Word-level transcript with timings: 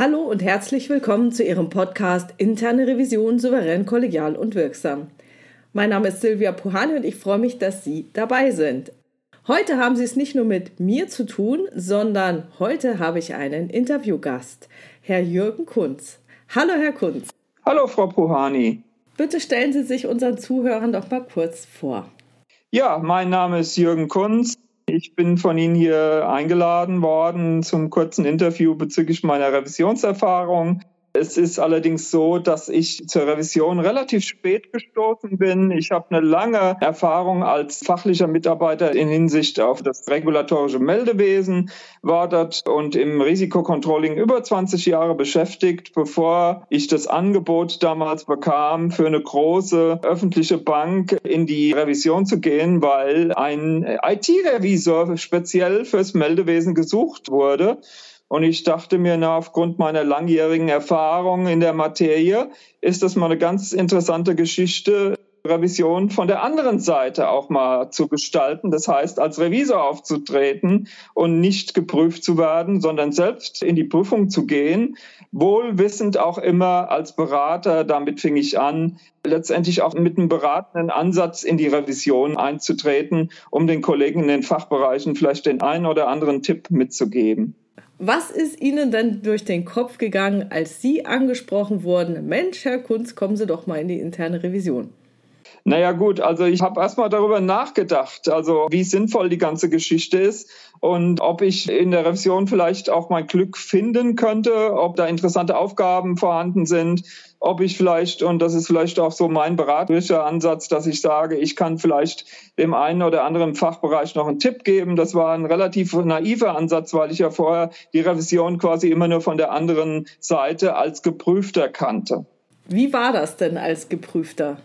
Hallo 0.00 0.22
und 0.22 0.42
herzlich 0.42 0.88
willkommen 0.88 1.30
zu 1.30 1.44
Ihrem 1.44 1.68
Podcast 1.68 2.32
Interne 2.38 2.86
Revision 2.86 3.38
souverän, 3.38 3.84
kollegial 3.84 4.34
und 4.34 4.54
wirksam. 4.54 5.08
Mein 5.74 5.90
Name 5.90 6.08
ist 6.08 6.22
Silvia 6.22 6.52
Puhani 6.52 6.94
und 6.94 7.04
ich 7.04 7.16
freue 7.16 7.36
mich, 7.36 7.58
dass 7.58 7.84
Sie 7.84 8.08
dabei 8.14 8.50
sind. 8.50 8.92
Heute 9.46 9.76
haben 9.76 9.96
Sie 9.96 10.04
es 10.04 10.16
nicht 10.16 10.34
nur 10.34 10.46
mit 10.46 10.80
mir 10.80 11.08
zu 11.08 11.26
tun, 11.26 11.68
sondern 11.74 12.44
heute 12.58 12.98
habe 12.98 13.18
ich 13.18 13.34
einen 13.34 13.68
Interviewgast, 13.68 14.70
Herr 15.02 15.20
Jürgen 15.20 15.66
Kunz. 15.66 16.18
Hallo, 16.54 16.72
Herr 16.80 16.92
Kunz. 16.92 17.28
Hallo, 17.66 17.86
Frau 17.86 18.06
Puhani. 18.06 18.82
Bitte 19.18 19.38
stellen 19.38 19.74
Sie 19.74 19.82
sich 19.82 20.06
unseren 20.06 20.38
Zuhörern 20.38 20.94
doch 20.94 21.10
mal 21.10 21.26
kurz 21.30 21.66
vor. 21.66 22.08
Ja, 22.70 22.96
mein 22.96 23.28
Name 23.28 23.60
ist 23.60 23.76
Jürgen 23.76 24.08
Kunz. 24.08 24.59
Ich 24.94 25.14
bin 25.14 25.38
von 25.38 25.56
Ihnen 25.56 25.74
hier 25.74 26.28
eingeladen 26.28 27.00
worden 27.00 27.62
zum 27.62 27.90
kurzen 27.90 28.24
Interview 28.24 28.74
bezüglich 28.74 29.22
meiner 29.22 29.52
Revisionserfahrung. 29.52 30.82
Es 31.20 31.36
ist 31.36 31.58
allerdings 31.58 32.10
so, 32.10 32.38
dass 32.38 32.70
ich 32.70 33.06
zur 33.06 33.26
Revision 33.26 33.78
relativ 33.78 34.24
spät 34.24 34.72
gestoßen 34.72 35.36
bin. 35.36 35.70
Ich 35.70 35.90
habe 35.90 36.06
eine 36.08 36.26
lange 36.26 36.78
Erfahrung 36.80 37.44
als 37.44 37.84
fachlicher 37.84 38.26
Mitarbeiter 38.26 38.92
in 38.96 39.06
Hinsicht 39.06 39.60
auf 39.60 39.82
das 39.82 40.08
regulatorische 40.08 40.78
Meldewesen, 40.78 41.70
war 42.00 42.26
dort 42.26 42.66
und 42.66 42.96
im 42.96 43.20
Risikocontrolling 43.20 44.16
über 44.16 44.42
20 44.42 44.86
Jahre 44.86 45.14
beschäftigt, 45.14 45.92
bevor 45.94 46.66
ich 46.70 46.86
das 46.86 47.06
Angebot 47.06 47.82
damals 47.82 48.24
bekam, 48.24 48.90
für 48.90 49.06
eine 49.06 49.20
große 49.20 50.00
öffentliche 50.02 50.56
Bank 50.56 51.18
in 51.22 51.44
die 51.44 51.72
Revision 51.72 52.24
zu 52.24 52.40
gehen, 52.40 52.80
weil 52.80 53.34
ein 53.34 53.82
IT-Revisor 53.84 55.18
speziell 55.18 55.84
fürs 55.84 56.14
Meldewesen 56.14 56.74
gesucht 56.74 57.30
wurde. 57.30 57.76
Und 58.30 58.44
ich 58.44 58.62
dachte 58.62 58.96
mir, 58.98 59.16
na, 59.16 59.36
aufgrund 59.36 59.80
meiner 59.80 60.04
langjährigen 60.04 60.68
Erfahrung 60.68 61.48
in 61.48 61.58
der 61.58 61.72
Materie 61.72 62.48
ist 62.80 63.02
das 63.02 63.16
mal 63.16 63.26
eine 63.26 63.38
ganz 63.38 63.72
interessante 63.72 64.36
Geschichte, 64.36 65.16
Revision 65.44 66.10
von 66.10 66.28
der 66.28 66.44
anderen 66.44 66.78
Seite 66.78 67.28
auch 67.28 67.48
mal 67.48 67.90
zu 67.90 68.06
gestalten. 68.06 68.70
Das 68.70 68.86
heißt, 68.86 69.18
als 69.18 69.40
Revisor 69.40 69.82
aufzutreten 69.82 70.86
und 71.12 71.40
nicht 71.40 71.74
geprüft 71.74 72.22
zu 72.22 72.38
werden, 72.38 72.80
sondern 72.80 73.10
selbst 73.10 73.64
in 73.64 73.74
die 73.74 73.82
Prüfung 73.82 74.28
zu 74.28 74.46
gehen. 74.46 74.96
Wohlwissend 75.32 76.16
auch 76.16 76.38
immer 76.38 76.88
als 76.88 77.16
Berater, 77.16 77.82
damit 77.82 78.20
fing 78.20 78.36
ich 78.36 78.60
an, 78.60 79.00
letztendlich 79.26 79.82
auch 79.82 79.94
mit 79.94 80.18
einem 80.18 80.28
beratenden 80.28 80.90
Ansatz 80.90 81.42
in 81.42 81.56
die 81.56 81.66
Revision 81.66 82.36
einzutreten, 82.36 83.32
um 83.50 83.66
den 83.66 83.82
Kollegen 83.82 84.20
in 84.20 84.28
den 84.28 84.42
Fachbereichen 84.44 85.16
vielleicht 85.16 85.46
den 85.46 85.62
einen 85.62 85.86
oder 85.86 86.06
anderen 86.06 86.42
Tipp 86.42 86.70
mitzugeben. 86.70 87.56
Was 88.02 88.30
ist 88.30 88.62
Ihnen 88.62 88.90
denn 88.90 89.20
durch 89.20 89.44
den 89.44 89.66
Kopf 89.66 89.98
gegangen, 89.98 90.46
als 90.48 90.80
Sie 90.80 91.04
angesprochen 91.04 91.82
wurden, 91.82 92.26
Mensch, 92.26 92.64
Herr 92.64 92.78
Kunz, 92.78 93.14
kommen 93.14 93.36
Sie 93.36 93.44
doch 93.44 93.66
mal 93.66 93.76
in 93.76 93.88
die 93.88 94.00
interne 94.00 94.42
Revision? 94.42 94.88
Naja 95.64 95.92
gut, 95.92 96.18
also 96.18 96.46
ich 96.46 96.62
habe 96.62 96.80
erstmal 96.80 97.10
darüber 97.10 97.42
nachgedacht, 97.42 98.30
also 98.30 98.68
wie 98.70 98.84
sinnvoll 98.84 99.28
die 99.28 99.36
ganze 99.36 99.68
Geschichte 99.68 100.18
ist 100.18 100.50
und 100.80 101.20
ob 101.20 101.42
ich 101.42 101.68
in 101.70 101.90
der 101.90 102.06
Revision 102.06 102.46
vielleicht 102.46 102.88
auch 102.88 103.10
mein 103.10 103.26
Glück 103.26 103.58
finden 103.58 104.16
könnte, 104.16 104.72
ob 104.72 104.96
da 104.96 105.06
interessante 105.06 105.58
Aufgaben 105.58 106.16
vorhanden 106.16 106.64
sind, 106.64 107.02
ob 107.40 107.62
ich 107.62 107.76
vielleicht, 107.76 108.22
und 108.22 108.38
das 108.40 108.52
ist 108.52 108.66
vielleicht 108.66 109.00
auch 109.00 109.12
so 109.12 109.28
mein 109.28 109.56
beraterischer 109.56 110.24
Ansatz, 110.26 110.68
dass 110.68 110.86
ich 110.86 111.00
sage, 111.00 111.36
ich 111.36 111.56
kann 111.56 111.78
vielleicht 111.78 112.26
dem 112.58 112.74
einen 112.74 113.02
oder 113.02 113.24
anderen 113.24 113.54
Fachbereich 113.54 114.14
noch 114.14 114.28
einen 114.28 114.38
Tipp 114.38 114.62
geben. 114.62 114.94
Das 114.94 115.14
war 115.14 115.32
ein 115.32 115.46
relativ 115.46 115.94
naiver 115.94 116.54
Ansatz, 116.54 116.92
weil 116.92 117.10
ich 117.10 117.18
ja 117.18 117.30
vorher 117.30 117.70
die 117.94 118.00
Revision 118.00 118.58
quasi 118.58 118.90
immer 118.90 119.08
nur 119.08 119.22
von 119.22 119.38
der 119.38 119.52
anderen 119.52 120.06
Seite 120.20 120.76
als 120.76 121.02
Geprüfter 121.02 121.68
kannte. 121.68 122.26
Wie 122.68 122.92
war 122.92 123.12
das 123.12 123.36
denn 123.38 123.56
als 123.56 123.88
Geprüfter? 123.88 124.58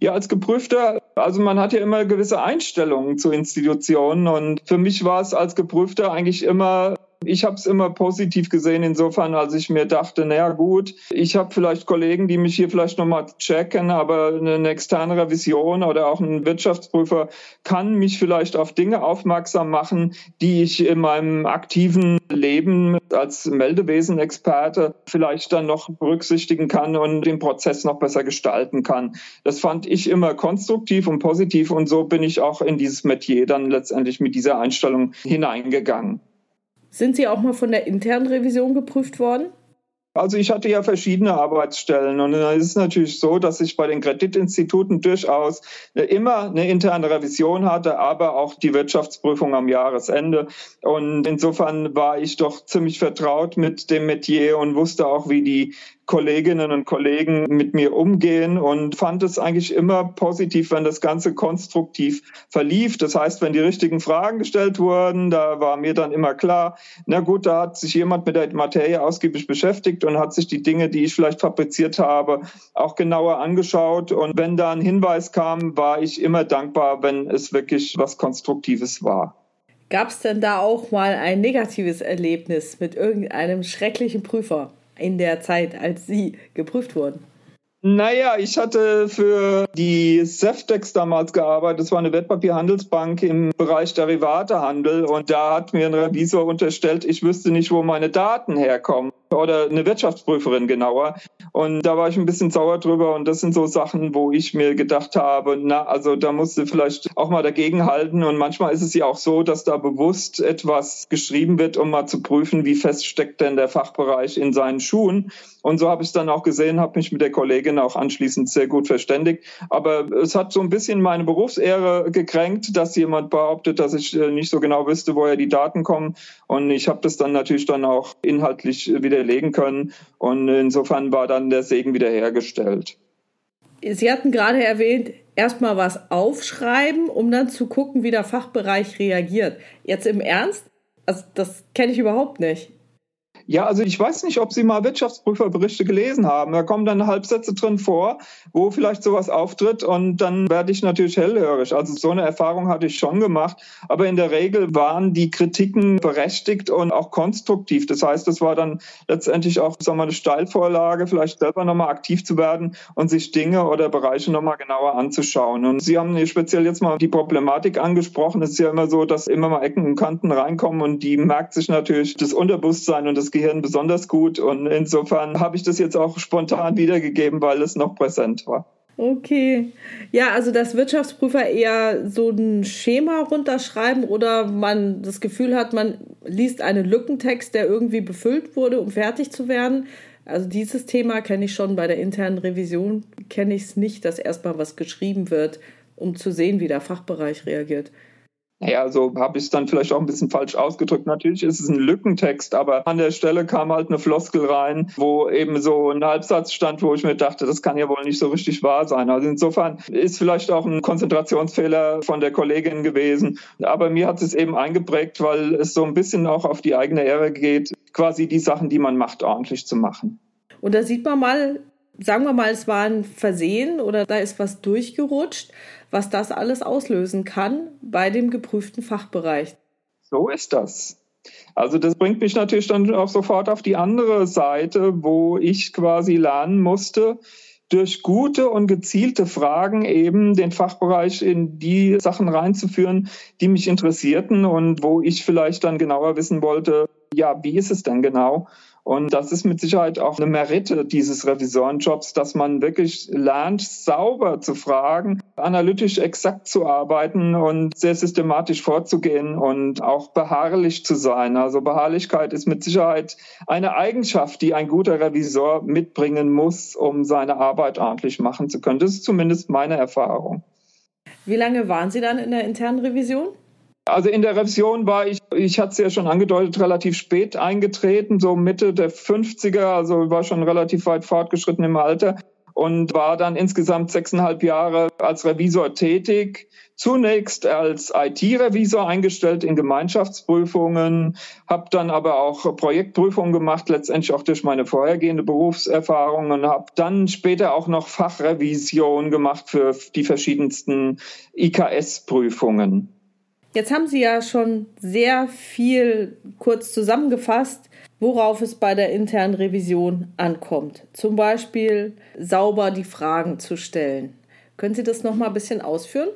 Ja, 0.00 0.12
als 0.12 0.28
Geprüfter, 0.28 1.00
also 1.14 1.40
man 1.40 1.58
hat 1.58 1.72
ja 1.72 1.80
immer 1.80 2.04
gewisse 2.04 2.42
Einstellungen 2.42 3.16
zu 3.16 3.30
Institutionen 3.30 4.28
und 4.28 4.60
für 4.66 4.76
mich 4.76 5.02
war 5.04 5.22
es 5.22 5.32
als 5.32 5.54
Geprüfter 5.54 6.12
eigentlich 6.12 6.44
immer 6.44 6.96
ich 7.24 7.44
habe 7.44 7.56
es 7.56 7.66
immer 7.66 7.90
positiv 7.90 8.48
gesehen, 8.48 8.82
insofern, 8.82 9.34
als 9.34 9.52
ich 9.54 9.68
mir 9.70 9.86
dachte, 9.86 10.24
naja 10.24 10.50
gut, 10.50 10.94
ich 11.10 11.36
habe 11.36 11.52
vielleicht 11.52 11.84
Kollegen, 11.86 12.28
die 12.28 12.38
mich 12.38 12.56
hier 12.56 12.70
vielleicht 12.70 12.98
nochmal 12.98 13.26
checken, 13.38 13.90
aber 13.90 14.28
eine 14.28 14.68
externe 14.68 15.16
Revision 15.16 15.82
oder 15.82 16.08
auch 16.08 16.20
ein 16.20 16.46
Wirtschaftsprüfer 16.46 17.28
kann 17.64 17.94
mich 17.94 18.18
vielleicht 18.18 18.56
auf 18.56 18.72
Dinge 18.72 19.02
aufmerksam 19.02 19.68
machen, 19.68 20.14
die 20.40 20.62
ich 20.62 20.86
in 20.86 21.00
meinem 21.00 21.46
aktiven 21.46 22.18
Leben 22.30 22.98
als 23.12 23.46
Meldewesenexperte 23.46 24.94
vielleicht 25.06 25.52
dann 25.52 25.66
noch 25.66 25.90
berücksichtigen 25.90 26.68
kann 26.68 26.96
und 26.96 27.22
den 27.22 27.38
Prozess 27.38 27.84
noch 27.84 27.98
besser 27.98 28.24
gestalten 28.24 28.82
kann. 28.82 29.16
Das 29.44 29.60
fand 29.60 29.86
ich 29.86 30.08
immer 30.08 30.34
konstruktiv 30.34 31.08
und 31.08 31.18
positiv 31.18 31.70
und 31.70 31.88
so 31.88 32.04
bin 32.04 32.22
ich 32.22 32.40
auch 32.40 32.62
in 32.62 32.78
dieses 32.78 33.04
Metier 33.04 33.46
dann 33.46 33.70
letztendlich 33.70 34.20
mit 34.20 34.34
dieser 34.34 34.58
Einstellung 34.58 35.12
hineingegangen. 35.24 36.20
Sind 36.90 37.16
Sie 37.16 37.28
auch 37.28 37.40
mal 37.40 37.52
von 37.52 37.70
der 37.70 37.86
internen 37.86 38.26
Revision 38.26 38.74
geprüft 38.74 39.18
worden? 39.18 39.52
Also 40.14 40.36
ich 40.36 40.50
hatte 40.50 40.68
ja 40.68 40.82
verschiedene 40.82 41.34
Arbeitsstellen 41.34 42.18
und 42.20 42.34
es 42.34 42.64
ist 42.64 42.76
natürlich 42.76 43.20
so, 43.20 43.38
dass 43.38 43.60
ich 43.60 43.76
bei 43.76 43.86
den 43.86 44.00
Kreditinstituten 44.00 45.00
durchaus 45.00 45.62
immer 45.94 46.50
eine 46.50 46.68
interne 46.68 47.08
Revision 47.08 47.64
hatte, 47.66 47.98
aber 47.98 48.34
auch 48.34 48.54
die 48.54 48.74
Wirtschaftsprüfung 48.74 49.54
am 49.54 49.68
Jahresende. 49.68 50.48
Und 50.82 51.26
insofern 51.26 51.94
war 51.94 52.18
ich 52.18 52.36
doch 52.36 52.64
ziemlich 52.64 52.98
vertraut 52.98 53.56
mit 53.56 53.90
dem 53.90 54.06
Metier 54.06 54.58
und 54.58 54.74
wusste 54.74 55.06
auch, 55.06 55.28
wie 55.28 55.42
die 55.42 55.74
Kolleginnen 56.08 56.72
und 56.72 56.86
Kollegen 56.86 57.44
mit 57.48 57.74
mir 57.74 57.94
umgehen 57.94 58.56
und 58.56 58.96
fand 58.96 59.22
es 59.22 59.38
eigentlich 59.38 59.74
immer 59.74 60.04
positiv, 60.04 60.70
wenn 60.70 60.82
das 60.82 61.02
Ganze 61.02 61.34
konstruktiv 61.34 62.22
verlief. 62.48 62.96
Das 62.96 63.14
heißt, 63.14 63.42
wenn 63.42 63.52
die 63.52 63.58
richtigen 63.58 64.00
Fragen 64.00 64.38
gestellt 64.38 64.78
wurden, 64.78 65.30
da 65.30 65.60
war 65.60 65.76
mir 65.76 65.92
dann 65.92 66.12
immer 66.12 66.32
klar, 66.34 66.78
na 67.04 67.20
gut, 67.20 67.44
da 67.44 67.60
hat 67.60 67.76
sich 67.76 67.92
jemand 67.92 68.24
mit 68.24 68.36
der 68.36 68.50
Materie 68.54 69.02
ausgiebig 69.02 69.46
beschäftigt 69.46 70.02
und 70.02 70.18
hat 70.18 70.32
sich 70.32 70.46
die 70.46 70.62
Dinge, 70.62 70.88
die 70.88 71.04
ich 71.04 71.14
vielleicht 71.14 71.42
fabriziert 71.42 71.98
habe, 71.98 72.40
auch 72.72 72.94
genauer 72.94 73.38
angeschaut. 73.40 74.10
Und 74.10 74.38
wenn 74.38 74.56
da 74.56 74.72
ein 74.72 74.80
Hinweis 74.80 75.30
kam, 75.30 75.76
war 75.76 76.00
ich 76.00 76.22
immer 76.22 76.44
dankbar, 76.44 77.02
wenn 77.02 77.28
es 77.28 77.52
wirklich 77.52 77.96
was 77.98 78.16
Konstruktives 78.16 79.04
war. 79.04 79.36
Gab 79.90 80.08
es 80.08 80.20
denn 80.20 80.40
da 80.40 80.60
auch 80.60 80.90
mal 80.90 81.14
ein 81.14 81.42
negatives 81.42 82.00
Erlebnis 82.00 82.80
mit 82.80 82.94
irgendeinem 82.94 83.62
schrecklichen 83.62 84.22
Prüfer? 84.22 84.72
In 84.98 85.18
der 85.18 85.40
Zeit, 85.40 85.78
als 85.78 86.06
Sie 86.06 86.38
geprüft 86.54 86.96
wurden? 86.96 87.24
Naja, 87.80 88.36
ich 88.38 88.58
hatte 88.58 89.08
für 89.08 89.66
die 89.76 90.24
Seftex 90.24 90.92
damals 90.92 91.32
gearbeitet. 91.32 91.80
Das 91.80 91.92
war 91.92 92.00
eine 92.00 92.12
Wertpapierhandelsbank 92.12 93.22
im 93.22 93.52
Bereich 93.56 93.94
Derivatehandel. 93.94 95.04
Und 95.04 95.30
da 95.30 95.54
hat 95.54 95.72
mir 95.72 95.86
ein 95.86 95.94
Revisor 95.94 96.44
unterstellt, 96.44 97.04
ich 97.04 97.22
wüsste 97.22 97.52
nicht, 97.52 97.70
wo 97.70 97.84
meine 97.84 98.10
Daten 98.10 98.56
herkommen 98.56 99.12
oder 99.30 99.68
eine 99.68 99.84
Wirtschaftsprüferin 99.86 100.66
genauer. 100.66 101.16
Und 101.52 101.82
da 101.82 101.96
war 101.96 102.08
ich 102.08 102.16
ein 102.16 102.26
bisschen 102.26 102.50
sauer 102.50 102.78
drüber. 102.78 103.14
Und 103.14 103.26
das 103.26 103.40
sind 103.40 103.54
so 103.54 103.66
Sachen, 103.66 104.14
wo 104.14 104.32
ich 104.32 104.54
mir 104.54 104.74
gedacht 104.74 105.16
habe, 105.16 105.58
na, 105.60 105.84
also 105.84 106.16
da 106.16 106.32
musst 106.32 106.58
du 106.58 106.66
vielleicht 106.66 107.10
auch 107.16 107.30
mal 107.30 107.42
dagegen 107.42 107.86
halten. 107.86 108.22
Und 108.22 108.36
manchmal 108.36 108.72
ist 108.72 108.82
es 108.82 108.94
ja 108.94 109.06
auch 109.06 109.16
so, 109.16 109.42
dass 109.42 109.64
da 109.64 109.76
bewusst 109.76 110.40
etwas 110.40 111.06
geschrieben 111.08 111.58
wird, 111.58 111.76
um 111.76 111.90
mal 111.90 112.06
zu 112.06 112.22
prüfen, 112.22 112.64
wie 112.64 112.74
fest 112.74 113.06
steckt 113.06 113.40
denn 113.40 113.56
der 113.56 113.68
Fachbereich 113.68 114.38
in 114.38 114.52
seinen 114.52 114.80
Schuhen. 114.80 115.32
Und 115.62 115.78
so 115.78 115.88
habe 115.88 116.02
ich 116.02 116.08
es 116.08 116.12
dann 116.12 116.28
auch 116.28 116.42
gesehen, 116.42 116.80
habe 116.80 116.98
mich 116.98 117.12
mit 117.12 117.20
der 117.20 117.32
Kollegin 117.32 117.78
auch 117.78 117.96
anschließend 117.96 118.48
sehr 118.48 118.68
gut 118.68 118.86
verständigt. 118.86 119.44
Aber 119.70 120.10
es 120.12 120.34
hat 120.34 120.52
so 120.52 120.60
ein 120.60 120.70
bisschen 120.70 121.02
meine 121.02 121.24
Berufsehre 121.24 122.10
gekränkt, 122.10 122.76
dass 122.76 122.96
jemand 122.96 123.30
behauptet, 123.30 123.78
dass 123.78 123.92
ich 123.94 124.18
äh, 124.18 124.30
nicht 124.30 124.50
so 124.50 124.60
genau 124.60 124.86
wüsste, 124.86 125.14
woher 125.14 125.36
die 125.36 125.48
Daten 125.48 125.82
kommen. 125.82 126.14
Und 126.46 126.70
ich 126.70 126.88
habe 126.88 127.00
das 127.02 127.16
dann 127.16 127.32
natürlich 127.32 127.66
dann 127.66 127.84
auch 127.84 128.14
inhaltlich 128.22 128.90
wieder 129.02 129.17
widerlegen 129.18 129.52
können. 129.52 129.92
Und 130.18 130.48
insofern 130.48 131.12
war 131.12 131.26
dann 131.26 131.50
der 131.50 131.62
Segen 131.62 131.94
wiederhergestellt. 131.94 132.96
Sie 133.82 134.10
hatten 134.10 134.32
gerade 134.32 134.62
erwähnt, 134.64 135.12
erstmal 135.36 135.76
was 135.76 136.10
aufschreiben, 136.10 137.08
um 137.08 137.30
dann 137.30 137.48
zu 137.48 137.66
gucken, 137.66 138.02
wie 138.02 138.10
der 138.10 138.24
Fachbereich 138.24 138.98
reagiert. 138.98 139.58
Jetzt 139.84 140.06
im 140.06 140.20
Ernst? 140.20 140.64
Also 141.06 141.24
das 141.34 141.64
kenne 141.74 141.92
ich 141.92 141.98
überhaupt 141.98 142.40
nicht. 142.40 142.72
Ja, 143.50 143.64
also 143.64 143.82
ich 143.82 143.98
weiß 143.98 144.24
nicht, 144.24 144.40
ob 144.40 144.52
Sie 144.52 144.62
mal 144.62 144.84
Wirtschaftsprüferberichte 144.84 145.86
gelesen 145.86 146.26
haben. 146.26 146.52
Da 146.52 146.62
kommen 146.64 146.84
dann 146.84 147.06
Halbsätze 147.06 147.54
drin 147.54 147.78
vor, 147.78 148.18
wo 148.52 148.70
vielleicht 148.70 149.02
sowas 149.02 149.30
auftritt 149.30 149.82
und 149.82 150.18
dann 150.18 150.50
werde 150.50 150.70
ich 150.70 150.82
natürlich 150.82 151.16
hellhörig. 151.16 151.74
Also 151.74 151.94
so 151.94 152.10
eine 152.10 152.20
Erfahrung 152.20 152.68
hatte 152.68 152.84
ich 152.84 152.98
schon 152.98 153.20
gemacht. 153.20 153.56
Aber 153.88 154.06
in 154.06 154.16
der 154.16 154.32
Regel 154.32 154.74
waren 154.74 155.14
die 155.14 155.30
Kritiken 155.30 155.96
berechtigt 155.96 156.68
und 156.68 156.92
auch 156.92 157.10
konstruktiv. 157.10 157.86
Das 157.86 158.02
heißt, 158.02 158.28
es 158.28 158.42
war 158.42 158.54
dann 158.54 158.82
letztendlich 159.08 159.60
auch 159.60 159.76
sagen 159.80 159.96
wir, 159.96 160.02
eine 160.02 160.12
Steilvorlage, 160.12 161.06
vielleicht 161.06 161.38
selber 161.38 161.64
nochmal 161.64 161.88
aktiv 161.88 162.26
zu 162.26 162.36
werden 162.36 162.76
und 162.96 163.08
sich 163.08 163.30
Dinge 163.30 163.66
oder 163.66 163.88
Bereiche 163.88 164.30
nochmal 164.30 164.58
genauer 164.58 164.94
anzuschauen. 164.94 165.64
Und 165.64 165.80
Sie 165.80 165.96
haben 165.96 166.26
speziell 166.26 166.66
jetzt 166.66 166.82
mal 166.82 166.98
die 166.98 167.08
Problematik 167.08 167.78
angesprochen. 167.78 168.42
Es 168.42 168.50
ist 168.50 168.58
ja 168.58 168.68
immer 168.68 168.88
so, 168.88 169.06
dass 169.06 169.26
immer 169.26 169.48
mal 169.48 169.62
Ecken 169.62 169.86
und 169.86 169.96
Kanten 169.96 170.32
reinkommen 170.32 170.82
und 170.82 171.02
die 171.02 171.16
merkt 171.16 171.54
sich 171.54 171.70
natürlich 171.70 172.14
das 172.14 172.34
Unterbewusstsein 172.34 173.08
und 173.08 173.16
das 173.16 173.30
Gehirn 173.40 173.62
besonders 173.62 174.08
gut. 174.08 174.38
Und 174.38 174.66
insofern 174.66 175.40
habe 175.40 175.56
ich 175.56 175.62
das 175.62 175.78
jetzt 175.78 175.96
auch 175.96 176.18
spontan 176.18 176.76
wiedergegeben, 176.76 177.40
weil 177.40 177.62
es 177.62 177.76
noch 177.76 177.94
präsent 177.94 178.46
war. 178.46 178.66
Okay. 178.98 179.72
Ja, 180.10 180.32
also 180.32 180.50
dass 180.50 180.74
Wirtschaftsprüfer 180.74 181.46
eher 181.46 182.10
so 182.10 182.30
ein 182.30 182.64
Schema 182.64 183.20
runterschreiben 183.20 184.02
oder 184.02 184.48
man 184.48 185.02
das 185.02 185.20
Gefühl 185.20 185.54
hat, 185.54 185.72
man 185.72 185.98
liest 186.24 186.60
einen 186.60 186.84
Lückentext, 186.84 187.54
der 187.54 187.68
irgendwie 187.68 188.00
befüllt 188.00 188.56
wurde, 188.56 188.80
um 188.80 188.90
fertig 188.90 189.30
zu 189.30 189.46
werden. 189.46 189.86
Also 190.24 190.48
dieses 190.48 190.84
Thema 190.84 191.20
kenne 191.20 191.44
ich 191.44 191.54
schon 191.54 191.76
bei 191.76 191.86
der 191.86 191.98
internen 191.98 192.38
Revision, 192.38 193.04
kenne 193.30 193.54
ich 193.54 193.62
es 193.62 193.76
nicht, 193.76 194.04
dass 194.04 194.18
erstmal 194.18 194.58
was 194.58 194.74
geschrieben 194.74 195.30
wird, 195.30 195.60
um 195.94 196.16
zu 196.16 196.32
sehen, 196.32 196.58
wie 196.58 196.68
der 196.68 196.80
Fachbereich 196.80 197.46
reagiert. 197.46 197.92
Naja, 198.60 198.88
so 198.88 199.14
habe 199.16 199.38
ich 199.38 199.44
es 199.44 199.50
dann 199.50 199.68
vielleicht 199.68 199.92
auch 199.92 200.00
ein 200.00 200.06
bisschen 200.06 200.30
falsch 200.30 200.56
ausgedrückt. 200.56 201.06
Natürlich 201.06 201.44
ist 201.44 201.60
es 201.60 201.68
ein 201.68 201.76
Lückentext, 201.76 202.56
aber 202.56 202.86
an 202.88 202.98
der 202.98 203.12
Stelle 203.12 203.46
kam 203.46 203.72
halt 203.72 203.88
eine 203.88 204.00
Floskel 204.00 204.46
rein, 204.46 204.90
wo 204.96 205.28
eben 205.30 205.60
so 205.62 205.90
ein 205.90 206.04
Halbsatz 206.04 206.52
stand, 206.52 206.82
wo 206.82 206.92
ich 206.92 207.04
mir 207.04 207.14
dachte, 207.14 207.46
das 207.46 207.62
kann 207.62 207.78
ja 207.78 207.88
wohl 207.88 208.02
nicht 208.02 208.18
so 208.18 208.28
richtig 208.28 208.64
wahr 208.64 208.88
sein. 208.88 209.10
Also 209.10 209.28
insofern 209.28 209.78
ist 209.88 210.18
vielleicht 210.18 210.50
auch 210.50 210.66
ein 210.66 210.82
Konzentrationsfehler 210.82 212.02
von 212.02 212.18
der 212.20 212.32
Kollegin 212.32 212.82
gewesen. 212.82 213.38
Aber 213.62 213.90
mir 213.90 214.08
hat 214.08 214.22
es 214.22 214.34
eben 214.34 214.56
eingeprägt, 214.56 215.20
weil 215.20 215.54
es 215.54 215.72
so 215.72 215.84
ein 215.84 215.94
bisschen 215.94 216.26
auch 216.26 216.44
auf 216.44 216.60
die 216.60 216.74
eigene 216.74 217.04
Ehre 217.04 217.30
geht, 217.30 217.72
quasi 217.92 218.26
die 218.26 218.40
Sachen, 218.40 218.68
die 218.68 218.80
man 218.80 218.96
macht, 218.96 219.22
ordentlich 219.22 219.68
zu 219.68 219.76
machen. 219.76 220.18
Und 220.60 220.74
da 220.74 220.82
sieht 220.82 221.04
man 221.04 221.20
mal, 221.20 221.60
sagen 222.00 222.24
wir 222.24 222.32
mal, 222.32 222.50
es 222.50 222.66
war 222.66 222.86
ein 222.86 223.04
Versehen 223.04 223.80
oder 223.80 224.04
da 224.04 224.18
ist 224.18 224.40
was 224.40 224.60
durchgerutscht 224.60 225.52
was 225.90 226.10
das 226.10 226.30
alles 226.32 226.62
auslösen 226.62 227.24
kann 227.24 227.68
bei 227.82 228.10
dem 228.10 228.30
geprüften 228.30 228.82
Fachbereich. 228.82 229.56
So 230.02 230.28
ist 230.28 230.52
das. 230.52 230.98
Also 231.54 231.78
das 231.78 231.94
bringt 231.94 232.20
mich 232.20 232.34
natürlich 232.34 232.68
dann 232.68 232.94
auch 232.94 233.08
sofort 233.08 233.48
auf 233.48 233.62
die 233.62 233.76
andere 233.76 234.26
Seite, 234.26 235.02
wo 235.02 235.38
ich 235.38 235.72
quasi 235.72 236.16
lernen 236.16 236.60
musste, 236.60 237.18
durch 237.68 238.02
gute 238.02 238.48
und 238.48 238.66
gezielte 238.66 239.26
Fragen 239.26 239.84
eben 239.84 240.34
den 240.34 240.52
Fachbereich 240.52 241.22
in 241.22 241.58
die 241.58 241.98
Sachen 242.00 242.28
reinzuführen, 242.28 243.10
die 243.40 243.48
mich 243.48 243.68
interessierten 243.68 244.46
und 244.46 244.82
wo 244.82 245.02
ich 245.02 245.24
vielleicht 245.24 245.64
dann 245.64 245.76
genauer 245.76 246.16
wissen 246.16 246.40
wollte, 246.40 246.88
ja, 247.14 247.42
wie 247.42 247.56
ist 247.56 247.70
es 247.70 247.82
denn 247.82 248.00
genau? 248.00 248.48
Und 248.84 249.12
das 249.12 249.32
ist 249.32 249.44
mit 249.44 249.60
Sicherheit 249.60 249.98
auch 249.98 250.18
eine 250.18 250.26
Merite 250.26 250.86
dieses 250.86 251.26
Revisorenjobs, 251.26 252.14
dass 252.14 252.34
man 252.34 252.62
wirklich 252.62 253.08
lernt, 253.10 253.60
sauber 253.60 254.40
zu 254.40 254.54
fragen, 254.54 255.20
analytisch 255.38 255.98
exakt 255.98 256.46
zu 256.48 256.66
arbeiten 256.66 257.34
und 257.34 257.76
sehr 257.76 257.94
systematisch 257.94 258.62
vorzugehen 258.62 259.36
und 259.36 259.82
auch 259.82 260.12
beharrlich 260.12 260.84
zu 260.84 260.94
sein. 260.94 261.36
Also 261.36 261.60
Beharrlichkeit 261.60 262.32
ist 262.32 262.46
mit 262.46 262.64
Sicherheit 262.64 263.16
eine 263.46 263.76
Eigenschaft, 263.76 264.42
die 264.42 264.54
ein 264.54 264.68
guter 264.68 265.00
Revisor 265.00 265.62
mitbringen 265.62 266.32
muss, 266.32 266.76
um 266.76 267.04
seine 267.04 267.36
Arbeit 267.36 267.78
ordentlich 267.78 268.18
machen 268.18 268.48
zu 268.48 268.60
können. 268.60 268.78
Das 268.78 268.90
ist 268.90 269.04
zumindest 269.04 269.50
meine 269.50 269.76
Erfahrung. 269.76 270.42
Wie 271.24 271.36
lange 271.36 271.68
waren 271.68 271.90
Sie 271.90 272.00
dann 272.00 272.18
in 272.18 272.30
der 272.30 272.44
internen 272.44 272.78
Revision? 272.78 273.28
Also 273.84 274.10
in 274.10 274.22
der 274.22 274.36
Revision 274.36 274.86
war 274.86 275.06
ich, 275.06 275.18
ich 275.34 275.58
hatte 275.58 275.70
es 275.70 275.78
ja 275.78 275.90
schon 275.90 276.06
angedeutet, 276.06 276.60
relativ 276.60 276.96
spät 276.96 277.36
eingetreten, 277.36 278.20
so 278.20 278.36
Mitte 278.36 278.74
der 278.74 278.90
50er, 278.90 279.64
also 279.64 280.10
war 280.10 280.24
schon 280.24 280.42
relativ 280.42 280.84
weit 280.86 281.04
fortgeschritten 281.04 281.64
im 281.64 281.76
Alter 281.76 282.16
und 282.58 282.92
war 282.92 283.16
dann 283.16 283.36
insgesamt 283.36 283.92
sechseinhalb 283.92 284.42
Jahre 284.42 284.88
als 284.98 285.24
Revisor 285.24 285.74
tätig. 285.74 286.48
Zunächst 286.74 287.46
als 287.46 287.92
IT-Revisor 287.94 288.88
eingestellt 288.88 289.44
in 289.44 289.54
Gemeinschaftsprüfungen, 289.54 291.16
habe 291.46 291.66
dann 291.70 291.90
aber 291.90 292.20
auch 292.20 292.56
Projektprüfungen 292.56 293.32
gemacht, 293.32 293.68
letztendlich 293.68 294.12
auch 294.12 294.24
durch 294.24 294.42
meine 294.42 294.66
vorhergehende 294.66 295.22
Berufserfahrung 295.22 296.32
und 296.32 296.46
habe 296.46 296.66
dann 296.74 297.06
später 297.06 297.54
auch 297.54 297.68
noch 297.68 297.86
Fachrevision 297.86 299.12
gemacht 299.12 299.44
für 299.48 299.72
die 299.94 300.02
verschiedensten 300.02 300.98
IKS-Prüfungen. 301.36 302.88
Jetzt 303.54 303.72
haben 303.72 303.86
Sie 303.86 304.00
ja 304.00 304.20
schon 304.20 304.66
sehr 304.80 305.28
viel 305.28 306.18
kurz 306.38 306.72
zusammengefasst, 306.72 307.70
worauf 308.00 308.42
es 308.42 308.54
bei 308.54 308.74
der 308.74 308.90
internen 308.90 309.34
Revision 309.34 310.12
ankommt. 310.16 310.84
Zum 310.92 311.16
Beispiel 311.16 311.94
sauber 312.18 312.70
die 312.70 312.84
Fragen 312.84 313.38
zu 313.38 313.56
stellen. 313.56 314.14
Können 314.56 314.74
Sie 314.74 314.82
das 314.82 315.02
noch 315.02 315.14
mal 315.14 315.28
ein 315.28 315.34
bisschen 315.34 315.60
ausführen? 315.60 316.08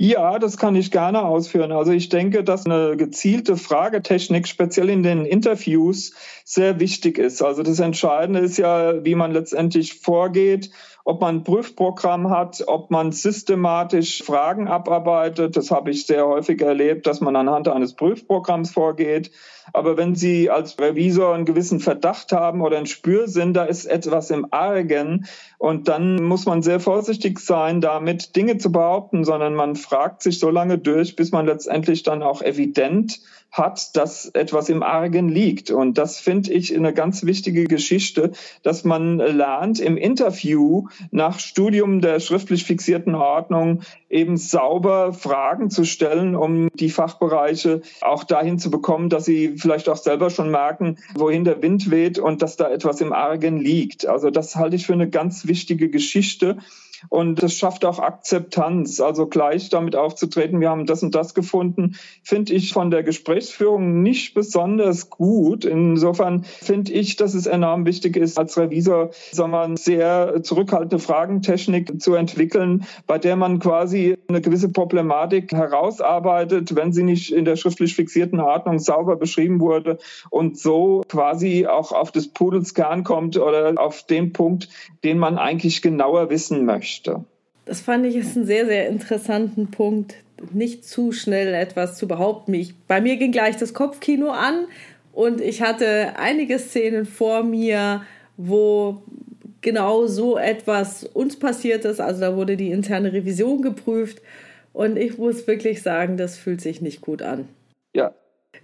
Ja, 0.00 0.38
das 0.38 0.56
kann 0.56 0.76
ich 0.76 0.92
gerne 0.92 1.24
ausführen. 1.24 1.72
Also 1.72 1.90
ich 1.90 2.08
denke, 2.08 2.44
dass 2.44 2.66
eine 2.66 2.96
gezielte 2.96 3.56
Fragetechnik 3.56 4.46
speziell 4.46 4.90
in 4.90 5.02
den 5.02 5.24
Interviews 5.24 6.14
sehr 6.44 6.78
wichtig 6.78 7.18
ist. 7.18 7.42
Also 7.42 7.64
das 7.64 7.80
Entscheidende 7.80 8.40
ist 8.40 8.58
ja, 8.58 9.04
wie 9.04 9.16
man 9.16 9.32
letztendlich 9.32 9.94
vorgeht 9.94 10.70
ob 11.08 11.22
man 11.22 11.36
ein 11.36 11.42
Prüfprogramm 11.42 12.28
hat, 12.28 12.62
ob 12.66 12.90
man 12.90 13.12
systematisch 13.12 14.22
Fragen 14.22 14.68
abarbeitet. 14.68 15.56
Das 15.56 15.70
habe 15.70 15.90
ich 15.90 16.04
sehr 16.04 16.26
häufig 16.26 16.60
erlebt, 16.60 17.06
dass 17.06 17.22
man 17.22 17.34
anhand 17.34 17.66
eines 17.66 17.94
Prüfprogramms 17.94 18.72
vorgeht. 18.72 19.30
Aber 19.72 19.96
wenn 19.96 20.14
Sie 20.14 20.50
als 20.50 20.78
Revisor 20.78 21.34
einen 21.34 21.44
gewissen 21.44 21.80
Verdacht 21.80 22.32
haben 22.32 22.60
oder 22.62 22.78
ein 22.78 22.86
Spürsinn, 22.86 23.54
da 23.54 23.64
ist 23.64 23.86
etwas 23.86 24.30
im 24.30 24.46
Argen 24.50 25.26
und 25.58 25.88
dann 25.88 26.22
muss 26.22 26.46
man 26.46 26.62
sehr 26.62 26.80
vorsichtig 26.80 27.40
sein, 27.40 27.80
damit 27.80 28.36
Dinge 28.36 28.58
zu 28.58 28.70
behaupten, 28.70 29.24
sondern 29.24 29.54
man 29.54 29.76
fragt 29.76 30.22
sich 30.22 30.38
so 30.38 30.50
lange 30.50 30.78
durch, 30.78 31.16
bis 31.16 31.32
man 31.32 31.46
letztendlich 31.46 32.02
dann 32.02 32.22
auch 32.22 32.42
evident 32.42 33.20
hat, 33.50 33.96
dass 33.96 34.26
etwas 34.26 34.68
im 34.68 34.82
Argen 34.82 35.28
liegt. 35.28 35.70
Und 35.70 35.98
das 35.98 36.20
finde 36.20 36.52
ich 36.52 36.74
eine 36.76 36.92
ganz 36.92 37.24
wichtige 37.24 37.64
Geschichte, 37.64 38.32
dass 38.62 38.84
man 38.84 39.18
lernt, 39.18 39.80
im 39.80 39.96
Interview 39.96 40.88
nach 41.10 41.38
Studium 41.38 42.00
der 42.00 42.20
schriftlich 42.20 42.64
fixierten 42.64 43.14
Ordnung 43.14 43.80
eben 44.10 44.36
sauber 44.36 45.12
Fragen 45.12 45.70
zu 45.70 45.84
stellen, 45.84 46.34
um 46.34 46.68
die 46.74 46.90
Fachbereiche 46.90 47.82
auch 48.00 48.24
dahin 48.24 48.58
zu 48.58 48.70
bekommen, 48.70 49.10
dass 49.10 49.24
sie 49.24 49.56
vielleicht 49.56 49.88
auch 49.88 49.96
selber 49.96 50.30
schon 50.30 50.50
merken, 50.50 50.98
wohin 51.14 51.44
der 51.44 51.62
Wind 51.62 51.90
weht 51.90 52.18
und 52.18 52.42
dass 52.42 52.56
da 52.56 52.70
etwas 52.70 53.00
im 53.00 53.12
Argen 53.12 53.58
liegt. 53.58 54.06
Also 54.06 54.30
das 54.30 54.56
halte 54.56 54.76
ich 54.76 54.86
für 54.86 54.94
eine 54.94 55.10
ganz 55.10 55.46
wichtige 55.46 55.90
Geschichte. 55.90 56.58
Und 57.08 57.42
das 57.42 57.54
schafft 57.54 57.84
auch 57.84 57.98
Akzeptanz, 57.98 59.00
also 59.00 59.26
gleich 59.26 59.70
damit 59.70 59.96
aufzutreten, 59.96 60.60
wir 60.60 60.70
haben 60.70 60.86
das 60.86 61.02
und 61.02 61.14
das 61.14 61.34
gefunden, 61.34 61.96
finde 62.22 62.52
ich 62.54 62.72
von 62.72 62.90
der 62.90 63.02
Gesprächsführung 63.02 64.02
nicht 64.02 64.34
besonders 64.34 65.10
gut. 65.10 65.64
Insofern 65.64 66.44
finde 66.44 66.92
ich, 66.92 67.16
dass 67.16 67.34
es 67.34 67.46
enorm 67.46 67.86
wichtig 67.86 68.16
ist, 68.16 68.38
als 68.38 68.58
Revisor 68.58 69.10
sagen 69.32 69.52
wir, 69.52 69.76
sehr 69.76 70.42
zurückhaltende 70.42 70.98
Fragentechnik 70.98 72.00
zu 72.00 72.14
entwickeln, 72.14 72.84
bei 73.06 73.18
der 73.18 73.36
man 73.36 73.58
quasi 73.58 74.17
eine 74.30 74.42
gewisse 74.42 74.68
Problematik 74.68 75.52
herausarbeitet, 75.52 76.76
wenn 76.76 76.92
sie 76.92 77.02
nicht 77.02 77.32
in 77.32 77.46
der 77.46 77.56
schriftlich 77.56 77.94
fixierten 77.94 78.40
Ordnung 78.40 78.78
sauber 78.78 79.16
beschrieben 79.16 79.58
wurde 79.58 79.96
und 80.28 80.58
so 80.58 81.00
quasi 81.08 81.66
auch 81.66 81.92
auf 81.92 82.12
des 82.12 82.28
Pudels 82.28 82.74
Kern 82.74 83.04
kommt 83.04 83.38
oder 83.38 83.72
auf 83.80 84.04
den 84.04 84.34
Punkt, 84.34 84.68
den 85.02 85.16
man 85.16 85.38
eigentlich 85.38 85.80
genauer 85.80 86.28
wissen 86.28 86.66
möchte. 86.66 87.24
Das 87.64 87.80
fand 87.80 88.04
ich 88.04 88.16
ist 88.16 88.36
einen 88.36 88.44
sehr, 88.44 88.66
sehr 88.66 88.88
interessanten 88.90 89.70
Punkt, 89.70 90.14
nicht 90.52 90.84
zu 90.84 91.12
schnell 91.12 91.54
etwas 91.54 91.96
zu 91.96 92.06
behaupten. 92.06 92.52
Ich, 92.52 92.74
bei 92.86 93.00
mir 93.00 93.16
ging 93.16 93.32
gleich 93.32 93.56
das 93.56 93.72
Kopfkino 93.72 94.28
an 94.28 94.66
und 95.14 95.40
ich 95.40 95.62
hatte 95.62 96.18
einige 96.18 96.58
Szenen 96.58 97.06
vor 97.06 97.44
mir, 97.44 98.02
wo 98.36 99.00
genau 99.60 100.06
so 100.06 100.38
etwas 100.38 101.04
uns 101.04 101.38
passiert 101.38 101.84
ist. 101.84 102.00
Also 102.00 102.20
da 102.20 102.36
wurde 102.36 102.56
die 102.56 102.70
interne 102.70 103.12
Revision 103.12 103.62
geprüft 103.62 104.22
und 104.72 104.96
ich 104.96 105.18
muss 105.18 105.46
wirklich 105.46 105.82
sagen, 105.82 106.16
das 106.16 106.36
fühlt 106.36 106.60
sich 106.60 106.80
nicht 106.80 107.00
gut 107.00 107.22
an. 107.22 107.48
Ja. 107.94 108.14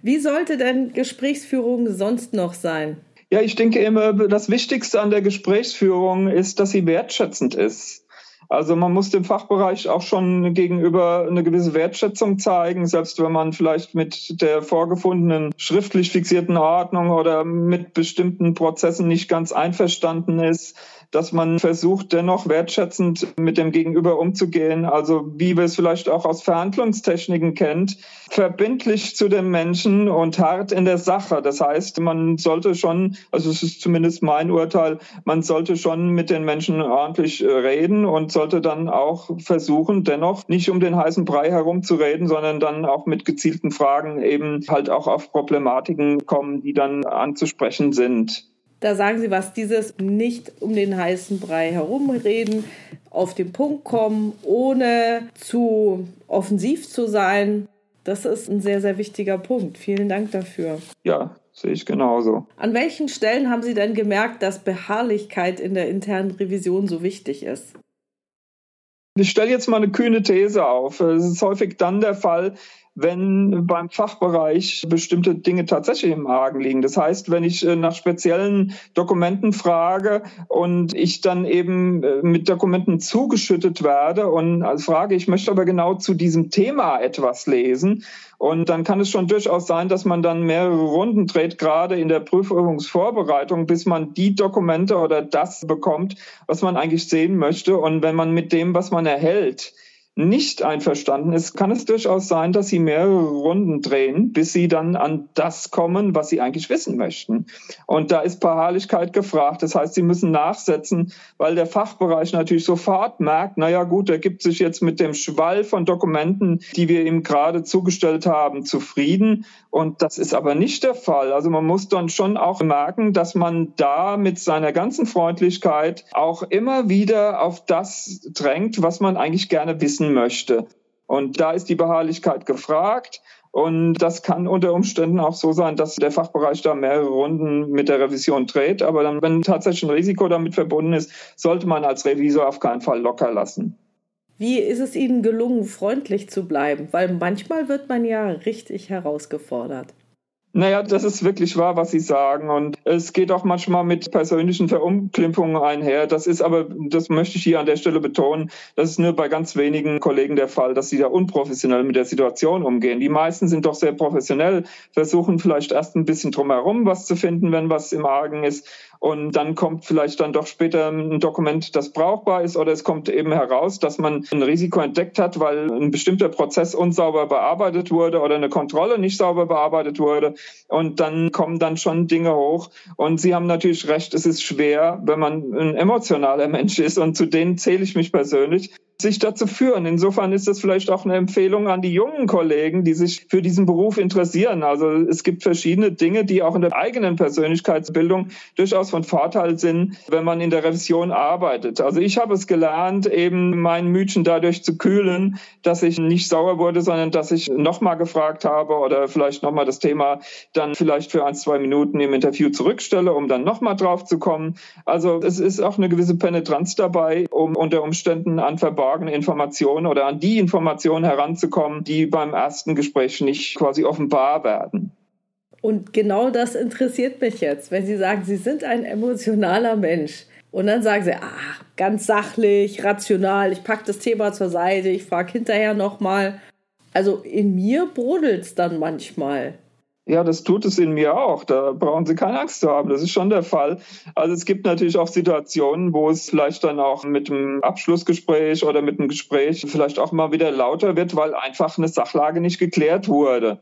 Wie 0.01 0.19
sollte 0.19 0.57
denn 0.57 0.93
Gesprächsführung 0.93 1.91
sonst 1.91 2.33
noch 2.33 2.53
sein? 2.53 2.97
Ja, 3.31 3.41
ich 3.41 3.55
denke 3.55 3.79
immer, 3.79 4.13
das 4.27 4.49
Wichtigste 4.49 5.01
an 5.01 5.09
der 5.09 5.21
Gesprächsführung 5.21 6.27
ist, 6.27 6.59
dass 6.59 6.71
sie 6.71 6.85
wertschätzend 6.85 7.55
ist. 7.55 8.04
Also 8.49 8.75
man 8.75 8.93
muss 8.93 9.09
dem 9.09 9.23
Fachbereich 9.23 9.89
auch 9.89 10.01
schon 10.01 10.53
gegenüber 10.53 11.25
eine 11.27 11.43
gewisse 11.43 11.73
Wertschätzung 11.73 12.37
zeigen, 12.37 12.85
selbst 12.85 13.21
wenn 13.21 13.31
man 13.31 13.53
vielleicht 13.53 13.95
mit 13.95 14.41
der 14.41 14.61
vorgefundenen 14.61 15.51
schriftlich 15.57 16.11
fixierten 16.11 16.57
Ordnung 16.57 17.09
oder 17.09 17.43
mit 17.43 17.93
bestimmten 17.93 18.53
Prozessen 18.53 19.07
nicht 19.07 19.27
ganz 19.27 19.51
einverstanden 19.51 20.39
ist 20.39 20.77
dass 21.15 21.31
man 21.31 21.59
versucht, 21.59 22.11
dennoch 22.11 22.49
wertschätzend 22.49 23.39
mit 23.39 23.57
dem 23.57 23.71
Gegenüber 23.71 24.19
umzugehen. 24.19 24.83
Also 24.83 25.31
wie 25.37 25.55
wir 25.55 25.63
es 25.63 25.75
vielleicht 25.75 26.09
auch 26.09 26.25
aus 26.25 26.43
Verhandlungstechniken 26.43 27.55
kennt, 27.55 27.97
verbindlich 28.29 29.15
zu 29.15 29.29
den 29.29 29.49
Menschen 29.49 30.09
und 30.09 30.37
hart 30.39 30.73
in 30.73 30.83
der 30.83 30.97
Sache. 30.97 31.41
Das 31.41 31.61
heißt, 31.61 32.01
man 32.01 32.37
sollte 32.37 32.75
schon, 32.75 33.15
also 33.31 33.49
es 33.49 33.63
ist 33.63 33.79
zumindest 33.81 34.23
mein 34.23 34.51
Urteil, 34.51 34.99
man 35.23 35.41
sollte 35.41 35.77
schon 35.77 36.09
mit 36.09 36.29
den 36.29 36.43
Menschen 36.43 36.81
ordentlich 36.81 37.41
äh, 37.41 37.47
reden 37.47 38.05
und 38.05 38.31
sollte 38.31 38.59
dann 38.59 38.89
auch 38.89 39.29
versuchen, 39.39 40.03
dennoch 40.03 40.47
nicht 40.49 40.69
um 40.69 40.81
den 40.81 40.97
heißen 40.97 41.23
Brei 41.23 41.49
herumzureden, 41.49 42.27
sondern 42.27 42.59
dann 42.59 42.85
auch 42.85 43.05
mit 43.05 43.23
gezielten 43.23 43.71
Fragen 43.71 44.21
eben 44.21 44.61
halt 44.67 44.89
auch 44.89 45.07
auf 45.07 45.31
Problematiken 45.31 46.25
kommen, 46.25 46.61
die 46.61 46.73
dann 46.73 47.05
anzusprechen 47.05 47.93
sind. 47.93 48.49
Da 48.79 48.95
sagen 48.95 49.19
Sie 49.19 49.31
was, 49.31 49.53
dieses 49.53 49.97
nicht 49.99 50.51
um 50.61 50.73
den 50.73 50.97
heißen 50.97 51.39
Brei 51.39 51.71
herumreden, 51.71 52.65
auf 53.09 53.33
den 53.33 53.51
Punkt 53.53 53.83
kommen, 53.85 54.33
ohne 54.43 55.29
zu 55.35 56.07
offensiv 56.27 56.89
zu 56.89 57.07
sein. 57.07 57.67
Das 58.03 58.25
ist 58.25 58.49
ein 58.49 58.61
sehr, 58.61 58.81
sehr 58.81 58.97
wichtiger 58.97 59.37
Punkt. 59.37 59.77
Vielen 59.77 60.09
Dank 60.09 60.31
dafür. 60.31 60.79
Ja, 61.03 61.35
sehe 61.53 61.71
ich 61.71 61.85
genauso. 61.85 62.45
An 62.57 62.73
welchen 62.73 63.07
Stellen 63.07 63.49
haben 63.49 63.63
Sie 63.63 63.73
denn 63.73 63.93
gemerkt, 63.93 64.43
dass 64.43 64.59
Beharrlichkeit 64.59 65.59
in 65.59 65.73
der 65.73 65.89
internen 65.89 66.31
Revision 66.31 66.87
so 66.87 67.01
wichtig 67.01 67.43
ist? 67.43 67.73
Ich 69.17 69.29
stelle 69.29 69.49
jetzt 69.49 69.69
mal 69.69 69.77
eine 69.77 69.91
kühne 69.91 70.21
These 70.21 70.65
auf. 70.65 70.99
Es 70.99 71.23
ist 71.23 71.41
häufig 71.41 71.77
dann 71.77 72.01
der 72.01 72.15
Fall, 72.15 72.55
wenn 72.95 73.67
beim 73.67 73.89
Fachbereich 73.89 74.85
bestimmte 74.87 75.35
Dinge 75.35 75.65
tatsächlich 75.65 76.13
im 76.13 76.27
Argen 76.27 76.61
liegen. 76.61 76.81
Das 76.81 76.95
heißt, 76.95 77.29
wenn 77.29 77.43
ich 77.43 77.65
äh, 77.67 77.75
nach 77.75 77.93
speziellen 77.93 78.73
Dokumenten 78.93 79.51
frage 79.51 80.23
und 80.47 80.95
ich 80.95 81.19
dann 81.19 81.45
eben 81.45 82.03
äh, 82.03 82.21
mit 82.21 82.47
Dokumenten 82.47 83.01
zugeschüttet 83.01 83.83
werde 83.83 84.27
und 84.27 84.63
als 84.63 84.85
Frage, 84.85 85.15
ich 85.15 85.27
möchte 85.27 85.51
aber 85.51 85.65
genau 85.65 85.95
zu 85.95 86.13
diesem 86.13 86.49
Thema 86.49 86.99
etwas 86.99 87.47
lesen. 87.47 88.05
Und 88.37 88.69
dann 88.69 88.83
kann 88.83 88.99
es 88.99 89.09
schon 89.09 89.27
durchaus 89.27 89.67
sein, 89.67 89.89
dass 89.89 90.05
man 90.05 90.21
dann 90.21 90.43
mehrere 90.43 90.83
Runden 90.83 91.27
dreht, 91.27 91.57
gerade 91.57 91.99
in 91.99 92.09
der 92.09 92.19
Prüfungsvorbereitung, 92.19 93.65
bis 93.65 93.85
man 93.85 94.13
die 94.13 94.35
Dokumente 94.35 94.97
oder 94.97 95.21
das 95.21 95.65
bekommt, 95.67 96.15
was 96.47 96.61
man 96.61 96.77
eigentlich 96.77 97.07
sehen 97.07 97.37
möchte. 97.37 97.77
Und 97.77 98.03
wenn 98.03 98.15
man 98.15 98.31
mit 98.31 98.51
dem, 98.51 98.73
was 98.73 98.91
man 98.91 99.05
erhält, 99.05 99.73
nicht 100.15 100.63
einverstanden 100.63 101.33
ist, 101.33 101.55
kann 101.55 101.71
es 101.71 101.83
durchaus 101.83 102.29
sein, 102.29 102.53
dass 102.53 102.69
sie 102.69 102.79
mehrere 102.79 103.27
Runden 103.27 103.81
drehen, 103.81 104.31
bis 104.31 104.53
sie 104.53 104.69
dann 104.69 104.95
an 104.95 105.27
das 105.33 105.71
kommen, 105.71 106.15
was 106.15 106.29
sie 106.29 106.39
eigentlich 106.39 106.69
wissen 106.69 106.95
möchten. 106.95 107.47
Und 107.85 108.11
da 108.11 108.21
ist 108.21 108.39
Beharrlichkeit 108.39 109.11
gefragt. 109.11 109.61
Das 109.61 109.75
heißt, 109.75 109.93
sie 109.93 110.03
müssen 110.03 110.31
nachsetzen, 110.31 111.11
weil 111.37 111.55
der 111.55 111.65
Fachbereich 111.65 112.31
natürlich 112.31 112.63
sofort 112.63 113.19
merkt, 113.19 113.57
naja 113.57 113.83
gut, 113.83 114.09
er 114.09 114.19
gibt 114.19 114.41
sich 114.41 114.59
jetzt 114.59 114.81
mit 114.81 115.01
dem 115.01 115.13
Schwall 115.13 115.65
von 115.65 115.83
Dokumenten, 115.83 116.61
die 116.77 116.87
wir 116.87 117.05
ihm 117.05 117.21
gerade 117.21 117.63
zugestellt 117.63 118.25
haben, 118.25 118.63
zufrieden. 118.63 119.45
Und 119.69 120.01
das 120.01 120.17
ist 120.17 120.33
aber 120.33 120.55
nicht 120.55 120.83
der 120.83 120.95
Fall. 120.95 121.33
Also 121.33 121.49
man 121.49 121.65
muss 121.65 121.89
dann 121.89 122.07
schon 122.07 122.37
auch 122.37 122.61
merken, 122.61 123.11
dass 123.11 123.35
man 123.35 123.73
da 123.75 124.15
mit 124.15 124.39
seiner 124.39 124.71
ganzen 124.71 125.05
Freundlichkeit 125.05 126.05
auch 126.13 126.43
immer 126.43 126.87
wieder 126.87 127.41
auf 127.41 127.65
das 127.65 128.29
drängt, 128.33 128.81
was 128.81 129.01
man 129.01 129.17
eigentlich 129.17 129.49
gerne 129.49 129.81
wissen 129.81 130.04
wissen 130.05 130.13
möchte. 130.13 130.67
Und 131.07 131.39
da 131.39 131.51
ist 131.51 131.69
die 131.69 131.75
Beharrlichkeit 131.75 132.45
gefragt. 132.45 133.21
Und 133.51 133.93
das 133.93 134.21
kann 134.21 134.47
unter 134.47 134.73
Umständen 134.73 135.19
auch 135.19 135.33
so 135.33 135.53
sein, 135.53 135.77
dass 135.77 135.95
der 135.95 136.11
Fachbereich 136.11 136.61
da 136.61 136.75
mehrere 136.75 137.07
Runden 137.07 137.71
mit 137.71 137.87
der 137.87 137.99
Revision 138.01 138.47
dreht. 138.47 138.81
Aber 138.81 139.03
dann, 139.03 139.21
wenn 139.21 139.43
tatsächlich 139.43 139.83
ein 139.83 139.95
Risiko 139.95 140.27
damit 140.27 140.55
verbunden 140.55 140.93
ist, 140.93 141.11
sollte 141.37 141.65
man 141.65 141.85
als 141.85 142.05
Revisor 142.05 142.47
auf 142.47 142.59
keinen 142.59 142.81
Fall 142.81 142.99
locker 142.99 143.31
lassen. 143.31 143.77
Wie 144.37 144.59
ist 144.59 144.79
es 144.79 144.97
Ihnen 144.97 145.21
gelungen, 145.21 145.63
freundlich 145.63 146.29
zu 146.29 146.45
bleiben? 146.45 146.89
Weil 146.91 147.13
manchmal 147.13 147.69
wird 147.69 147.87
man 147.87 148.03
ja 148.03 148.27
richtig 148.27 148.89
herausgefordert. 148.89 149.93
Naja, 150.57 150.83
das 150.83 151.03
ist 151.03 151.21
wirklich 151.25 151.57
wahr, 151.57 151.75
was 151.75 151.91
Sie 151.91 151.99
sagen. 151.99 152.49
Und 152.49 152.77
es 152.85 153.11
geht 153.11 153.29
auch 153.29 153.43
manchmal 153.43 153.83
mit 153.83 154.09
persönlichen 154.09 154.69
Verunglimpfungen 154.69 155.61
einher. 155.61 156.07
Das 156.07 156.27
ist 156.27 156.41
aber, 156.41 156.67
das 156.69 157.09
möchte 157.09 157.37
ich 157.37 157.43
hier 157.43 157.59
an 157.59 157.65
der 157.65 157.75
Stelle 157.75 157.99
betonen, 157.99 158.49
das 158.77 158.91
ist 158.91 158.99
nur 158.99 159.11
bei 159.11 159.27
ganz 159.27 159.57
wenigen 159.57 159.99
Kollegen 159.99 160.37
der 160.37 160.47
Fall, 160.47 160.73
dass 160.73 160.87
sie 160.87 160.97
da 160.97 161.07
unprofessionell 161.07 161.83
mit 161.83 161.97
der 161.97 162.05
Situation 162.05 162.63
umgehen. 162.63 163.01
Die 163.01 163.09
meisten 163.09 163.49
sind 163.49 163.65
doch 163.65 163.73
sehr 163.73 163.91
professionell, 163.91 164.63
versuchen 164.93 165.39
vielleicht 165.39 165.73
erst 165.73 165.97
ein 165.97 166.05
bisschen 166.05 166.31
drumherum 166.31 166.85
was 166.85 167.05
zu 167.05 167.17
finden, 167.17 167.51
wenn 167.51 167.69
was 167.69 167.91
im 167.91 168.05
Argen 168.05 168.45
ist. 168.45 168.65
Und 168.99 169.33
dann 169.33 169.55
kommt 169.55 169.85
vielleicht 169.85 170.19
dann 170.19 170.33
doch 170.33 170.47
später 170.47 170.89
ein 170.89 171.19
Dokument, 171.19 171.75
das 171.75 171.91
brauchbar 171.91 172.43
ist, 172.43 172.57
oder 172.57 172.71
es 172.71 172.83
kommt 172.83 173.09
eben 173.09 173.31
heraus, 173.31 173.79
dass 173.79 173.97
man 173.97 174.25
ein 174.31 174.43
Risiko 174.43 174.79
entdeckt 174.79 175.19
hat, 175.19 175.39
weil 175.39 175.71
ein 175.71 175.91
bestimmter 175.91 176.29
Prozess 176.29 176.75
unsauber 176.75 177.27
bearbeitet 177.27 177.91
wurde 177.91 178.21
oder 178.21 178.35
eine 178.35 178.49
Kontrolle 178.49 178.97
nicht 178.97 179.17
sauber 179.17 179.45
bearbeitet 179.45 179.99
wurde. 179.99 180.35
Und 180.67 180.99
dann 180.99 181.31
kommen 181.31 181.59
dann 181.59 181.77
schon 181.77 182.07
Dinge 182.07 182.35
hoch. 182.35 182.69
Und 182.95 183.19
Sie 183.19 183.35
haben 183.35 183.47
natürlich 183.47 183.87
recht, 183.87 184.13
es 184.13 184.25
ist 184.25 184.43
schwer, 184.43 185.01
wenn 185.03 185.19
man 185.19 185.53
ein 185.53 185.75
emotionaler 185.75 186.47
Mensch 186.55 186.79
ist. 186.79 186.97
Und 186.97 187.15
zu 187.15 187.25
denen 187.25 187.57
zähle 187.57 187.83
ich 187.83 187.95
mich 187.95 188.11
persönlich 188.11 188.71
sich 189.01 189.19
dazu 189.19 189.45
führen. 189.45 189.85
Insofern 189.85 190.31
ist 190.31 190.47
das 190.47 190.61
vielleicht 190.61 190.89
auch 190.89 191.03
eine 191.03 191.15
Empfehlung 191.15 191.67
an 191.67 191.81
die 191.81 191.91
jungen 191.91 192.27
Kollegen, 192.27 192.85
die 192.85 192.93
sich 192.93 193.25
für 193.29 193.41
diesen 193.41 193.65
Beruf 193.65 193.97
interessieren. 193.97 194.63
Also 194.63 194.89
es 194.89 195.23
gibt 195.23 195.43
verschiedene 195.43 195.91
Dinge, 195.91 196.23
die 196.23 196.41
auch 196.41 196.55
in 196.55 196.61
der 196.61 196.75
eigenen 196.75 197.17
Persönlichkeitsbildung 197.17 198.29
durchaus 198.55 198.89
von 198.89 199.03
Vorteil 199.03 199.59
sind, 199.59 199.97
wenn 200.07 200.23
man 200.23 200.39
in 200.39 200.49
der 200.49 200.63
Revision 200.63 201.11
arbeitet. 201.11 201.81
Also 201.81 201.99
ich 201.99 202.17
habe 202.17 202.33
es 202.33 202.47
gelernt, 202.47 203.05
eben 203.05 203.59
mein 203.59 203.87
Mütchen 203.87 204.23
dadurch 204.23 204.63
zu 204.63 204.77
kühlen, 204.77 205.39
dass 205.61 205.83
ich 205.83 205.99
nicht 205.99 206.29
sauer 206.29 206.57
wurde, 206.57 206.81
sondern 206.81 207.11
dass 207.11 207.31
ich 207.31 207.49
nochmal 207.49 207.97
gefragt 207.97 208.45
habe 208.45 208.75
oder 208.75 209.09
vielleicht 209.09 209.43
nochmal 209.43 209.65
das 209.65 209.79
Thema 209.79 210.19
dann 210.53 210.73
vielleicht 210.73 211.11
für 211.11 211.25
ein, 211.25 211.35
zwei 211.35 211.59
Minuten 211.59 211.99
im 211.99 212.13
Interview 212.13 212.49
zurückstelle, 212.49 213.13
um 213.13 213.27
dann 213.27 213.43
nochmal 213.43 213.75
drauf 213.75 214.05
zu 214.05 214.19
kommen. 214.19 214.55
Also 214.85 215.19
es 215.21 215.39
ist 215.39 215.59
auch 215.59 215.77
eine 215.77 215.89
gewisse 215.89 216.17
Penetranz 216.17 216.75
dabei, 216.75 217.25
um 217.29 217.57
unter 217.57 217.83
Umständen 217.83 218.39
an 218.39 218.57
Verband 218.57 218.84
verborgene 218.85 219.13
Informationen 219.13 219.87
oder 219.87 220.05
an 220.05 220.19
die 220.19 220.37
Informationen 220.37 221.05
heranzukommen, 221.05 221.83
die 221.83 222.05
beim 222.05 222.33
ersten 222.33 222.75
Gespräch 222.75 223.19
nicht 223.21 223.55
quasi 223.55 223.83
offenbar 223.83 224.43
werden. 224.43 224.91
Und 225.61 225.91
genau 225.93 226.29
das 226.29 226.53
interessiert 226.53 227.19
mich 227.19 227.41
jetzt, 227.41 227.71
wenn 227.71 227.85
Sie 227.85 227.97
sagen, 227.97 228.23
Sie 228.25 228.35
sind 228.35 228.63
ein 228.63 228.85
emotionaler 228.85 229.75
Mensch. 229.75 230.25
Und 230.51 230.67
dann 230.67 230.83
sagen 230.83 231.03
sie, 231.03 231.13
ah, 231.13 231.57
ganz 231.75 232.05
sachlich, 232.05 232.81
rational, 232.83 233.51
ich 233.51 233.63
packe 233.63 233.83
das 233.87 233.97
Thema 233.97 234.31
zur 234.31 234.49
Seite, 234.49 234.87
ich 234.87 235.03
frage 235.03 235.33
hinterher 235.33 235.73
nochmal. 235.73 236.39
Also 236.93 237.17
in 237.17 237.55
mir 237.55 237.87
brodelt 237.93 238.43
es 238.43 238.55
dann 238.55 238.79
manchmal. 238.79 239.55
Ja, 240.07 240.23
das 240.23 240.43
tut 240.43 240.65
es 240.65 240.77
in 240.77 240.91
mir 240.91 241.17
auch. 241.17 241.43
Da 241.45 241.71
brauchen 241.71 242.05
Sie 242.05 242.13
keine 242.13 242.39
Angst 242.39 242.59
zu 242.59 242.69
haben. 242.69 242.89
Das 242.89 243.01
ist 243.01 243.09
schon 243.09 243.31
der 243.31 243.41
Fall. 243.41 243.79
Also 244.13 244.33
es 244.33 244.45
gibt 244.45 244.65
natürlich 244.65 244.97
auch 244.97 245.07
Situationen, 245.07 245.93
wo 245.93 246.11
es 246.11 246.29
vielleicht 246.29 246.63
dann 246.63 246.79
auch 246.79 247.03
mit 247.03 247.31
einem 247.31 247.63
Abschlussgespräch 247.63 248.63
oder 248.63 248.83
mit 248.83 248.99
einem 248.99 249.09
Gespräch 249.09 249.65
vielleicht 249.67 249.97
auch 249.97 250.11
mal 250.11 250.31
wieder 250.31 250.51
lauter 250.51 250.95
wird, 250.95 251.15
weil 251.15 251.33
einfach 251.33 251.75
eine 251.79 251.87
Sachlage 251.87 252.39
nicht 252.39 252.59
geklärt 252.59 253.07
wurde. 253.07 253.59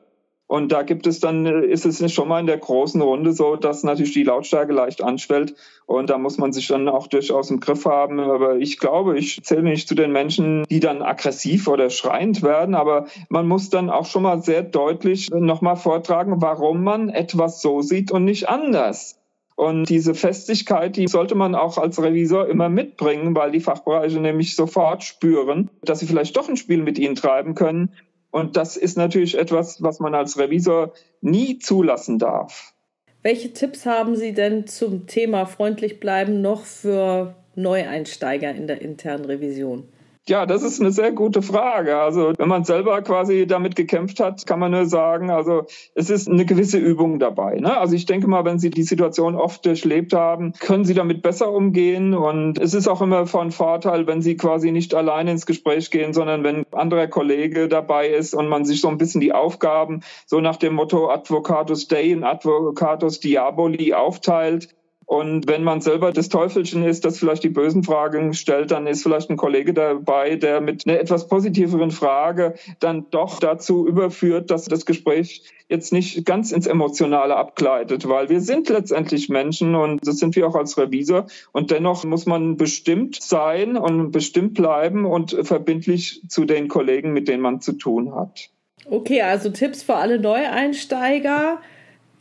Und 0.53 0.71
da 0.71 0.83
gibt 0.83 1.07
es 1.07 1.19
dann, 1.19 1.47
ist 1.47 1.83
es 1.83 2.13
schon 2.13 2.27
mal 2.27 2.39
in 2.39 2.45
der 2.45 2.59
großen 2.59 3.01
Runde 3.01 3.33
so, 3.33 3.55
dass 3.55 3.81
natürlich 3.81 4.13
die 4.13 4.21
Lautstärke 4.21 4.71
leicht 4.71 5.03
anschwellt. 5.03 5.55
Und 5.87 6.11
da 6.11 6.19
muss 6.19 6.37
man 6.37 6.53
sich 6.53 6.67
dann 6.67 6.87
auch 6.87 7.07
durchaus 7.07 7.49
im 7.49 7.59
Griff 7.59 7.85
haben. 7.85 8.19
Aber 8.19 8.57
ich 8.57 8.77
glaube, 8.77 9.17
ich 9.17 9.43
zähle 9.43 9.63
nicht 9.63 9.87
zu 9.87 9.95
den 9.95 10.11
Menschen, 10.11 10.63
die 10.69 10.79
dann 10.79 11.01
aggressiv 11.01 11.67
oder 11.67 11.89
schreiend 11.89 12.43
werden. 12.43 12.75
Aber 12.75 13.07
man 13.29 13.47
muss 13.47 13.71
dann 13.71 13.89
auch 13.89 14.05
schon 14.05 14.21
mal 14.21 14.43
sehr 14.43 14.61
deutlich 14.61 15.31
nochmal 15.31 15.75
vortragen, 15.75 16.39
warum 16.39 16.83
man 16.83 17.09
etwas 17.09 17.59
so 17.59 17.81
sieht 17.81 18.11
und 18.11 18.23
nicht 18.23 18.47
anders. 18.47 19.19
Und 19.55 19.89
diese 19.89 20.13
Festigkeit, 20.13 20.97
die 20.97 21.07
sollte 21.07 21.33
man 21.33 21.55
auch 21.55 21.79
als 21.79 21.99
Revisor 21.99 22.47
immer 22.47 22.69
mitbringen, 22.69 23.35
weil 23.35 23.49
die 23.49 23.59
Fachbereiche 23.59 24.19
nämlich 24.19 24.55
sofort 24.55 25.03
spüren, 25.03 25.71
dass 25.81 26.01
sie 26.01 26.05
vielleicht 26.05 26.37
doch 26.37 26.47
ein 26.47 26.57
Spiel 26.57 26.83
mit 26.83 26.99
ihnen 26.99 27.15
treiben 27.15 27.55
können 27.55 27.89
und 28.33 28.57
das 28.57 28.77
ist 28.77 28.97
natürlich 28.97 29.37
etwas, 29.37 29.83
was 29.83 29.99
man 29.99 30.15
als 30.15 30.39
Revisor 30.39 30.93
nie 31.21 31.59
zulassen 31.59 32.17
darf. 32.17 32.73
Welche 33.21 33.53
Tipps 33.53 33.85
haben 33.85 34.15
Sie 34.15 34.33
denn 34.33 34.65
zum 34.65 35.05
Thema 35.05 35.45
freundlich 35.45 35.99
bleiben 35.99 36.41
noch 36.41 36.65
für 36.65 37.35
Neueinsteiger 37.55 38.49
in 38.49 38.65
der 38.65 38.81
internen 38.81 39.25
Revision? 39.25 39.87
Ja, 40.25 40.45
das 40.45 40.63
ist 40.63 40.79
eine 40.79 40.93
sehr 40.93 41.11
gute 41.11 41.41
Frage. 41.41 41.97
Also 41.97 42.31
wenn 42.37 42.47
man 42.47 42.63
selber 42.63 43.01
quasi 43.01 43.45
damit 43.45 43.75
gekämpft 43.75 44.21
hat, 44.21 44.45
kann 44.45 44.57
man 44.57 44.71
nur 44.71 44.85
sagen, 44.85 45.29
also 45.29 45.65
es 45.95 46.09
ist 46.09 46.29
eine 46.29 46.45
gewisse 46.45 46.77
Übung 46.77 47.19
dabei. 47.19 47.55
Ne? 47.55 47.77
Also 47.77 47.95
ich 47.95 48.05
denke 48.05 48.27
mal, 48.27 48.45
wenn 48.45 48.57
Sie 48.57 48.69
die 48.69 48.83
Situation 48.83 49.35
oft 49.35 49.65
durchlebt 49.65 50.13
haben, 50.13 50.53
können 50.53 50.85
Sie 50.85 50.93
damit 50.93 51.23
besser 51.23 51.51
umgehen. 51.51 52.13
Und 52.13 52.57
es 52.57 52.73
ist 52.73 52.87
auch 52.87 53.01
immer 53.01 53.27
von 53.27 53.51
Vorteil, 53.51 54.07
wenn 54.07 54.21
Sie 54.21 54.37
quasi 54.37 54.71
nicht 54.71 54.95
alleine 54.95 55.31
ins 55.31 55.45
Gespräch 55.45 55.91
gehen, 55.91 56.13
sondern 56.13 56.45
wenn 56.45 56.59
ein 56.59 56.65
anderer 56.71 57.07
Kollege 57.07 57.67
dabei 57.67 58.07
ist 58.07 58.33
und 58.33 58.47
man 58.47 58.63
sich 58.63 58.79
so 58.79 58.87
ein 58.87 58.97
bisschen 58.97 59.19
die 59.19 59.33
Aufgaben 59.33 60.03
so 60.25 60.39
nach 60.39 60.55
dem 60.55 60.75
Motto 60.75 61.09
Advocatus 61.09 61.89
Dei 61.89 62.15
und 62.15 62.23
Advocatus 62.23 63.19
Diaboli 63.19 63.93
aufteilt 63.93 64.69
Und 65.13 65.47
wenn 65.47 65.63
man 65.63 65.79
selber 65.79 66.11
das 66.11 66.27
Teufelchen 66.27 66.83
ist, 66.83 67.05
das 67.05 67.19
vielleicht 67.19 67.43
die 67.43 67.49
bösen 67.49 67.83
Fragen 67.83 68.33
stellt, 68.33 68.71
dann 68.71 68.87
ist 68.87 69.03
vielleicht 69.03 69.29
ein 69.29 69.37
Kollege 69.37 69.71
dabei, 69.71 70.37
der 70.37 70.59
mit 70.59 70.87
einer 70.87 70.99
etwas 70.99 71.27
positiveren 71.27 71.91
Frage 71.91 72.55
dann 72.79 73.05
doch 73.11 73.39
dazu 73.39 73.87
überführt, 73.87 74.49
dass 74.49 74.65
das 74.65 74.87
Gespräch 74.87 75.43
jetzt 75.69 75.93
nicht 75.93 76.25
ganz 76.25 76.51
ins 76.51 76.65
Emotionale 76.65 77.35
abgleitet, 77.35 78.09
weil 78.09 78.29
wir 78.29 78.41
sind 78.41 78.69
letztendlich 78.69 79.29
Menschen 79.29 79.75
und 79.75 79.99
das 80.03 80.17
sind 80.17 80.35
wir 80.35 80.47
auch 80.47 80.55
als 80.55 80.79
Revisor. 80.79 81.27
Und 81.51 81.69
dennoch 81.69 82.03
muss 82.05 82.25
man 82.25 82.57
bestimmt 82.57 83.21
sein 83.21 83.77
und 83.77 84.09
bestimmt 84.09 84.55
bleiben 84.55 85.05
und 85.05 85.37
verbindlich 85.43 86.23
zu 86.27 86.45
den 86.45 86.69
Kollegen, 86.69 87.13
mit 87.13 87.27
denen 87.27 87.43
man 87.43 87.61
zu 87.61 87.73
tun 87.73 88.15
hat. 88.15 88.49
Okay, 88.89 89.21
also 89.21 89.51
Tipps 89.51 89.83
für 89.83 89.93
alle 89.93 90.19
Neueinsteiger 90.19 91.59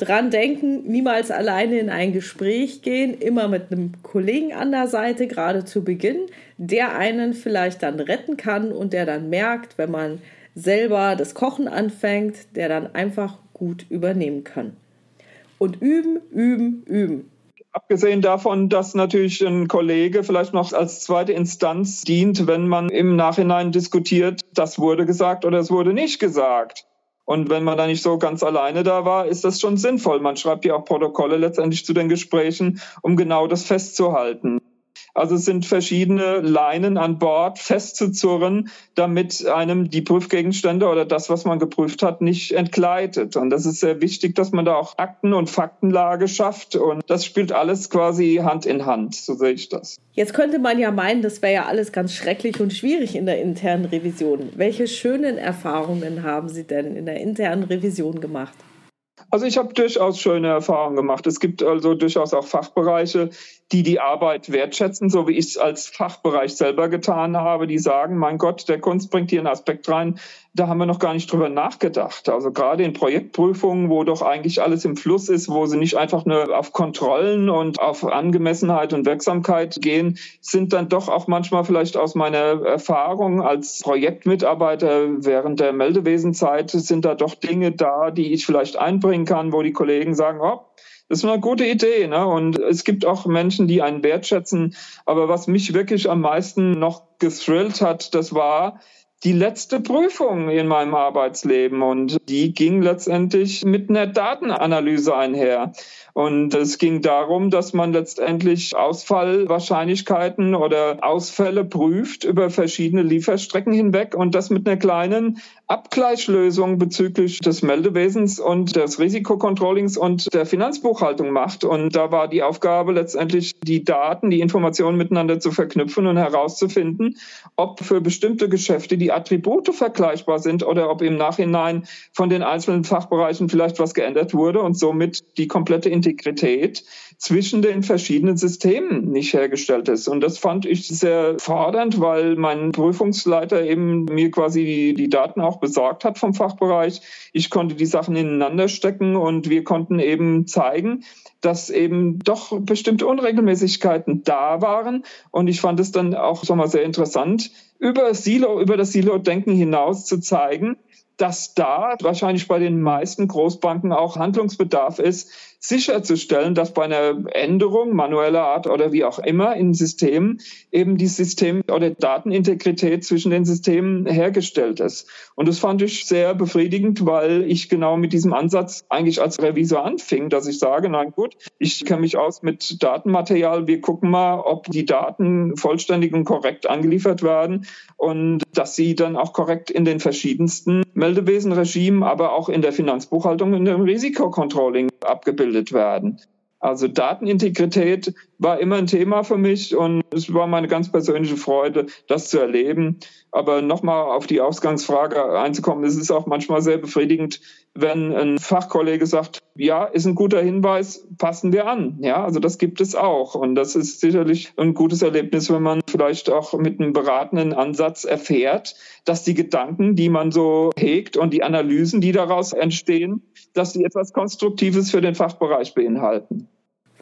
dran 0.03 0.31
denken, 0.31 0.83
niemals 0.85 1.31
alleine 1.31 1.79
in 1.79 1.89
ein 1.89 2.13
Gespräch 2.13 2.83
gehen, 2.83 3.15
immer 3.15 3.47
mit 3.47 3.71
einem 3.71 3.93
Kollegen 4.03 4.53
an 4.53 4.73
der 4.73 4.89
Seite, 4.89 5.29
gerade 5.29 5.65
zu 5.65 5.85
Beginn, 5.85 6.27
der 6.57 6.97
einen 6.97 7.35
vielleicht 7.35 7.83
dann 7.83 8.01
retten 8.01 8.37
kann 8.37 8.73
und 8.73 8.93
der 8.93 9.07
dann 9.07 9.31
merkt, 9.31 9.79
wenn 9.79 9.93
man 9.93 10.21
selber 10.55 11.15
das 11.17 11.35
Kochen 11.35 11.69
anfängt, 11.69 12.57
der 12.57 12.69
dann 12.69 12.95
einfach 12.95 13.39
gut 13.53 13.87
übernehmen 13.89 14.43
kann. 14.43 14.77
Und 15.59 15.81
üben, 15.81 16.21
üben, 16.33 16.83
üben. 16.87 17.31
Abgesehen 17.71 18.21
davon, 18.21 18.69
dass 18.69 18.95
natürlich 18.95 19.41
ein 19.47 19.69
Kollege 19.69 20.25
vielleicht 20.25 20.53
noch 20.53 20.73
als 20.73 21.01
zweite 21.01 21.33
Instanz 21.33 22.03
dient, 22.03 22.47
wenn 22.47 22.67
man 22.67 22.91
im 22.91 23.17
Nachhinein 23.17 23.73
diskutiert, 23.73 24.41
das 24.53 24.79
wurde 24.79 25.07
gesagt 25.07 25.45
oder 25.45 25.59
es 25.61 25.71
wurde 25.71 25.95
nicht 25.95 26.19
gesagt. 26.19 26.87
Und 27.25 27.51
wenn 27.51 27.65
man 27.65 27.79
da 27.79 27.87
nicht 27.87 28.03
so 28.03 28.19
ganz 28.19 28.43
alleine 28.43 28.83
da 28.83 29.05
war, 29.05 29.27
ist 29.27 29.45
das 29.45 29.61
schon 29.61 29.77
sinnvoll. 29.77 30.21
Man 30.21 30.37
schreibt 30.37 30.65
ja 30.65 30.75
auch 30.75 30.85
Protokolle 30.85 31.37
letztendlich 31.37 31.85
zu 31.85 31.93
den 31.93 32.09
Gesprächen, 32.09 32.81
um 33.01 33.17
genau 33.17 33.47
das 33.47 33.65
festzuhalten. 33.65 34.61
Also 35.15 35.35
es 35.35 35.45
sind 35.45 35.67
verschiedene 35.67 36.41
Leinen 36.41 36.97
an 36.97 37.19
Bord 37.19 37.59
festzuzurren, 37.59 38.71
damit 38.95 39.47
einem 39.47 39.91
die 39.91 40.01
Prüfgegenstände 40.01 40.89
oder 40.89 41.05
das, 41.05 41.29
was 41.29 41.45
man 41.45 41.59
geprüft 41.59 42.03
hat, 42.03 42.23
nicht 42.23 42.53
entgleitet. 42.53 43.37
Und 43.37 43.51
das 43.51 43.67
ist 43.67 43.81
sehr 43.81 44.01
wichtig, 44.01 44.35
dass 44.35 44.53
man 44.53 44.65
da 44.65 44.75
auch 44.75 44.97
Akten- 44.97 45.35
und 45.35 45.51
Faktenlage 45.51 46.29
schafft. 46.29 46.77
Und 46.77 47.03
das 47.09 47.27
spielt 47.27 47.53
alles 47.53 47.91
quasi 47.91 48.41
Hand 48.43 48.65
in 48.65 48.87
Hand, 48.87 49.15
so 49.15 49.35
sehe 49.35 49.53
ich 49.53 49.69
das. 49.69 49.97
Jetzt 50.15 50.33
könnte 50.33 50.59
man 50.59 50.79
ja 50.79 50.91
meinen, 50.91 51.21
das 51.21 51.43
wäre 51.43 51.53
ja 51.53 51.67
alles 51.67 51.93
ganz 51.93 52.15
schrecklich 52.15 52.61
und 52.61 52.73
schwierig 52.73 53.15
in 53.15 53.27
der 53.27 53.41
internen 53.41 53.85
Revision. 53.85 54.51
Welche 54.57 54.87
schönen 54.87 55.37
Erfahrungen 55.37 56.23
haben 56.23 56.49
Sie 56.49 56.65
denn 56.65 56.97
in 56.97 57.05
der 57.05 57.21
internen 57.21 57.65
Revision 57.65 58.21
gemacht? 58.21 58.55
Also 59.31 59.47
ich 59.47 59.59
habe 59.59 59.73
durchaus 59.75 60.19
schöne 60.19 60.49
Erfahrungen 60.49 60.97
gemacht. 60.97 61.27
Es 61.27 61.41
gibt 61.41 61.63
also 61.63 61.95
durchaus 61.95 62.35
auch 62.35 62.47
Fachbereiche, 62.47 63.31
die 63.73 63.83
die 63.83 64.01
Arbeit 64.01 64.53
wertschätzen, 64.53 65.09
so 65.09 65.27
wie 65.27 65.33
ich 65.33 65.47
es 65.47 65.59
als 65.59 65.87
Fachbereich 65.87 66.55
selber 66.55 66.89
getan 66.89 67.37
habe, 67.37 67.67
die 67.67 67.79
sagen, 67.79 68.17
mein 68.19 68.39
Gott, 68.39 68.69
der 68.69 68.81
Kunst 68.81 69.11
bringt 69.11 69.31
hier 69.31 69.41
einen 69.41 69.49
Aspekt 69.49 69.89
rein, 69.89 70.19
da 70.55 70.69
haben 70.69 70.79
wir 70.79 70.87
noch 70.87 70.99
gar 70.99 71.15
nicht 71.15 71.33
drüber 71.33 71.49
nachgedacht. 71.49 72.29
Also 72.29 72.53
gerade 72.53 72.85
in 72.85 72.93
Projektprüfungen, 72.93 73.89
wo 73.89 74.05
doch 74.05 74.21
eigentlich 74.21 74.61
alles 74.61 74.85
im 74.85 74.97
Fluss 74.97 75.31
ist, 75.31 75.49
wo 75.49 75.65
sie 75.65 75.79
nicht 75.79 75.97
einfach 75.97 76.27
nur 76.27 76.57
auf 76.57 76.73
Kontrollen 76.73 77.49
und 77.49 77.81
auf 77.81 78.05
Angemessenheit 78.05 78.93
und 78.93 79.07
Wirksamkeit 79.07 79.81
gehen, 79.81 80.19
sind 80.43 80.75
dann 80.75 80.91
doch 80.91 81.09
auch 81.09 81.27
manchmal 81.27 81.65
vielleicht 81.65 81.97
aus 81.97 82.15
meiner 82.15 82.67
Erfahrung 82.67 83.41
als 83.41 83.81
Projektmitarbeiter 83.81 85.25
während 85.25 85.59
der 85.59 85.73
Meldewesenzeit 85.73 86.71
sind 86.71 87.07
da 87.07 87.15
doch 87.15 87.35
Dinge 87.35 87.73
da, 87.73 88.11
die 88.11 88.35
ich 88.35 88.45
vielleicht 88.45 88.77
einbringen 88.77 89.25
kann, 89.25 89.53
wo 89.53 89.63
die 89.63 89.73
Kollegen 89.73 90.15
sagen, 90.15 90.41
oh, 90.43 90.61
das 91.09 91.19
ist 91.19 91.25
eine 91.25 91.41
gute 91.41 91.67
Idee. 91.67 92.07
Ne? 92.07 92.27
Und 92.27 92.59
es 92.59 92.85
gibt 92.85 93.05
auch 93.05 93.27
Menschen, 93.27 93.69
die 93.69 93.83
einen 93.83 94.03
wertschätzen. 94.03 94.77
Aber 95.05 95.29
was 95.29 95.47
mich 95.47 95.75
wirklich 95.75 96.11
am 96.11 96.21
meisten 96.21 96.79
noch 96.79 97.03
gethrillt 97.19 97.81
hat, 97.81 98.15
das 98.15 98.35
war, 98.35 98.81
die 99.25 99.33
letzte 99.33 99.81
Prüfung 99.81 100.49
in 100.49 100.67
meinem 100.67 100.95
Arbeitsleben 100.95 101.83
und 101.83 102.17
die 102.29 102.53
ging 102.53 102.83
letztendlich 102.83 103.65
mit 103.65 103.89
einer 103.89 104.07
Datenanalyse 104.07 105.15
einher. 105.15 105.73
Und 106.13 106.55
es 106.55 106.79
ging 106.79 107.01
darum, 107.01 107.51
dass 107.51 107.73
man 107.73 107.93
letztendlich 107.93 108.77
Ausfallwahrscheinlichkeiten 108.77 110.55
oder 110.55 110.99
Ausfälle 111.03 111.65
prüft 111.65 112.25
über 112.25 112.51
verschiedene 112.51 113.03
Lieferstrecken 113.03 113.73
hinweg 113.73 114.15
und 114.15 114.35
das 114.35 114.51
mit 114.51 114.67
einer 114.67 114.77
kleinen 114.77 115.39
Abgleichslösung 115.69 116.79
bezüglich 116.79 117.39
des 117.39 117.63
Meldewesens 117.63 118.39
und 118.39 118.77
des 118.77 118.99
Risikokontrollings 118.99 119.97
und 119.97 120.33
der 120.35 120.45
Finanzbuchhaltung 120.45 121.31
macht. 121.31 121.65
Und 121.65 121.97
da 121.97 122.13
war 122.13 122.29
die 122.29 122.43
Aufgabe 122.43 122.93
letztendlich, 122.93 123.53
die 123.63 123.83
Daten, 123.83 124.29
die 124.31 124.41
Informationen 124.41 124.99
miteinander 124.99 125.41
zu 125.41 125.51
verknüpfen 125.51 126.07
und 126.07 126.19
herauszufinden, 126.19 127.17
ob 127.57 127.81
für 127.81 128.01
bestimmte 128.01 128.49
Geschäfte 128.49 128.99
die 128.99 129.13
Attribute 129.13 129.75
vergleichbar 129.75 130.41
sind 130.41 130.63
oder 130.63 130.91
ob 130.91 131.01
im 131.01 131.17
Nachhinein 131.17 131.87
von 132.13 132.29
den 132.29 132.43
einzelnen 132.43 132.85
Fachbereichen 132.85 133.49
vielleicht 133.49 133.79
was 133.79 133.95
geändert 133.95 134.35
wurde 134.35 134.61
und 134.61 134.79
somit 134.79 135.39
die 135.39 135.47
komplette 135.47 135.89
Integrität 135.89 136.85
zwischen 137.17 137.63
den 137.63 137.83
verschiedenen 137.83 138.37
Systemen 138.37 139.11
nicht 139.11 139.33
hergestellt 139.33 139.89
ist. 139.89 140.09
Und 140.09 140.21
das 140.21 140.39
fand 140.39 140.67
ich 140.67 140.89
sehr 140.89 141.39
fordernd, 141.39 142.01
weil 142.01 142.37
mein 142.37 142.73
Prüfungsleiter 142.73 143.63
eben 143.63 144.07
mir 144.07 144.31
quasi 144.31 144.65
die, 144.65 144.95
die 144.95 145.09
Daten 145.09 145.41
auch 145.41 145.52
besorgt 145.57 146.05
hat 146.05 146.19
vom 146.19 146.35
Fachbereich. 146.35 147.01
Ich 147.33 147.51
konnte 147.51 147.75
die 147.75 147.87
Sachen 147.87 148.17
ineinander 148.17 148.69
stecken 148.69 149.17
und 149.17 149.49
wir 149.49 149.65
konnten 149.65 149.99
eben 149.99 150.47
zeigen, 150.47 151.05
dass 151.41 151.71
eben 151.71 152.19
doch 152.21 152.59
bestimmte 152.61 153.07
Unregelmäßigkeiten 153.07 154.23
da 154.23 154.61
waren. 154.63 155.05
Und 155.31 155.49
ich 155.49 155.61
fand 155.61 155.81
es 155.81 155.93
dann 155.93 156.15
auch 156.15 156.45
so 156.45 156.55
mal 156.55 156.69
sehr 156.69 156.85
interessant, 156.85 157.51
über 157.79 158.15
Silo, 158.15 158.61
über 158.61 158.77
das 158.77 158.93
Silo-Denken 158.93 159.55
hinaus 159.55 160.07
zu 160.07 160.19
zeigen, 160.19 160.77
dass 161.17 161.55
da 161.55 161.97
wahrscheinlich 162.01 162.49
bei 162.49 162.59
den 162.59 162.81
meisten 162.81 163.29
Großbanken 163.29 163.93
auch 163.93 164.17
Handlungsbedarf 164.17 164.99
ist, 164.99 165.52
sicherzustellen, 165.65 166.57
dass 166.57 166.75
bei 166.75 166.83
einer 166.83 167.25
Änderung 167.33 167.95
manueller 167.95 168.43
Art 168.43 168.67
oder 168.67 168.91
wie 168.91 169.05
auch 169.05 169.21
immer 169.21 169.55
in 169.55 169.75
Systemen 169.75 170.41
eben 170.73 170.97
die 170.97 171.07
System- 171.07 171.63
oder 171.73 171.91
Datenintegrität 171.91 173.05
zwischen 173.05 173.31
den 173.31 173.45
Systemen 173.45 174.05
hergestellt 174.07 174.81
ist. 174.81 175.09
Und 175.37 175.47
das 175.47 175.61
fand 175.61 175.81
ich 175.81 176.05
sehr 176.05 176.35
befriedigend, 176.35 177.07
weil 177.07 177.45
ich 177.49 177.69
genau 177.69 177.97
mit 177.97 178.13
diesem 178.13 178.33
Ansatz 178.33 178.85
eigentlich 178.89 179.23
als 179.23 179.41
Revisor 179.41 179.85
anfing, 179.85 180.31
dass 180.31 180.49
ich 180.49 180.59
sage, 180.59 180.89
nein 180.89 181.13
gut, 181.13 181.37
ich 181.59 181.85
kenne 181.85 182.01
mich 182.01 182.17
aus 182.17 182.43
mit 182.43 182.83
Datenmaterial, 182.83 183.69
wir 183.69 183.81
gucken 183.81 184.11
mal, 184.11 184.41
ob 184.41 184.67
die 184.69 184.85
Daten 184.85 185.57
vollständig 185.57 186.13
und 186.13 186.25
korrekt 186.25 186.69
angeliefert 186.69 187.23
werden 187.23 187.67
und 187.97 188.43
dass 188.53 188.75
sie 188.75 188.97
dann 188.97 189.15
auch 189.15 189.33
korrekt 189.33 189.71
in 189.71 189.85
den 189.85 190.01
verschiedensten 190.01 190.83
Meldewesenregimen, 190.95 192.03
aber 192.03 192.33
auch 192.33 192.49
in 192.49 192.63
der 192.63 192.73
Finanzbuchhaltung 192.73 193.55
und 193.55 193.67
im 193.69 193.83
Risikocontrolling 193.83 194.91
abgebildet 195.01 195.52
werden. 195.73 196.21
Also 196.61 196.89
Datenintegrität 196.89 198.15
war 198.43 198.59
immer 198.59 198.77
ein 198.77 198.87
Thema 198.87 199.23
für 199.23 199.39
mich 199.39 199.77
und 199.77 200.03
es 200.13 200.33
war 200.35 200.47
meine 200.47 200.69
ganz 200.69 200.91
persönliche 200.91 201.37
Freude, 201.37 201.87
das 202.09 202.29
zu 202.29 202.39
erleben. 202.39 202.99
Aber 203.31 203.63
nochmal 203.63 204.03
auf 204.03 204.27
die 204.27 204.41
Ausgangsfrage 204.41 205.39
einzukommen, 205.39 205.85
es 205.85 205.97
ist 205.97 206.11
auch 206.11 206.27
manchmal 206.27 206.61
sehr 206.61 206.79
befriedigend, 206.79 207.41
wenn 207.75 208.13
ein 208.13 208.39
Fachkollege 208.39 209.07
sagt, 209.07 209.39
ja, 209.55 209.85
ist 209.85 210.07
ein 210.07 210.15
guter 210.15 210.43
Hinweis, 210.43 211.07
passen 211.19 211.53
wir 211.53 211.67
an. 211.67 211.99
Ja, 212.01 212.25
also 212.25 212.41
das 212.41 212.59
gibt 212.59 212.81
es 212.81 212.95
auch. 212.95 213.35
Und 213.35 213.55
das 213.55 213.77
ist 213.77 214.01
sicherlich 214.01 214.53
ein 214.57 214.75
gutes 214.75 215.03
Erlebnis, 215.03 215.51
wenn 215.51 215.63
man 215.63 215.81
vielleicht 215.89 216.29
auch 216.29 216.53
mit 216.55 216.81
einem 216.81 216.93
beratenden 216.93 217.53
Ansatz 217.53 218.05
erfährt, 218.05 218.75
dass 219.05 219.25
die 219.25 219.35
Gedanken, 219.35 219.95
die 219.95 220.09
man 220.09 220.33
so 220.33 220.71
hegt 220.77 221.17
und 221.17 221.33
die 221.33 221.43
Analysen, 221.43 222.01
die 222.01 222.13
daraus 222.13 222.53
entstehen, 222.53 223.23
dass 223.55 223.73
sie 223.73 223.85
etwas 223.85 224.13
Konstruktives 224.13 224.91
für 224.91 225.01
den 225.01 225.15
Fachbereich 225.15 225.75
beinhalten. 225.75 226.49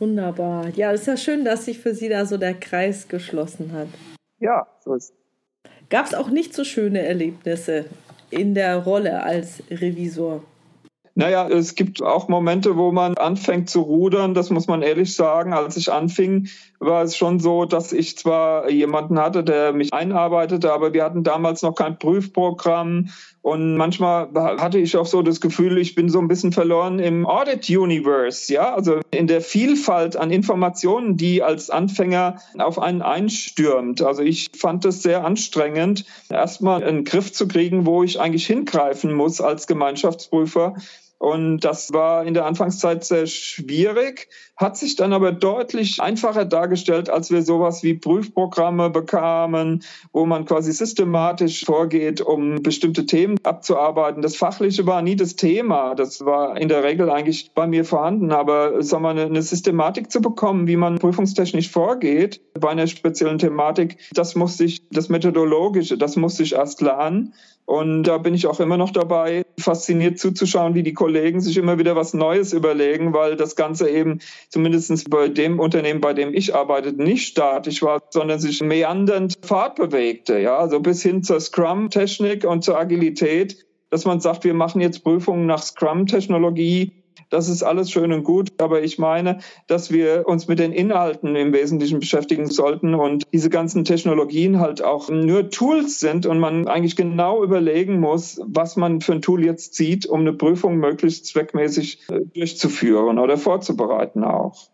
Wunderbar. 0.00 0.70
Ja, 0.74 0.92
es 0.92 1.02
ist 1.02 1.06
ja 1.06 1.16
schön, 1.16 1.44
dass 1.44 1.66
sich 1.66 1.78
für 1.78 1.94
Sie 1.94 2.08
da 2.08 2.26
so 2.26 2.38
der 2.38 2.54
Kreis 2.54 3.06
geschlossen 3.06 3.72
hat. 3.72 3.88
Ja, 4.40 4.66
so 4.82 4.94
ist 4.94 5.12
Gab 5.90 6.06
es 6.06 6.14
auch 6.14 6.30
nicht 6.30 6.54
so 6.54 6.64
schöne 6.64 7.02
Erlebnisse 7.02 7.84
in 8.30 8.54
der 8.54 8.76
Rolle 8.76 9.22
als 9.22 9.62
Revisor? 9.70 10.42
Naja, 11.14 11.48
es 11.48 11.74
gibt 11.74 12.02
auch 12.02 12.28
Momente, 12.28 12.76
wo 12.76 12.92
man 12.92 13.14
anfängt 13.16 13.68
zu 13.68 13.80
rudern, 13.80 14.34
das 14.34 14.50
muss 14.50 14.68
man 14.68 14.82
ehrlich 14.82 15.14
sagen. 15.14 15.52
Als 15.52 15.76
ich 15.76 15.92
anfing, 15.92 16.48
war 16.78 17.02
es 17.02 17.16
schon 17.16 17.40
so, 17.40 17.64
dass 17.64 17.92
ich 17.92 18.16
zwar 18.16 18.70
jemanden 18.70 19.18
hatte, 19.18 19.44
der 19.44 19.72
mich 19.72 19.92
einarbeitete, 19.92 20.72
aber 20.72 20.94
wir 20.94 21.04
hatten 21.04 21.24
damals 21.24 21.62
noch 21.62 21.74
kein 21.74 21.98
Prüfprogramm. 21.98 23.10
Und 23.42 23.76
manchmal 23.76 24.28
hatte 24.34 24.78
ich 24.78 24.96
auch 24.96 25.06
so 25.06 25.22
das 25.22 25.40
Gefühl, 25.40 25.78
ich 25.78 25.94
bin 25.94 26.10
so 26.10 26.18
ein 26.18 26.28
bisschen 26.28 26.52
verloren 26.52 26.98
im 26.98 27.26
Audit-Universe, 27.26 28.52
ja, 28.52 28.74
also 28.74 29.00
in 29.10 29.26
der 29.26 29.40
Vielfalt 29.40 30.16
an 30.16 30.30
Informationen, 30.30 31.16
die 31.16 31.42
als 31.42 31.70
Anfänger 31.70 32.36
auf 32.58 32.78
einen 32.78 33.02
einstürmt. 33.02 34.02
Also 34.02 34.22
ich 34.22 34.50
fand 34.56 34.84
es 34.84 35.02
sehr 35.02 35.24
anstrengend, 35.24 36.04
erstmal 36.28 36.84
einen 36.84 37.04
Griff 37.04 37.32
zu 37.32 37.48
kriegen, 37.48 37.86
wo 37.86 38.02
ich 38.02 38.20
eigentlich 38.20 38.46
hingreifen 38.46 39.14
muss 39.14 39.40
als 39.40 39.66
Gemeinschaftsprüfer 39.66 40.74
Und 41.20 41.60
das 41.60 41.92
war 41.92 42.24
in 42.24 42.32
der 42.32 42.46
Anfangszeit 42.46 43.04
sehr 43.04 43.26
schwierig, 43.26 44.28
hat 44.56 44.78
sich 44.78 44.96
dann 44.96 45.12
aber 45.12 45.32
deutlich 45.32 46.00
einfacher 46.00 46.46
dargestellt, 46.46 47.10
als 47.10 47.30
wir 47.30 47.42
sowas 47.42 47.82
wie 47.82 47.92
Prüfprogramme 47.92 48.88
bekamen, 48.88 49.84
wo 50.14 50.24
man 50.24 50.46
quasi 50.46 50.72
systematisch 50.72 51.66
vorgeht, 51.66 52.22
um 52.22 52.62
bestimmte 52.62 53.04
Themen 53.04 53.36
abzuarbeiten. 53.42 54.22
Das 54.22 54.34
Fachliche 54.34 54.86
war 54.86 55.02
nie 55.02 55.14
das 55.14 55.36
Thema. 55.36 55.94
Das 55.94 56.24
war 56.24 56.58
in 56.58 56.68
der 56.68 56.84
Regel 56.84 57.10
eigentlich 57.10 57.52
bei 57.54 57.66
mir 57.66 57.84
vorhanden. 57.84 58.32
Aber 58.32 58.82
sagen 58.82 59.02
wir, 59.02 59.10
eine 59.10 59.42
Systematik 59.42 60.10
zu 60.10 60.22
bekommen, 60.22 60.68
wie 60.68 60.76
man 60.76 60.98
prüfungstechnisch 60.98 61.70
vorgeht 61.70 62.40
bei 62.58 62.70
einer 62.70 62.86
speziellen 62.86 63.36
Thematik, 63.36 63.98
das 64.12 64.36
muss 64.36 64.56
sich, 64.56 64.88
das 64.88 65.10
Methodologische, 65.10 65.98
das 65.98 66.16
muss 66.16 66.38
sich 66.38 66.54
erst 66.54 66.80
lernen. 66.80 67.34
Und 67.70 68.02
da 68.02 68.18
bin 68.18 68.34
ich 68.34 68.48
auch 68.48 68.58
immer 68.58 68.76
noch 68.76 68.90
dabei, 68.90 69.44
fasziniert 69.56 70.18
zuzuschauen, 70.18 70.74
wie 70.74 70.82
die 70.82 70.92
Kollegen 70.92 71.40
sich 71.40 71.56
immer 71.56 71.78
wieder 71.78 71.94
was 71.94 72.14
Neues 72.14 72.52
überlegen, 72.52 73.14
weil 73.14 73.36
das 73.36 73.54
Ganze 73.54 73.88
eben 73.88 74.18
zumindest 74.48 75.08
bei 75.08 75.28
dem 75.28 75.60
Unternehmen, 75.60 76.00
bei 76.00 76.12
dem 76.12 76.34
ich 76.34 76.52
arbeite, 76.52 76.92
nicht 76.92 77.28
statisch 77.28 77.80
war, 77.80 78.02
sondern 78.10 78.40
sich 78.40 78.60
meandernd 78.60 79.38
fortbewegte. 79.44 80.40
Ja, 80.40 80.58
also 80.58 80.80
bis 80.80 81.04
hin 81.04 81.22
zur 81.22 81.38
Scrum-Technik 81.38 82.44
und 82.44 82.64
zur 82.64 82.76
Agilität, 82.76 83.64
dass 83.90 84.04
man 84.04 84.18
sagt, 84.18 84.42
wir 84.42 84.54
machen 84.54 84.80
jetzt 84.80 85.04
Prüfungen 85.04 85.46
nach 85.46 85.62
Scrum-Technologie 85.62 86.90
das 87.30 87.48
ist 87.48 87.62
alles 87.62 87.90
schön 87.90 88.12
und 88.12 88.24
gut, 88.24 88.50
aber 88.58 88.82
ich 88.82 88.98
meine, 88.98 89.38
dass 89.66 89.90
wir 89.90 90.24
uns 90.26 90.48
mit 90.48 90.58
den 90.58 90.72
Inhalten 90.72 91.36
im 91.36 91.52
Wesentlichen 91.52 92.00
beschäftigen 92.00 92.46
sollten 92.46 92.94
und 92.94 93.24
diese 93.32 93.50
ganzen 93.50 93.84
Technologien 93.84 94.60
halt 94.60 94.82
auch 94.82 95.08
nur 95.08 95.50
Tools 95.50 96.00
sind 96.00 96.26
und 96.26 96.38
man 96.38 96.68
eigentlich 96.68 96.96
genau 96.96 97.42
überlegen 97.42 98.00
muss, 98.00 98.40
was 98.44 98.76
man 98.76 99.00
für 99.00 99.12
ein 99.12 99.22
Tool 99.22 99.44
jetzt 99.44 99.74
zieht, 99.74 100.06
um 100.06 100.20
eine 100.20 100.32
Prüfung 100.32 100.76
möglichst 100.76 101.26
zweckmäßig 101.26 102.00
äh, 102.10 102.20
durchzuführen 102.34 103.18
oder 103.18 103.36
vorzubereiten 103.36 104.24
auch. 104.24 104.68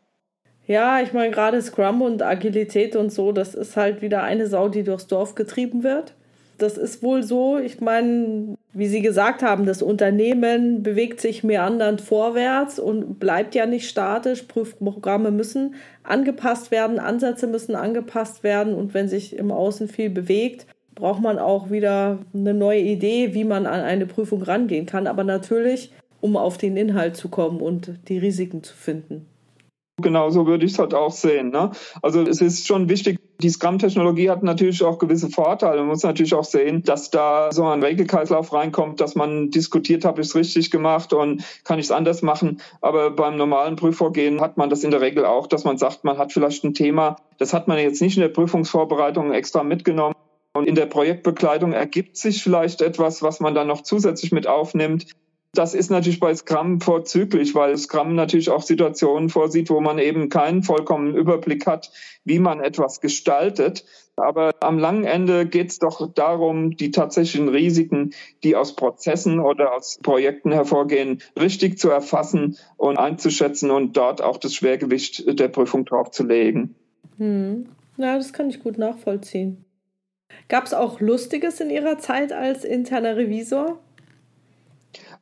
Ja, 0.66 1.00
ich 1.00 1.12
meine, 1.12 1.30
gerade 1.30 1.62
Scrum 1.62 2.02
und 2.02 2.22
Agilität 2.22 2.96
und 2.96 3.12
so, 3.12 3.30
das 3.30 3.54
ist 3.54 3.76
halt 3.76 4.02
wieder 4.02 4.22
eine 4.22 4.48
Sau, 4.48 4.68
die 4.68 4.82
durchs 4.82 5.06
Dorf 5.06 5.36
getrieben 5.36 5.84
wird. 5.84 6.16
Das 6.58 6.78
ist 6.78 7.02
wohl 7.02 7.22
so. 7.22 7.58
Ich 7.58 7.80
meine, 7.80 8.56
wie 8.72 8.86
Sie 8.86 9.02
gesagt 9.02 9.42
haben, 9.42 9.66
das 9.66 9.82
Unternehmen 9.82 10.82
bewegt 10.82 11.20
sich 11.20 11.44
meandernd 11.44 12.00
vorwärts 12.00 12.78
und 12.78 13.18
bleibt 13.18 13.54
ja 13.54 13.66
nicht 13.66 13.88
statisch. 13.88 14.42
Prüfprogramme 14.42 15.30
müssen 15.30 15.74
angepasst 16.02 16.70
werden, 16.70 16.98
Ansätze 16.98 17.46
müssen 17.46 17.74
angepasst 17.74 18.42
werden 18.42 18.74
und 18.74 18.94
wenn 18.94 19.08
sich 19.08 19.36
im 19.36 19.52
Außen 19.52 19.88
viel 19.88 20.08
bewegt, 20.08 20.66
braucht 20.94 21.20
man 21.20 21.38
auch 21.38 21.70
wieder 21.70 22.18
eine 22.34 22.54
neue 22.54 22.80
Idee, 22.80 23.34
wie 23.34 23.44
man 23.44 23.66
an 23.66 23.80
eine 23.80 24.06
Prüfung 24.06 24.42
rangehen 24.42 24.86
kann. 24.86 25.06
Aber 25.06 25.24
natürlich, 25.24 25.92
um 26.22 26.36
auf 26.36 26.56
den 26.56 26.76
Inhalt 26.76 27.16
zu 27.16 27.28
kommen 27.28 27.60
und 27.60 27.92
die 28.08 28.18
Risiken 28.18 28.62
zu 28.62 28.74
finden. 28.74 29.26
Genau 30.02 30.28
so 30.28 30.46
würde 30.46 30.66
ich 30.66 30.72
es 30.72 30.78
halt 30.78 30.92
auch 30.92 31.12
sehen. 31.12 31.48
Ne? 31.48 31.70
Also 32.02 32.20
es 32.20 32.42
ist 32.42 32.66
schon 32.66 32.90
wichtig, 32.90 33.18
die 33.40 33.48
Scrum-Technologie 33.48 34.28
hat 34.28 34.42
natürlich 34.42 34.84
auch 34.84 34.98
gewisse 34.98 35.30
Vorteile. 35.30 35.78
Man 35.78 35.88
muss 35.88 36.02
natürlich 36.02 36.34
auch 36.34 36.44
sehen, 36.44 36.82
dass 36.82 37.10
da 37.10 37.50
so 37.50 37.64
ein 37.66 37.82
Regelkreislauf 37.82 38.52
reinkommt, 38.52 39.00
dass 39.00 39.14
man 39.14 39.50
diskutiert, 39.50 40.04
habe 40.04 40.20
ich 40.20 40.28
es 40.28 40.34
richtig 40.34 40.70
gemacht 40.70 41.14
und 41.14 41.42
kann 41.64 41.78
ich 41.78 41.86
es 41.86 41.90
anders 41.90 42.20
machen. 42.20 42.60
Aber 42.82 43.10
beim 43.10 43.38
normalen 43.38 43.76
Prüfvorgehen 43.76 44.42
hat 44.42 44.58
man 44.58 44.68
das 44.68 44.84
in 44.84 44.90
der 44.90 45.00
Regel 45.00 45.24
auch, 45.24 45.46
dass 45.46 45.64
man 45.64 45.78
sagt, 45.78 46.04
man 46.04 46.18
hat 46.18 46.30
vielleicht 46.30 46.62
ein 46.64 46.74
Thema, 46.74 47.16
das 47.38 47.54
hat 47.54 47.66
man 47.66 47.78
jetzt 47.78 48.02
nicht 48.02 48.18
in 48.18 48.22
der 48.22 48.28
Prüfungsvorbereitung 48.28 49.32
extra 49.32 49.62
mitgenommen. 49.62 50.14
Und 50.52 50.66
in 50.66 50.74
der 50.74 50.86
Projektbekleidung 50.86 51.72
ergibt 51.72 52.16
sich 52.18 52.42
vielleicht 52.42 52.82
etwas, 52.82 53.22
was 53.22 53.40
man 53.40 53.54
dann 53.54 53.66
noch 53.66 53.82
zusätzlich 53.82 54.32
mit 54.32 54.46
aufnimmt. 54.46 55.06
Das 55.56 55.72
ist 55.72 55.90
natürlich 55.90 56.20
bei 56.20 56.34
Scrum 56.34 56.82
vorzüglich, 56.82 57.54
weil 57.54 57.78
Scrum 57.78 58.14
natürlich 58.14 58.50
auch 58.50 58.62
Situationen 58.62 59.30
vorsieht, 59.30 59.70
wo 59.70 59.80
man 59.80 59.98
eben 59.98 60.28
keinen 60.28 60.62
vollkommenen 60.62 61.16
Überblick 61.16 61.66
hat, 61.66 61.90
wie 62.24 62.38
man 62.38 62.60
etwas 62.60 63.00
gestaltet. 63.00 63.84
Aber 64.16 64.52
am 64.60 64.78
langen 64.78 65.04
Ende 65.04 65.46
geht 65.46 65.70
es 65.70 65.78
doch 65.78 66.12
darum, 66.12 66.76
die 66.76 66.90
tatsächlichen 66.90 67.48
Risiken, 67.48 68.12
die 68.42 68.54
aus 68.54 68.76
Prozessen 68.76 69.40
oder 69.40 69.74
aus 69.74 69.98
Projekten 70.02 70.52
hervorgehen, 70.52 71.22
richtig 71.38 71.78
zu 71.78 71.88
erfassen 71.88 72.58
und 72.76 72.98
einzuschätzen 72.98 73.70
und 73.70 73.96
dort 73.96 74.22
auch 74.22 74.36
das 74.36 74.54
Schwergewicht 74.54 75.38
der 75.38 75.48
Prüfung 75.48 75.86
drauf 75.86 76.10
zu 76.10 76.24
legen. 76.26 76.74
Hm. 77.16 77.66
Ja, 77.96 78.16
das 78.16 78.34
kann 78.34 78.50
ich 78.50 78.62
gut 78.62 78.76
nachvollziehen. 78.76 79.64
Gab 80.48 80.64
es 80.64 80.74
auch 80.74 81.00
Lustiges 81.00 81.60
in 81.60 81.70
Ihrer 81.70 81.98
Zeit 81.98 82.32
als 82.32 82.64
interner 82.64 83.16
Revisor? 83.16 83.78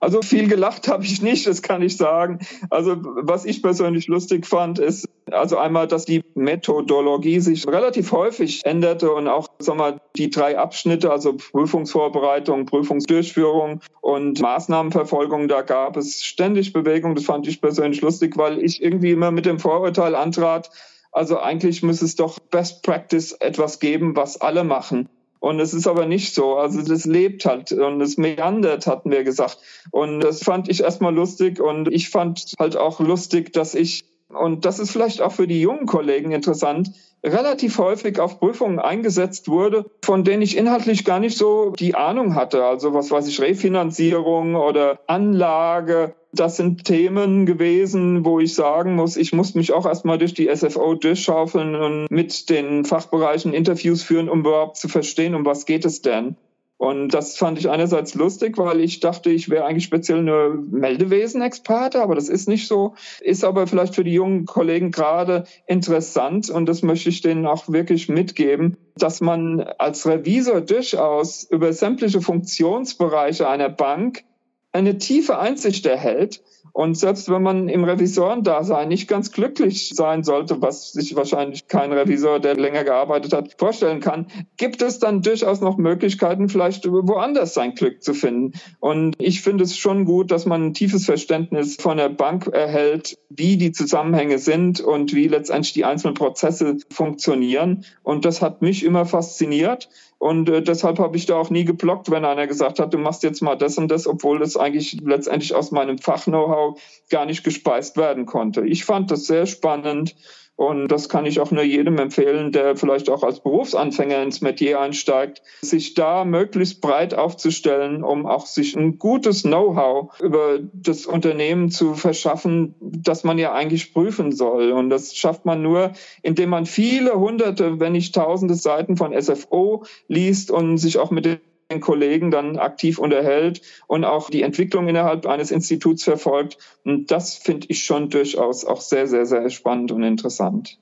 Also 0.05 0.21
viel 0.21 0.49
gelacht 0.49 0.87
habe 0.89 1.03
ich 1.03 1.23
nicht, 1.23 1.47
das 1.47 1.63
kann 1.63 1.81
ich 1.81 1.97
sagen. 1.97 2.41
Also 2.69 2.97
was 3.01 3.47
ich 3.47 3.63
persönlich 3.63 4.07
lustig 4.07 4.45
fand, 4.45 4.79
ist 4.79 5.09
also 5.31 5.57
einmal, 5.57 5.89
dass 5.89 6.05
die 6.05 6.23
Methodologie 6.35 7.41
sich 7.41 7.67
relativ 7.67 8.13
häufig 8.13 8.61
änderte 8.67 9.11
und 9.11 9.29
auch 9.29 9.49
sag 9.61 9.79
mal, 9.79 10.03
die 10.15 10.29
drei 10.29 10.59
Abschnitte, 10.59 11.11
also 11.11 11.33
Prüfungsvorbereitung, 11.39 12.67
Prüfungsdurchführung 12.67 13.81
und 14.03 14.43
Maßnahmenverfolgung, 14.43 15.49
da 15.49 15.63
gab 15.63 15.97
es 15.97 16.23
ständig 16.23 16.75
Bewegung. 16.75 17.15
Das 17.15 17.25
fand 17.25 17.49
ich 17.49 17.63
persönlich 17.63 18.03
lustig, 18.03 18.37
weil 18.37 18.63
ich 18.63 18.83
irgendwie 18.83 19.13
immer 19.13 19.31
mit 19.31 19.47
dem 19.47 19.59
Vorurteil 19.59 20.15
antrat, 20.15 20.69
also 21.13 21.41
eigentlich 21.41 21.83
müsste 21.83 22.05
es 22.05 22.17
doch 22.17 22.39
Best 22.39 22.83
Practice 22.83 23.33
etwas 23.41 23.81
geben, 23.81 24.17
was 24.17 24.39
alle 24.39 24.65
machen. 24.65 25.09
Und 25.45 25.61
es 25.61 25.75
ist 25.75 25.87
aber 25.87 26.07
nicht 26.07 26.35
so. 26.35 26.55
Also 26.55 26.81
das 26.81 27.05
lebt 27.05 27.45
halt 27.45 27.71
und 27.71 28.01
es 28.01 28.17
meandert, 28.17 28.87
hatten 28.87 29.11
wir 29.11 29.25
gesagt. 29.25 29.59
Und 29.91 30.21
das 30.21 30.43
fand 30.43 30.71
ich 30.71 30.81
erstmal 30.81 31.15
lustig 31.15 31.61
und 31.61 31.87
ich 31.93 32.09
fand 32.09 32.55
halt 32.59 32.79
auch 32.79 32.99
lustig, 32.99 33.53
dass 33.53 33.75
ich, 33.75 34.07
und 34.31 34.65
das 34.65 34.79
ist 34.79 34.91
vielleicht 34.91 35.21
auch 35.21 35.33
für 35.33 35.47
die 35.47 35.61
jungen 35.61 35.85
Kollegen 35.85 36.33
interessant, 36.33 36.93
relativ 37.25 37.79
häufig 37.79 38.21
auf 38.21 38.39
Prüfungen 38.39 38.79
eingesetzt 38.79 39.49
wurde, 39.49 39.87
von 40.05 40.25
denen 40.25 40.43
ich 40.43 40.57
inhaltlich 40.57 41.05
gar 41.05 41.21
nicht 41.21 41.37
so 41.37 41.71
die 41.71 41.95
Ahnung 41.95 42.35
hatte. 42.35 42.65
Also 42.65 42.93
was 42.93 43.11
weiß 43.11 43.27
ich, 43.27 43.41
Refinanzierung 43.41 44.55
oder 44.55 45.01
Anlage. 45.07 46.15
Das 46.33 46.57
sind 46.57 46.85
Themen 46.85 47.47
gewesen, 47.47 48.25
wo 48.25 48.41
ich 48.41 48.55
sagen 48.55 48.97
muss, 48.97 49.17
ich 49.17 49.33
muss 49.33 49.55
mich 49.55 49.73
auch 49.73 49.87
erstmal 49.87 50.19
durch 50.19 50.35
die 50.35 50.55
SFO 50.55 50.95
durchschaufeln 50.95 51.77
und 51.77 52.11
mit 52.11 52.51
den 52.51 52.85
Fachbereichen 52.85 53.55
Interviews 53.55 54.03
führen, 54.03 54.29
um 54.29 54.41
überhaupt 54.41 54.77
zu 54.77 54.89
verstehen, 54.89 55.35
um 55.35 55.47
was 55.47 55.65
geht 55.65 55.85
es 55.85 56.03
denn. 56.03 56.37
Und 56.85 57.15
das 57.15 57.39
fand 57.39 57.59
ich 57.59 57.71
einerseits 57.71 58.15
lustig, 58.15 58.59
weil 58.59 58.79
ich 58.81 59.01
dachte, 59.01 59.31
ich 59.31 59.49
wäre 59.49 59.65
eigentlich 59.65 59.85
speziell 59.85 60.23
nur 60.23 60.55
Meldewesen-Experte, 60.71 62.03
aber 62.03 62.15
das 62.15 62.29
ist 62.29 62.47
nicht 62.47 62.69
so. 62.69 62.95
Ist 63.23 63.43
aber 63.43 63.67
vielleicht 63.67 63.95
für 63.95 64.05
die 64.05 64.13
jungen 64.13 64.45
Kollegen 64.45 64.91
gerade 64.91 65.45
interessant 65.67 66.51
und 66.51 66.67
das 66.67 66.83
möchte 66.83 67.09
ich 67.09 67.23
denen 67.23 67.47
auch 67.47 67.71
wirklich 67.71 68.11
mitgeben, 68.11 68.77
dass 68.97 69.23
man 69.23 69.61
als 69.61 70.07
Revisor 70.07 70.61
durchaus 70.61 71.45
über 71.45 71.73
sämtliche 71.73 72.21
Funktionsbereiche 72.21 73.49
einer 73.49 73.71
Bank 73.71 74.25
eine 74.75 74.99
tiefe 74.99 75.39
Einsicht 75.39 75.87
erhält 75.87 76.43
und 76.73 76.99
selbst 76.99 77.31
wenn 77.31 77.43
man 77.43 77.69
im 77.69 77.85
Revisorendasein 77.85 78.89
nicht 78.89 79.07
ganz 79.07 79.31
glücklich 79.31 79.91
sein 79.95 80.25
sollte, 80.25 80.61
was 80.61 80.93
sich 80.93 81.15
wahrscheinlich 81.15 81.69
kein 81.69 81.93
Revisor, 81.93 82.41
der 82.41 82.57
länger 82.57 82.83
gearbeitet 82.83 83.33
hat, 83.33 83.55
vorstellen 83.57 84.01
kann, 84.01 84.27
gibt 84.57 84.83
es 84.83 84.99
dann 84.99 85.23
durchaus 85.23 85.61
noch 85.61 85.77
Möglichkeiten, 85.77 86.49
vielleicht 86.49 86.85
woanders 86.91 87.55
sein 87.55 87.77
Glück 87.77 88.03
zu 88.03 88.13
finden. 88.13 88.59
Und 88.81 89.15
ich 89.21 89.41
finde 89.43 89.63
es 89.63 89.79
schon 89.79 90.05
gut, 90.05 90.33
dass 90.33 90.47
man 90.47 90.67
ein 90.67 90.75
tiefes 90.75 91.05
Verständnis 91.05 91.77
von 91.77 91.97
der 91.97 92.09
Bank 92.09 92.49
erhält, 92.49 93.19
wie 93.29 93.57
die 93.57 93.71
Zusammenhänge 93.71 94.41
sind 94.41 94.81
und 94.81 95.15
wie 95.15 95.29
letztendlich 95.29 95.75
die 95.75 95.85
einzelnen 95.85 96.15
Prozesse 96.15 96.79
funktionieren. 96.91 97.85
Und 98.03 98.25
das 98.25 98.43
hat 98.43 98.63
mich 98.63 98.85
immer 98.85 99.07
fasziniert. 99.07 99.89
Und 100.19 100.49
äh, 100.49 100.63
deshalb 100.63 100.99
habe 100.99 101.17
ich 101.17 101.27
da 101.27 101.37
auch 101.37 101.51
nie 101.51 101.65
geblockt, 101.65 102.11
wenn 102.11 102.25
einer 102.25 102.47
gesagt 102.47 102.79
hat, 102.79 102.95
du 102.95 102.99
machst 102.99 103.23
jetzt 103.23 103.43
mal 103.43 103.57
das 103.57 103.79
und 103.79 103.89
das, 103.89 104.07
obwohl 104.07 104.39
das 104.39 104.57
eigentlich 104.57 105.01
letztendlich 105.03 105.55
aus 105.55 105.71
meinem 105.71 105.99
Fach-Know-how 105.99 106.81
gar 107.11 107.27
nicht 107.27 107.45
gespeist 107.45 107.97
werden 107.97 108.27
konnte. 108.27 108.67
Ich 108.67 108.85
fand 108.85 109.11
das 109.11 109.27
sehr 109.27 109.47
spannend 109.47 110.15
und 110.57 110.87
das 110.89 111.09
kann 111.09 111.27
ich 111.27 111.41
auch 111.41 111.51
nur 111.51 111.65
jedem 111.65 111.99
empfehlen, 111.99 112.53
der 112.53 112.77
vielleicht 112.77 113.11
auch 113.11 113.25
als 113.25 113.41
Berufsanfänger 113.41 114.23
ins 114.23 114.41
Metier 114.41 114.81
einsteigt, 114.81 115.43
sich 115.63 115.95
da 115.95 116.25
möglichst 116.25 116.81
breit 116.81 117.13
aufzustellen, 117.13 118.05
um 118.05 118.25
auch 118.25 118.47
sich 118.47 118.77
ein 118.77 118.99
gutes 118.99 119.43
Know-how 119.43 120.19
über 120.21 120.61
das 120.73 121.07
Unternehmen 121.07 121.71
zu 121.71 121.95
verschaffen, 121.95 122.77
das 122.81 123.25
man 123.25 123.39
ja 123.39 123.53
eigentlich 123.53 123.93
prüfen 123.93 124.31
soll. 124.31 124.71
Und 124.71 124.91
das 124.91 125.17
schafft 125.17 125.45
man 125.45 125.61
nur, 125.61 125.93
indem 126.23 126.51
man 126.51 126.67
viele 126.67 127.19
hunderte, 127.19 127.81
wenn 127.81 127.93
nicht 127.93 128.15
tausende 128.15 128.55
Seiten 128.55 128.97
von 128.97 129.13
SFO 129.21 129.85
liest 130.07 130.53
und 130.53 130.79
sich 130.79 130.99
auch 130.99 131.11
mit 131.11 131.25
den 131.25 131.41
den 131.71 131.81
Kollegen 131.81 132.31
dann 132.31 132.59
aktiv 132.59 132.99
unterhält 132.99 133.63
und 133.87 134.05
auch 134.05 134.31
die 134.31 134.43
Entwicklung 134.43 134.89
innerhalb 134.89 135.27
eines 135.27 135.51
Instituts 135.51 136.05
verfolgt. 136.05 136.59
Und 136.85 137.11
das 137.11 137.35
finde 137.37 137.67
ich 137.71 137.85
schon 137.85 138.11
durchaus 138.11 138.65
auch 138.65 138.81
sehr, 138.81 139.07
sehr, 139.07 139.27
sehr 139.27 139.49
spannend 139.51 139.93
und 139.93 140.03
interessant. 140.03 140.79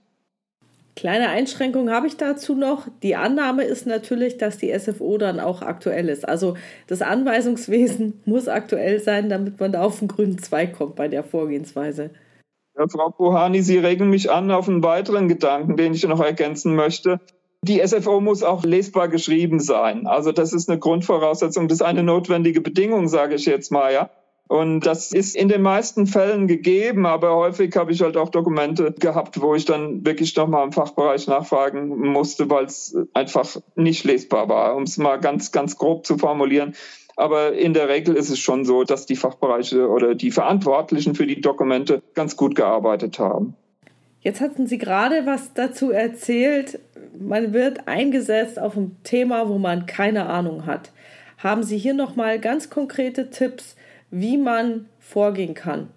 Kleine 0.94 1.30
Einschränkung 1.30 1.90
habe 1.90 2.06
ich 2.06 2.18
dazu 2.18 2.54
noch. 2.54 2.86
Die 3.02 3.16
Annahme 3.16 3.64
ist 3.64 3.86
natürlich, 3.86 4.36
dass 4.36 4.58
die 4.58 4.78
SFO 4.78 5.16
dann 5.16 5.40
auch 5.40 5.62
aktuell 5.62 6.10
ist. 6.10 6.28
Also 6.28 6.56
das 6.86 7.00
Anweisungswesen 7.00 8.20
muss 8.26 8.46
aktuell 8.46 9.00
sein, 9.00 9.30
damit 9.30 9.58
man 9.58 9.72
da 9.72 9.82
auf 9.82 10.00
den 10.00 10.08
grünen 10.08 10.38
Zweig 10.38 10.74
kommt 10.74 10.96
bei 10.96 11.08
der 11.08 11.24
Vorgehensweise. 11.24 12.10
Ja, 12.76 12.86
Frau 12.88 13.10
Pohani, 13.10 13.62
Sie 13.62 13.78
regen 13.78 14.10
mich 14.10 14.30
an 14.30 14.50
auf 14.50 14.68
einen 14.68 14.82
weiteren 14.82 15.28
Gedanken, 15.28 15.76
den 15.76 15.94
ich 15.94 16.06
noch 16.06 16.20
ergänzen 16.20 16.74
möchte. 16.74 17.20
Die 17.64 17.80
SFO 17.86 18.20
muss 18.20 18.42
auch 18.42 18.64
lesbar 18.64 19.08
geschrieben 19.08 19.60
sein. 19.60 20.08
Also 20.08 20.32
das 20.32 20.52
ist 20.52 20.68
eine 20.68 20.80
Grundvoraussetzung, 20.80 21.68
das 21.68 21.76
ist 21.76 21.82
eine 21.82 22.02
notwendige 22.02 22.60
Bedingung, 22.60 23.06
sage 23.06 23.36
ich 23.36 23.46
jetzt 23.46 23.70
mal, 23.70 23.92
ja. 23.92 24.10
Und 24.48 24.80
das 24.80 25.12
ist 25.12 25.36
in 25.36 25.48
den 25.48 25.62
meisten 25.62 26.08
Fällen 26.08 26.48
gegeben, 26.48 27.06
aber 27.06 27.36
häufig 27.36 27.74
habe 27.76 27.92
ich 27.92 28.02
halt 28.02 28.16
auch 28.16 28.30
Dokumente 28.30 28.92
gehabt, 28.92 29.40
wo 29.40 29.54
ich 29.54 29.64
dann 29.64 30.04
wirklich 30.04 30.34
nochmal 30.36 30.66
im 30.66 30.72
Fachbereich 30.72 31.28
nachfragen 31.28 31.88
musste, 32.10 32.50
weil 32.50 32.64
es 32.64 32.96
einfach 33.14 33.48
nicht 33.76 34.04
lesbar 34.04 34.48
war, 34.48 34.74
um 34.74 34.82
es 34.82 34.98
mal 34.98 35.18
ganz, 35.20 35.52
ganz 35.52 35.78
grob 35.78 36.04
zu 36.04 36.18
formulieren. 36.18 36.74
Aber 37.16 37.52
in 37.52 37.74
der 37.74 37.88
Regel 37.88 38.16
ist 38.16 38.28
es 38.28 38.40
schon 38.40 38.64
so, 38.64 38.82
dass 38.82 39.06
die 39.06 39.16
Fachbereiche 39.16 39.88
oder 39.88 40.16
die 40.16 40.32
Verantwortlichen 40.32 41.14
für 41.14 41.26
die 41.26 41.40
Dokumente 41.40 42.02
ganz 42.14 42.36
gut 42.36 42.56
gearbeitet 42.56 43.20
haben. 43.20 43.54
Jetzt 44.22 44.40
hatten 44.40 44.68
Sie 44.68 44.78
gerade 44.78 45.26
was 45.26 45.52
dazu 45.52 45.90
erzählt. 45.90 46.78
Man 47.18 47.52
wird 47.52 47.88
eingesetzt 47.88 48.58
auf 48.58 48.76
ein 48.76 48.96
Thema, 49.04 49.48
wo 49.48 49.58
man 49.58 49.86
keine 49.86 50.26
Ahnung 50.26 50.66
hat. 50.66 50.92
Haben 51.38 51.62
Sie 51.62 51.76
hier 51.76 51.94
noch 51.94 52.16
mal 52.16 52.38
ganz 52.38 52.70
konkrete 52.70 53.30
Tipps, 53.30 53.76
wie 54.10 54.38
man 54.38 54.86
vorgehen 54.98 55.54
kann? 55.54 55.88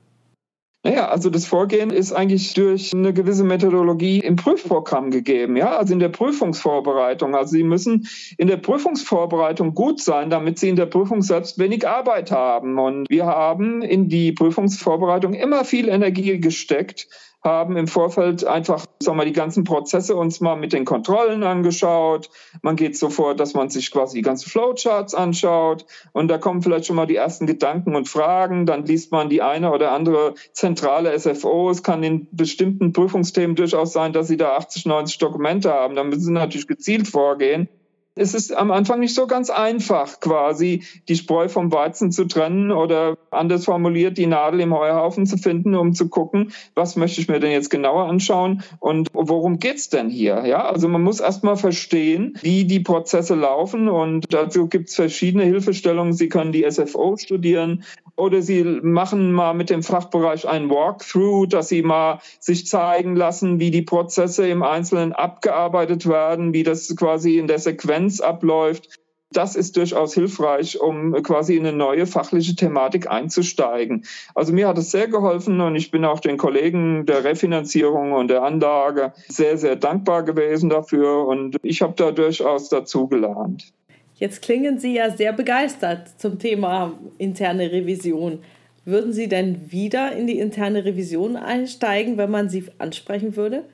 Naja, 0.86 1.08
also 1.08 1.32
das 1.32 1.48
Vorgehen 1.48 1.90
ist 1.90 2.12
eigentlich 2.12 2.54
durch 2.54 2.94
eine 2.94 3.12
gewisse 3.12 3.44
Methodologie 3.44 4.20
im 4.20 4.36
Prüfprogramm 4.36 5.10
gegeben, 5.10 5.58
ja, 5.58 5.76
also 5.78 5.94
in 5.94 6.00
der 6.00 6.10
Prüfungsvorbereitung. 6.10 7.34
Also 7.34 7.54
Sie 7.54 7.64
müssen 7.64 8.08
in 8.38 8.48
der 8.48 8.58
Prüfungsvorbereitung 8.58 9.74
gut 9.74 10.00
sein, 10.00 10.30
damit 10.30 10.60
Sie 10.60 10.70
in 10.70 10.76
der 10.76 10.86
Prüfung 10.86 11.24
selbst 11.24 11.58
wenig 11.58 11.88
Arbeit 11.88 12.30
haben. 12.30 12.78
Und 12.78 13.10
wir 13.10 13.26
haben 13.26 13.82
in 13.82 14.10
die 14.10 14.32
Prüfungsvorbereitung 14.32 15.34
immer 15.34 15.66
viel 15.66 15.90
Energie 15.90 16.40
gesteckt, 16.40 17.08
haben 17.46 17.78
im 17.78 17.88
Vorfeld 17.88 18.44
einfach, 18.46 18.86
sagen 19.00 19.18
wir, 19.18 19.26
die 19.26 19.32
ganzen 19.32 19.64
Prozesse 19.64 20.16
uns 20.16 20.42
mal 20.42 20.56
mit 20.56 20.74
den 20.74 20.84
Kontrollen 20.84 21.44
angeschaut. 21.44 22.30
Man 22.62 22.76
geht 22.76 22.98
so 22.98 23.10
vor, 23.10 23.36
dass 23.36 23.54
man 23.54 23.70
sich 23.70 23.92
quasi 23.92 24.18
die 24.18 24.24
ganzen 24.24 24.50
Flowcharts 24.50 25.14
anschaut 25.14 25.86
und 26.12 26.28
da 26.28 26.38
kommen 26.38 26.62
vielleicht 26.62 26.88
schon 26.88 26.96
mal 26.96 27.06
die 27.06 27.16
ersten 27.16 27.46
Gedanken 27.46 27.96
und 27.96 28.10
Fragen. 28.10 28.66
Dann 28.66 28.86
liest 28.86 29.12
man 29.12 29.30
die 29.30 29.42
eine 29.42 29.72
oder 29.72 29.92
andere 29.92 30.34
zentrale 30.52 31.18
SFO. 31.18 31.70
Es 31.70 31.84
kann 31.84 32.04
in 32.04 32.28
bestimmten 32.32 32.92
Prüfungsthemen 32.92 33.56
durchaus 33.56 33.94
sein, 33.94 34.12
dass 34.12 34.28
Sie 34.28 34.38
da 34.38 34.58
80, 34.58 34.86
90 34.88 35.20
Dokumente 35.20 35.72
haben. 35.72 35.96
Da 35.96 36.04
müssen 36.04 36.22
Sie 36.22 36.32
natürlich 36.32 36.68
gezielt 36.68 37.08
vorgehen 37.08 37.70
es 38.16 38.34
ist 38.34 38.56
am 38.56 38.72
Anfang 38.72 39.02
nicht 39.02 39.14
so 39.14 39.28
ganz 39.28 39.50
einfach, 39.50 40.22
quasi 40.22 40.84
die 41.10 41.16
Spreu 41.16 41.50
vom 41.50 41.72
Weizen 41.72 42.12
zu 42.12 42.26
trennen 42.26 42.72
oder 42.72 43.18
anders 43.30 43.66
formuliert, 43.66 44.18
die 44.18 44.26
Nadel 44.26 44.62
im 44.62 44.74
Heuhaufen 44.74 45.26
zu 45.26 45.38
finden, 45.38 45.76
um 45.76 45.94
zu 45.94 46.08
gucken, 46.08 46.54
was 46.76 46.96
möchte 46.96 47.20
ich 47.20 47.28
mir 47.28 47.42
denn 47.42 47.52
jetzt 47.52 47.70
genauer 47.70 48.06
anschauen 48.06 48.64
und 48.80 49.10
worum 49.14 49.60
geht's 49.60 49.90
denn 49.90 50.10
hier? 50.10 50.46
Ja, 50.46 50.66
also 50.66 50.88
man 50.88 51.02
muss 51.02 51.20
erstmal 51.20 51.58
verstehen, 51.58 52.38
wie 52.42 52.64
die 52.64 52.80
Prozesse 52.80 53.36
laufen 53.36 53.90
und 53.90 54.34
dazu 54.34 54.68
gibt's 54.68 54.96
verschiedene 54.96 55.44
Hilfestellungen. 55.44 56.14
Sie 56.14 56.30
können 56.30 56.54
die 56.54 56.66
SFO 56.70 57.18
studieren, 57.18 57.84
oder 58.18 58.42
Sie 58.42 58.64
machen 58.64 59.32
mal 59.32 59.54
mit 59.54 59.70
dem 59.70 59.84
Fachbereich 59.84 60.48
ein 60.48 60.70
Walkthrough, 60.70 61.48
dass 61.48 61.70
Sie 61.70 61.82
mal 61.82 62.20
sich 62.40 62.68
zeigen 62.68 63.16
lassen, 63.16 63.60
wie 63.60 63.72
die 63.72 63.82
Prozesse 63.82 64.48
im 64.48 64.64
Einzelnen 64.64 65.14
abgearbeitet 65.14 66.08
werden, 66.08 66.54
wie 66.54 66.64
das 66.64 66.96
quasi 66.96 67.38
in 67.38 67.48
der 67.48 67.60
Sequenz 67.60 68.22
abläuft. 68.22 68.90
Das 69.32 69.58
ist 69.58 69.76
durchaus 69.76 70.14
hilfreich, 70.14 70.80
um 70.80 71.12
quasi 71.24 71.58
in 71.58 71.66
eine 71.66 71.76
neue 71.76 72.06
fachliche 72.06 72.56
Thematik 72.56 73.10
einzusteigen. 73.10 74.06
Also 74.34 74.54
mir 74.54 74.68
hat 74.68 74.78
es 74.78 74.92
sehr 74.92 75.10
geholfen 75.10 75.60
und 75.60 75.76
ich 75.76 75.92
bin 75.92 76.06
auch 76.06 76.22
den 76.22 76.38
Kollegen 76.38 77.06
der 77.06 77.26
Refinanzierung 77.26 78.14
und 78.14 78.30
der 78.30 78.44
Anlage 78.44 79.12
sehr, 79.28 79.58
sehr 79.58 79.76
dankbar 79.76 80.24
gewesen 80.24 80.70
dafür 80.70 81.28
und 81.28 81.58
ich 81.64 81.82
habe 81.82 81.94
da 81.98 82.12
durchaus 82.12 82.70
dazugelernt. 82.70 83.74
Jetzt 84.18 84.42
klingen 84.42 84.80
Sie 84.80 84.94
ja 84.94 85.10
sehr 85.10 85.34
begeistert 85.34 86.20
zum 86.20 86.40
Thema 86.40 86.98
interne 87.18 87.72
Revision. 87.72 88.40
Würden 88.86 89.12
Sie 89.12 89.28
denn 89.28 89.72
wieder 89.72 90.16
in 90.16 90.26
die 90.26 90.40
interne 90.40 90.86
Revision 90.86 91.36
einsteigen, 91.36 92.18
wenn 92.18 92.32
man 92.32 92.50
Sie 92.50 92.66
ansprechen 92.78 93.36
würde? 93.36 93.66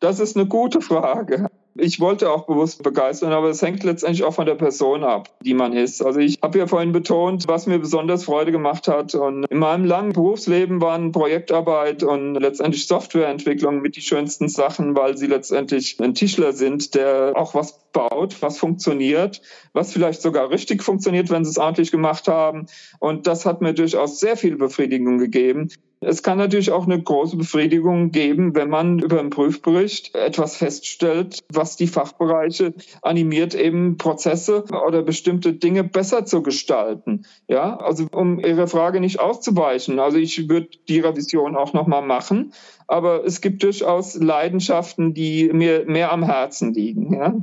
Das 0.00 0.18
ist 0.18 0.36
eine 0.36 0.46
gute 0.46 0.80
Frage. 0.80 1.46
Ich 1.76 1.98
wollte 1.98 2.30
auch 2.30 2.46
bewusst 2.46 2.84
begeistern, 2.84 3.32
aber 3.32 3.48
es 3.48 3.60
hängt 3.60 3.82
letztendlich 3.82 4.22
auch 4.22 4.34
von 4.34 4.46
der 4.46 4.54
Person 4.54 5.02
ab, 5.02 5.28
die 5.40 5.54
man 5.54 5.72
ist. 5.72 6.02
Also 6.02 6.20
ich 6.20 6.38
habe 6.40 6.58
ja 6.58 6.68
vorhin 6.68 6.92
betont, 6.92 7.48
was 7.48 7.66
mir 7.66 7.80
besonders 7.80 8.24
Freude 8.24 8.52
gemacht 8.52 8.86
hat. 8.86 9.14
Und 9.16 9.44
in 9.46 9.58
meinem 9.58 9.84
langen 9.84 10.12
Berufsleben 10.12 10.80
waren 10.80 11.10
Projektarbeit 11.10 12.04
und 12.04 12.34
letztendlich 12.36 12.86
Softwareentwicklung 12.86 13.82
mit 13.82 13.96
die 13.96 14.02
schönsten 14.02 14.48
Sachen, 14.48 14.96
weil 14.96 15.16
sie 15.16 15.26
letztendlich 15.26 15.98
ein 16.00 16.14
Tischler 16.14 16.52
sind, 16.52 16.94
der 16.94 17.32
auch 17.34 17.54
was 17.54 17.80
baut, 17.92 18.40
was 18.40 18.58
funktioniert, 18.58 19.42
was 19.72 19.92
vielleicht 19.92 20.22
sogar 20.22 20.50
richtig 20.50 20.82
funktioniert, 20.82 21.30
wenn 21.30 21.44
sie 21.44 21.50
es 21.50 21.58
ordentlich 21.58 21.90
gemacht 21.90 22.28
haben. 22.28 22.66
Und 23.00 23.26
das 23.26 23.46
hat 23.46 23.62
mir 23.62 23.74
durchaus 23.74 24.20
sehr 24.20 24.36
viel 24.36 24.56
Befriedigung 24.56 25.18
gegeben. 25.18 25.70
Es 26.00 26.22
kann 26.22 26.38
natürlich 26.38 26.70
auch 26.70 26.84
eine 26.84 27.00
große 27.00 27.36
Befriedigung 27.36 28.10
geben, 28.10 28.54
wenn 28.54 28.68
man 28.68 28.98
über 28.98 29.20
einen 29.20 29.30
Prüfbericht 29.30 30.14
etwas 30.14 30.56
feststellt, 30.56 31.40
was 31.52 31.76
die 31.76 31.86
Fachbereiche 31.86 32.74
animiert, 33.02 33.54
eben 33.54 33.96
Prozesse 33.96 34.64
oder 34.86 35.02
bestimmte 35.02 35.54
Dinge 35.54 35.84
besser 35.84 36.26
zu 36.26 36.42
gestalten. 36.42 37.24
Ja, 37.48 37.76
also 37.76 38.06
um 38.12 38.38
Ihre 38.38 38.66
Frage 38.66 39.00
nicht 39.00 39.20
auszuweichen. 39.20 39.98
Also 39.98 40.18
ich 40.18 40.48
würde 40.48 40.68
die 40.88 41.00
Revision 41.00 41.56
auch 41.56 41.72
nochmal 41.72 42.02
machen, 42.02 42.52
aber 42.86 43.24
es 43.24 43.40
gibt 43.40 43.62
durchaus 43.62 44.14
Leidenschaften, 44.14 45.14
die 45.14 45.50
mir 45.52 45.84
mehr 45.86 46.12
am 46.12 46.22
Herzen 46.22 46.74
liegen. 46.74 47.14
Ja. 47.14 47.34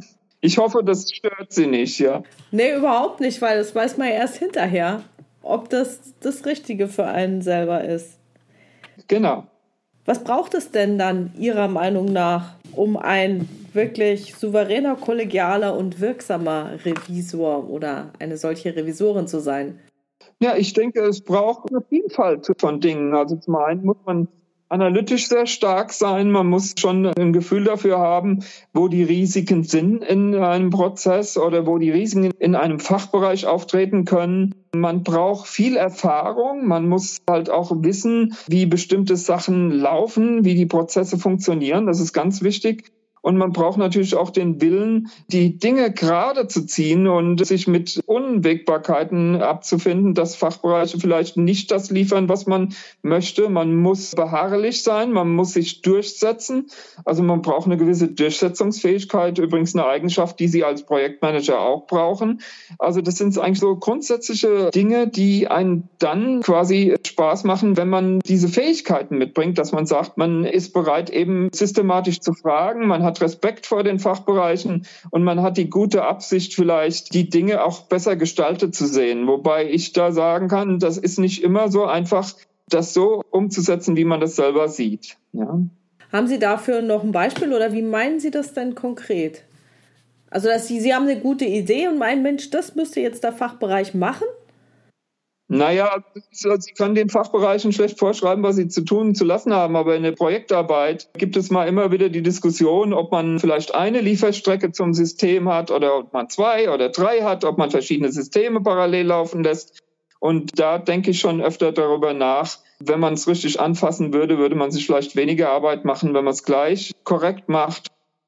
Ich 0.42 0.58
hoffe, 0.58 0.84
das 0.84 1.10
stört 1.12 1.52
Sie 1.52 1.68
nicht, 1.68 2.00
ja. 2.00 2.24
Nee, 2.52 2.76
überhaupt 2.76 3.22
nicht, 3.22 3.42
weil 3.42 3.58
das 3.58 3.74
weiß 3.74 3.98
man 3.98 4.08
erst 4.08 4.38
hinterher, 4.38 5.04
ob 5.44 5.70
das 5.70 6.00
das 6.20 6.46
Richtige 6.46 6.88
für 6.88 7.06
einen 7.06 7.42
selber 7.42 7.84
ist. 7.84 8.21
Genau. 9.08 9.46
Was 10.06 10.24
braucht 10.24 10.54
es 10.56 10.72
denn 10.72 10.98
dann 10.98 11.32
Ihrer 11.38 11.68
Meinung 11.68 12.06
nach, 12.06 12.56
um 12.74 12.98
ein 12.98 13.48
wirklich 13.74 14.36
souveräner, 14.36 14.96
kollegialer 14.96 15.78
und 15.78 16.00
wirksamer 16.00 16.72
Revisor 16.84 17.70
oder 17.70 18.12
eine 18.20 18.38
solche 18.38 18.76
Revisorin 18.76 19.28
zu 19.28 19.40
sein? 19.40 19.80
Ja, 20.40 20.56
ich 20.56 20.74
denke, 20.74 21.02
es 21.02 21.22
braucht 21.22 21.70
eine 21.70 21.82
Vielfalt 21.82 22.48
von 22.58 22.80
Dingen. 22.80 23.14
Also 23.14 23.36
zum 23.36 23.56
einen 23.56 23.86
muss 23.86 23.98
man 24.06 24.28
analytisch 24.70 25.28
sehr 25.28 25.46
stark 25.46 25.94
sein. 25.94 26.32
Man 26.32 26.48
muss 26.48 26.74
schon 26.80 27.06
ein 27.06 27.34
Gefühl 27.34 27.66
dafür 27.66 28.00
haben, 28.00 28.40
wo 28.74 28.88
die 28.88 29.04
Risiken 29.04 29.64
sind 29.64 30.04
in 30.04 30.34
einem 30.36 30.70
Prozess 30.72 31.38
oder 31.38 31.68
wo 31.68 31.78
die 31.78 31.92
Risiken 31.92 32.32
in 32.40 32.56
einem 32.56 32.80
Fachbereich 32.80 33.46
auftreten 33.46 34.06
können. 34.06 34.56
Man 34.74 35.04
braucht 35.04 35.48
viel 35.48 35.76
Erfahrung. 35.76 36.66
Man 36.66 36.88
muss 36.88 37.18
halt 37.30 37.50
auch 37.50 37.72
wissen, 37.84 38.36
wie 38.48 38.66
bestimmte 38.66 39.18
Sachen 39.18 39.70
laufen, 39.70 40.46
wie 40.46 40.56
die 40.56 40.66
Prozesse 40.66 41.18
funktionieren. 41.18 41.88
Das 41.88 42.00
ist 42.00 42.14
ganz 42.14 42.42
wichtig. 42.42 42.92
Und 43.22 43.38
man 43.38 43.52
braucht 43.52 43.78
natürlich 43.78 44.16
auch 44.16 44.32
den 44.32 44.62
Willen, 44.62 45.10
die 45.28 45.60
Dinge 45.60 45.92
gerade 45.92 46.48
zu 46.48 46.66
ziehen 46.66 47.08
und 47.08 47.46
sich 47.46 47.68
mit 47.68 48.02
Unwägbarkeiten 48.06 49.42
abzufinden, 49.42 50.16
dass 50.16 50.36
Fachbereiche 50.36 51.00
vielleicht 51.00 51.38
nicht 51.38 51.70
das 51.70 51.92
liefern, 51.92 52.30
was 52.30 52.48
man 52.48 52.74
möchte. 53.04 53.50
Man 53.50 53.76
muss 53.76 54.16
beharrlich 54.16 54.82
sein, 54.82 55.12
man 55.12 55.34
muss 55.36 55.54
sich 55.54 55.84
durchsetzen. 55.84 56.68
Also 57.06 57.22
man 57.22 57.44
braucht 57.44 57.68
eine 57.68 57.78
gewisse 57.78 58.08
Durchsetzungsfähigkeit, 58.08 59.38
übrigens 59.38 59.76
eine 59.76 59.86
Eigenschaft, 59.86 60.40
die 60.40 60.48
Sie 60.48 60.64
als 60.64 60.84
Projektmanager 60.84 61.60
auch 61.60 61.86
brauchen. 61.86 62.42
Also 62.80 63.02
das 63.02 63.18
sind 63.18 63.38
eigentlich 63.38 63.60
so 63.60 63.76
grundsätzliche 63.76 64.72
Dinge, 64.72 65.08
die 65.08 65.48
einen 65.48 65.90
dann 66.00 66.42
quasi 66.42 66.96
Spaß 67.06 67.44
machen, 67.44 67.78
wenn 67.78 67.90
man 67.90 68.20
diese 68.22 68.48
Fähigkeiten 68.48 69.18
mitbringt, 69.18 69.60
dass 69.60 69.72
man 69.72 69.86
sagt, 69.86 70.18
man 70.18 70.44
ist 70.44 70.74
bereit, 70.74 71.12
eben 71.12 71.50
systematisch 71.54 72.20
zu 72.20 72.34
fragen, 72.34 72.88
man 72.88 73.04
hat 73.04 73.11
hat 73.12 73.22
Respekt 73.22 73.66
vor 73.66 73.84
den 73.84 74.00
Fachbereichen 74.00 74.86
und 75.10 75.24
man 75.24 75.42
hat 75.42 75.58
die 75.58 75.70
gute 75.70 76.04
Absicht, 76.04 76.56
vielleicht 76.56 77.14
die 77.14 77.30
Dinge 77.30 77.64
auch 77.64 77.82
besser 77.82 78.16
gestaltet 78.16 78.74
zu 78.74 78.86
sehen. 78.86 79.28
Wobei 79.28 79.70
ich 79.70 79.94
da 79.94 80.12
sagen 80.12 80.48
kann, 80.48 80.80
das 80.80 80.98
ist 80.98 81.20
nicht 81.20 81.44
immer 81.44 81.70
so 81.70 81.86
einfach, 81.86 82.34
das 82.70 82.94
so 82.94 83.22
umzusetzen, 83.30 83.98
wie 83.98 84.06
man 84.06 84.22
das 84.22 84.36
selber 84.38 84.70
sieht. 84.70 85.18
Ja. 85.34 85.60
Haben 86.12 86.28
Sie 86.28 86.40
dafür 86.40 86.82
noch 86.82 87.04
ein 87.04 87.12
Beispiel 87.12 87.54
oder 87.54 87.74
wie 87.74 87.82
meinen 87.82 88.20
Sie 88.20 88.32
das 88.32 88.54
denn 88.54 88.76
konkret? 88.76 89.44
Also, 90.30 90.48
dass 90.48 90.68
Sie, 90.68 90.80
Sie 90.80 90.94
haben 90.94 91.08
eine 91.08 91.20
gute 91.20 91.46
Idee 91.46 91.90
und 91.90 91.98
meinen, 91.98 92.24
Mensch, 92.24 92.50
das 92.50 92.76
müsste 92.76 93.02
jetzt 93.02 93.24
der 93.24 93.34
Fachbereich 93.34 93.94
machen? 93.94 94.28
Naja, 95.54 96.02
Sie 96.32 96.72
können 96.72 96.96
den 96.96 97.10
Fachbereichen 97.10 97.74
schlecht 97.74 98.00
vorschreiben, 98.00 98.42
was 98.42 98.56
sie 98.56 98.70
zu 98.70 98.86
tun 98.86 99.08
und 99.08 99.16
zu 99.16 99.26
lassen 99.26 99.54
haben, 99.54 99.76
aber 99.76 99.98
in 99.98 100.04
der 100.04 100.14
Projektarbeit 100.14 101.10
gibt 101.18 101.36
es 101.36 101.52
mal 101.52 101.68
immer 101.68 101.92
wieder 101.92 102.08
die 102.08 102.22
Diskussion, 102.22 102.94
ob 102.94 103.12
man 103.12 103.38
vielleicht 103.38 103.76
eine 103.76 104.00
Lieferstrecke 104.00 104.72
zum 104.72 104.94
System 104.94 105.50
hat 105.50 105.70
oder 105.70 105.98
ob 105.98 106.14
man 106.14 106.30
zwei 106.30 106.74
oder 106.74 106.88
drei 106.88 107.24
hat, 107.24 107.44
ob 107.44 107.58
man 107.58 107.70
verschiedene 107.70 108.14
Systeme 108.14 108.62
parallel 108.62 109.08
laufen 109.08 109.44
lässt. 109.44 109.84
Und 110.22 110.58
da 110.58 110.78
denke 110.78 111.12
ich 111.12 111.20
schon 111.20 111.42
öfter 111.42 111.74
darüber 111.74 112.14
nach. 112.14 112.60
Wenn 112.80 113.02
man 113.02 113.16
es 113.16 113.28
richtig 113.28 113.60
anfassen 113.60 114.14
würde, 114.14 114.38
würde 114.38 114.56
man 114.56 114.72
sich 114.72 114.86
vielleicht 114.86 115.18
weniger 115.18 115.50
Arbeit 115.50 115.84
machen, 115.84 116.14
wenn 116.14 116.24
man 116.24 116.34
es 116.34 116.44
gleich 116.44 116.94
korrekt 117.04 117.50
macht. 117.50 117.88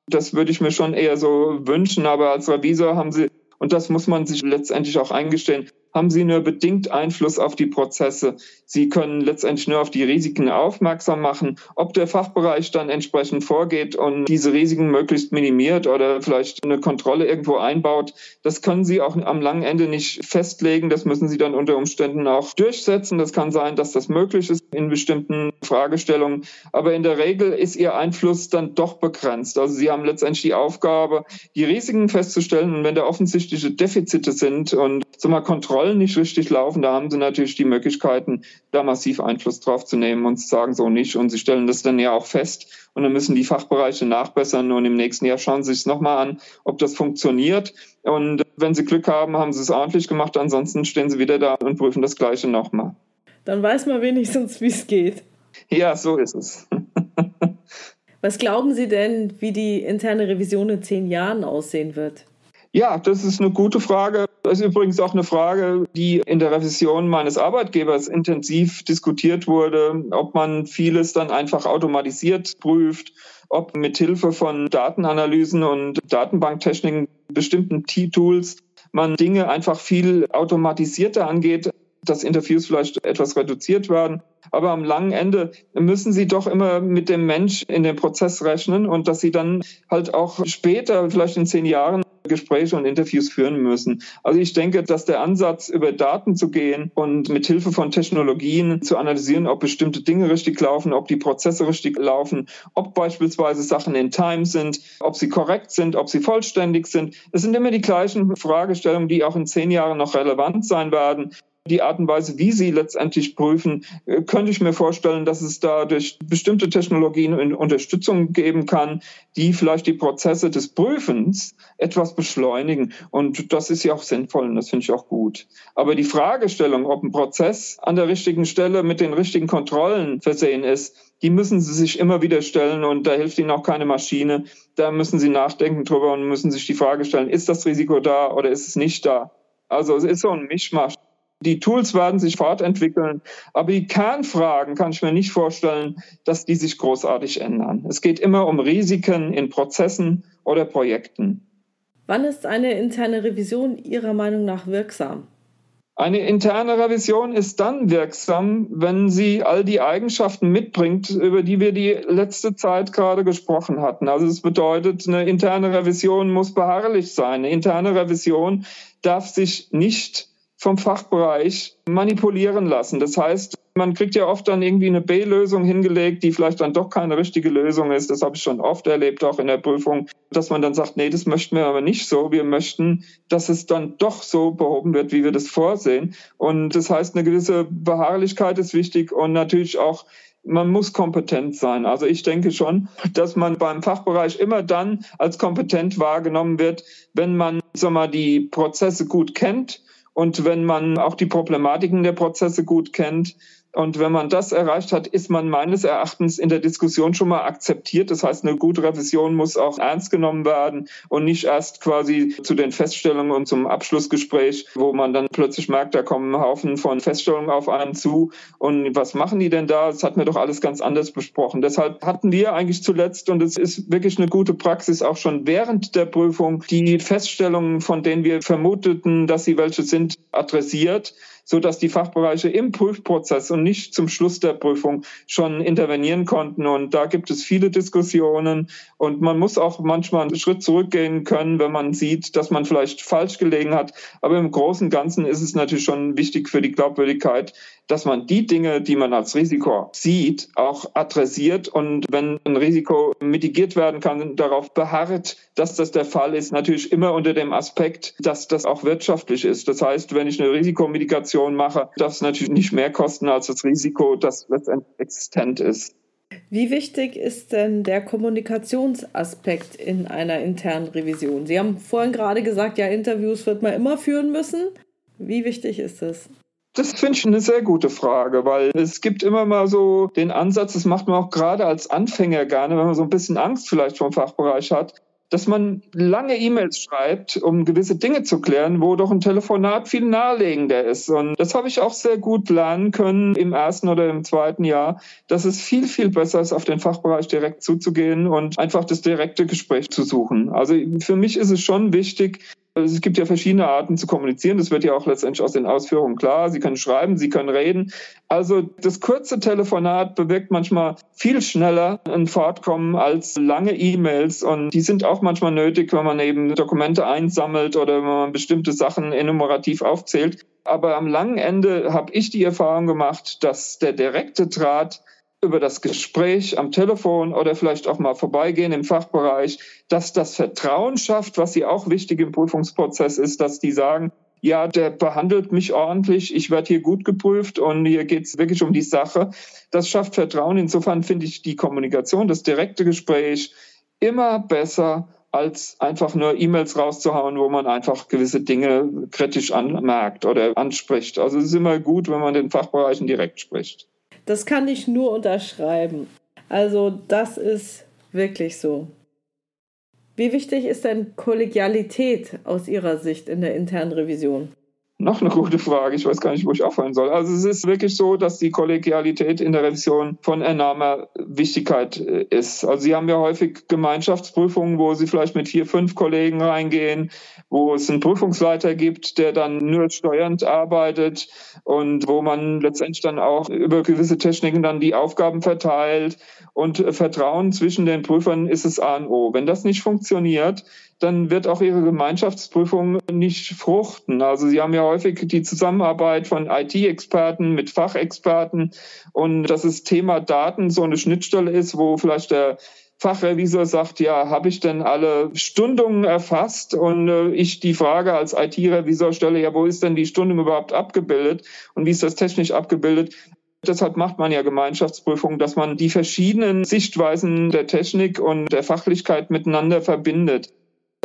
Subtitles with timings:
[0.10, 3.88] Das würde ich mir schon eher so wünschen, aber als Revisor haben Sie, und das
[3.88, 8.36] muss man sich letztendlich auch eingestehen, haben sie nur bedingt Einfluss auf die Prozesse.
[8.66, 11.60] Sie können letztendlich nur auf die Risiken aufmerksam machen.
[11.76, 17.28] Ob der Fachbereich dann entsprechend vorgeht und diese Risiken möglichst minimiert oder vielleicht eine Kontrolle
[17.28, 20.90] irgendwo einbaut, das können sie auch am langen Ende nicht festlegen.
[20.90, 23.18] Das müssen sie dann unter Umständen auch durchsetzen.
[23.20, 26.46] Das kann sein, dass das möglich ist in bestimmten Fragestellungen.
[26.72, 29.60] Aber in der Regel ist ihr Einfluss dann doch begrenzt.
[29.60, 31.26] Also sie haben letztendlich die Aufgabe,
[31.56, 32.74] die Risiken festzustellen.
[32.74, 36.94] Und wenn da offensichtliche Defizite sind und so mal Kontrolle Kontrollen nicht richtig laufen, da
[36.94, 40.90] haben sie natürlich die Möglichkeiten, da massiv Einfluss drauf zu nehmen und zu sagen, so
[40.90, 41.18] nicht.
[41.18, 42.90] Und sie stellen das dann ja auch fest.
[42.94, 46.40] Und dann müssen die Fachbereiche nachbessern und im nächsten Jahr schauen sie sich nochmal an,
[46.64, 47.74] ob das funktioniert.
[48.04, 50.38] Und wenn sie Glück haben, haben sie es ordentlich gemacht.
[50.38, 52.96] Ansonsten stehen sie wieder da und prüfen das Gleiche nochmal.
[53.44, 55.24] Dann weiß man wenigstens, wie es geht.
[55.70, 56.68] Ja, so ist es.
[58.22, 62.26] Was glauben Sie denn, wie die interne Revision in zehn Jahren aussehen wird?
[62.76, 64.26] Ja, das ist eine gute Frage.
[64.42, 70.04] Das ist übrigens auch eine Frage, die in der Revision meines Arbeitgebers intensiv diskutiert wurde,
[70.10, 73.14] ob man vieles dann einfach automatisiert prüft,
[73.48, 78.58] ob mit Hilfe von Datenanalysen und Datenbanktechniken, bestimmten T-Tools
[78.92, 81.70] man Dinge einfach viel automatisierter angeht,
[82.04, 84.24] dass Interviews vielleicht etwas reduziert werden.
[84.52, 88.88] Aber am langen Ende müssen Sie doch immer mit dem Mensch in den Prozess rechnen
[88.88, 93.62] und dass Sie dann halt auch später, vielleicht in zehn Jahren, Gespräche und Interviews führen
[93.62, 94.02] müssen.
[94.24, 98.82] Also ich denke, dass der Ansatz, über Daten zu gehen und mit Hilfe von Technologien
[98.82, 103.96] zu analysieren, ob bestimmte Dinge richtig laufen, ob die Prozesse richtig laufen, ob beispielsweise Sachen
[103.96, 107.16] in Time sind, ob sie korrekt sind, ob sie vollständig sind.
[107.32, 111.32] Es sind immer die gleichen Fragestellungen, die auch in zehn Jahren noch relevant sein werden
[111.66, 115.62] die Art und Weise, wie sie letztendlich prüfen, äh, könnte ich mir vorstellen, dass es
[115.62, 119.02] da durch bestimmte Technologien Unterstützung geben kann,
[119.38, 122.92] die vielleicht die Prozesse des Prüfens etwas beschleunigen.
[123.12, 125.48] Und das ist ja auch sinnvoll und das finde ich auch gut.
[125.74, 130.66] Aber die Fragestellung, ob ein Prozess an der richtigen Stelle mit den richtigen Kontrollen versehen
[130.66, 134.44] ist, die müssen Sie sich immer wieder stellen und da hilft Ihnen auch keine Maschine.
[134.76, 138.34] Da müssen Sie nachdenken drüber und müssen sich die Frage stellen, ist das Risiko da
[138.34, 139.32] oder ist es nicht da?
[139.70, 140.96] Also es ist so ein Mischmasch.
[141.44, 143.22] Die Tools werden sich fortentwickeln,
[143.54, 147.86] aber die Kernfragen kann ich mir nicht vorstellen, dass die sich großartig ändern.
[147.90, 151.46] Es geht immer um Risiken in Prozessen oder Projekten.
[152.08, 155.28] Wann ist eine interne Revision Ihrer Meinung nach wirksam?
[155.96, 161.72] Eine interne Revision ist dann wirksam, wenn sie all die Eigenschaften mitbringt, über die wir
[161.72, 164.08] die letzte Zeit gerade gesprochen hatten.
[164.08, 167.34] Also es bedeutet, eine interne Revision muss beharrlich sein.
[167.34, 168.66] Eine interne Revision
[169.04, 170.33] darf sich nicht
[170.64, 173.02] vom Fachbereich manipulieren lassen.
[173.02, 176.90] Das heißt, man kriegt ja oft dann irgendwie eine B-Lösung hingelegt, die vielleicht dann doch
[176.90, 178.10] keine richtige Lösung ist.
[178.10, 181.10] Das habe ich schon oft erlebt, auch in der Prüfung, dass man dann sagt, nee,
[181.10, 182.32] das möchten wir aber nicht so.
[182.32, 186.16] Wir möchten, dass es dann doch so behoben wird, wie wir das vorsehen.
[186.38, 190.06] Und das heißt, eine gewisse Beharrlichkeit ist wichtig und natürlich auch
[190.46, 191.86] man muss kompetent sein.
[191.86, 197.36] Also ich denke schon, dass man beim Fachbereich immer dann als kompetent wahrgenommen wird, wenn
[197.36, 199.82] man sag mal, die Prozesse gut kennt
[200.14, 203.36] und wenn man auch die Problematiken der Prozesse gut kennt,
[203.76, 207.42] und wenn man das erreicht hat, ist man meines Erachtens in der Diskussion schon mal
[207.42, 208.12] akzeptiert.
[208.12, 212.54] Das heißt, eine gute Revision muss auch ernst genommen werden und nicht erst quasi zu
[212.54, 217.00] den Feststellungen und zum Abschlussgespräch, wo man dann plötzlich merkt, da kommen ein Haufen von
[217.00, 218.32] Feststellungen auf einen zu.
[218.60, 219.88] Und was machen die denn da?
[219.88, 221.64] Das hat mir doch alles ganz anders besprochen.
[221.64, 225.96] Deshalb hatten wir eigentlich zuletzt, und es ist wirklich eine gute Praxis, auch schon während
[225.96, 231.78] der Prüfung, die Feststellungen, von denen wir vermuteten, dass sie welche sind, adressiert so dass
[231.78, 236.66] die Fachbereiche im Prüfprozess und nicht zum Schluss der Prüfung schon intervenieren konnten.
[236.66, 241.60] Und da gibt es viele Diskussionen und man muss auch manchmal einen Schritt zurückgehen können,
[241.60, 243.94] wenn man sieht, dass man vielleicht falsch gelegen hat.
[244.22, 247.54] Aber im Großen und Ganzen ist es natürlich schon wichtig für die Glaubwürdigkeit,
[247.88, 253.14] dass man die Dinge, die man als Risiko sieht, auch adressiert und wenn ein Risiko
[253.20, 256.52] mitigiert werden kann, darauf beharrt, dass das der Fall ist.
[256.52, 259.68] Natürlich immer unter dem Aspekt, dass das auch wirtschaftlich ist.
[259.68, 263.64] Das heißt, wenn ich eine Risikomitigation mache, darf es natürlich nicht mehr kosten als das
[263.64, 265.96] Risiko, das letztendlich existent ist.
[266.50, 271.46] Wie wichtig ist denn der Kommunikationsaspekt in einer internen Revision?
[271.46, 274.70] Sie haben vorhin gerade gesagt, ja, Interviews wird man immer führen müssen.
[275.20, 276.30] Wie wichtig ist es?
[276.76, 280.74] Das finde ich eine sehr gute Frage, weil es gibt immer mal so den Ansatz,
[280.74, 284.00] das macht man auch gerade als Anfänger gerne, wenn man so ein bisschen Angst vielleicht
[284.00, 284.96] vom Fachbereich hat,
[285.30, 290.06] dass man lange E-Mails schreibt, um gewisse Dinge zu klären, wo doch ein Telefonat viel
[290.06, 291.10] naheliegender ist.
[291.10, 295.02] Und das habe ich auch sehr gut lernen können im ersten oder im zweiten Jahr,
[295.28, 299.46] dass es viel, viel besser ist, auf den Fachbereich direkt zuzugehen und einfach das direkte
[299.46, 300.50] Gespräch zu suchen.
[300.50, 302.40] Also für mich ist es schon wichtig,
[302.76, 304.58] es gibt ja verschiedene Arten zu kommunizieren.
[304.58, 306.50] Das wird ja auch letztendlich aus den Ausführungen klar.
[306.50, 307.92] Sie können schreiben, Sie können reden.
[308.28, 314.42] Also das kurze Telefonat bewirkt manchmal viel schneller ein Fortkommen als lange E-Mails.
[314.42, 318.74] Und die sind auch manchmal nötig, wenn man eben Dokumente einsammelt oder wenn man bestimmte
[318.74, 320.46] Sachen enumerativ aufzählt.
[320.64, 325.02] Aber am langen Ende habe ich die Erfahrung gemacht, dass der direkte Draht
[325.44, 330.98] über das Gespräch am Telefon oder vielleicht auch mal vorbeigehen im Fachbereich, dass das Vertrauen
[330.98, 335.72] schafft, was ja auch wichtig im Prüfungsprozess ist, dass die sagen, ja, der behandelt mich
[335.72, 339.32] ordentlich, ich werde hier gut geprüft und hier geht es wirklich um die Sache.
[339.72, 340.58] Das schafft Vertrauen.
[340.58, 343.54] Insofern finde ich die Kommunikation, das direkte Gespräch
[344.02, 350.58] immer besser als einfach nur E-Mails rauszuhauen, wo man einfach gewisse Dinge kritisch anmerkt oder
[350.58, 351.18] anspricht.
[351.20, 353.88] Also es ist immer gut, wenn man den Fachbereichen direkt spricht.
[354.26, 356.08] Das kann ich nur unterschreiben.
[356.50, 358.88] Also das ist wirklich so.
[360.16, 364.50] Wie wichtig ist denn Kollegialität aus Ihrer Sicht in der internen Revision?
[365.04, 365.98] Noch eine gute Frage.
[365.98, 367.10] Ich weiß gar nicht, wo ich aufhören soll.
[367.10, 372.26] Also es ist wirklich so, dass die Kollegialität in der Revision von enormer Wichtigkeit äh,
[372.30, 372.64] ist.
[372.64, 377.12] Also Sie haben ja häufig Gemeinschaftsprüfungen, wo Sie vielleicht mit vier, fünf Kollegen reingehen,
[377.50, 381.28] wo es einen Prüfungsleiter gibt, der dann nur steuernd arbeitet
[381.66, 386.18] und wo man letztendlich dann auch über gewisse Techniken dann die Aufgaben verteilt.
[386.54, 389.34] Und Vertrauen zwischen den Prüfern ist es A und O.
[389.34, 390.64] Wenn das nicht funktioniert,
[391.00, 394.22] dann wird auch Ihre Gemeinschaftsprüfung nicht fruchten.
[394.22, 398.72] Also Sie haben ja häufig die Zusammenarbeit von IT-Experten mit Fachexperten
[399.12, 402.58] und dass das Thema Daten so eine Schnittstelle ist, wo vielleicht der
[403.04, 406.74] Fachrevisor sagt, ja, habe ich denn alle Stundungen erfasst?
[406.74, 410.72] Und äh, ich die Frage als IT-Revisor stelle, ja, wo ist denn die Stundung überhaupt
[410.72, 413.14] abgebildet und wie ist das technisch abgebildet?
[413.66, 419.30] Deshalb macht man ja Gemeinschaftsprüfungen, dass man die verschiedenen Sichtweisen der Technik und der Fachlichkeit
[419.30, 420.54] miteinander verbindet.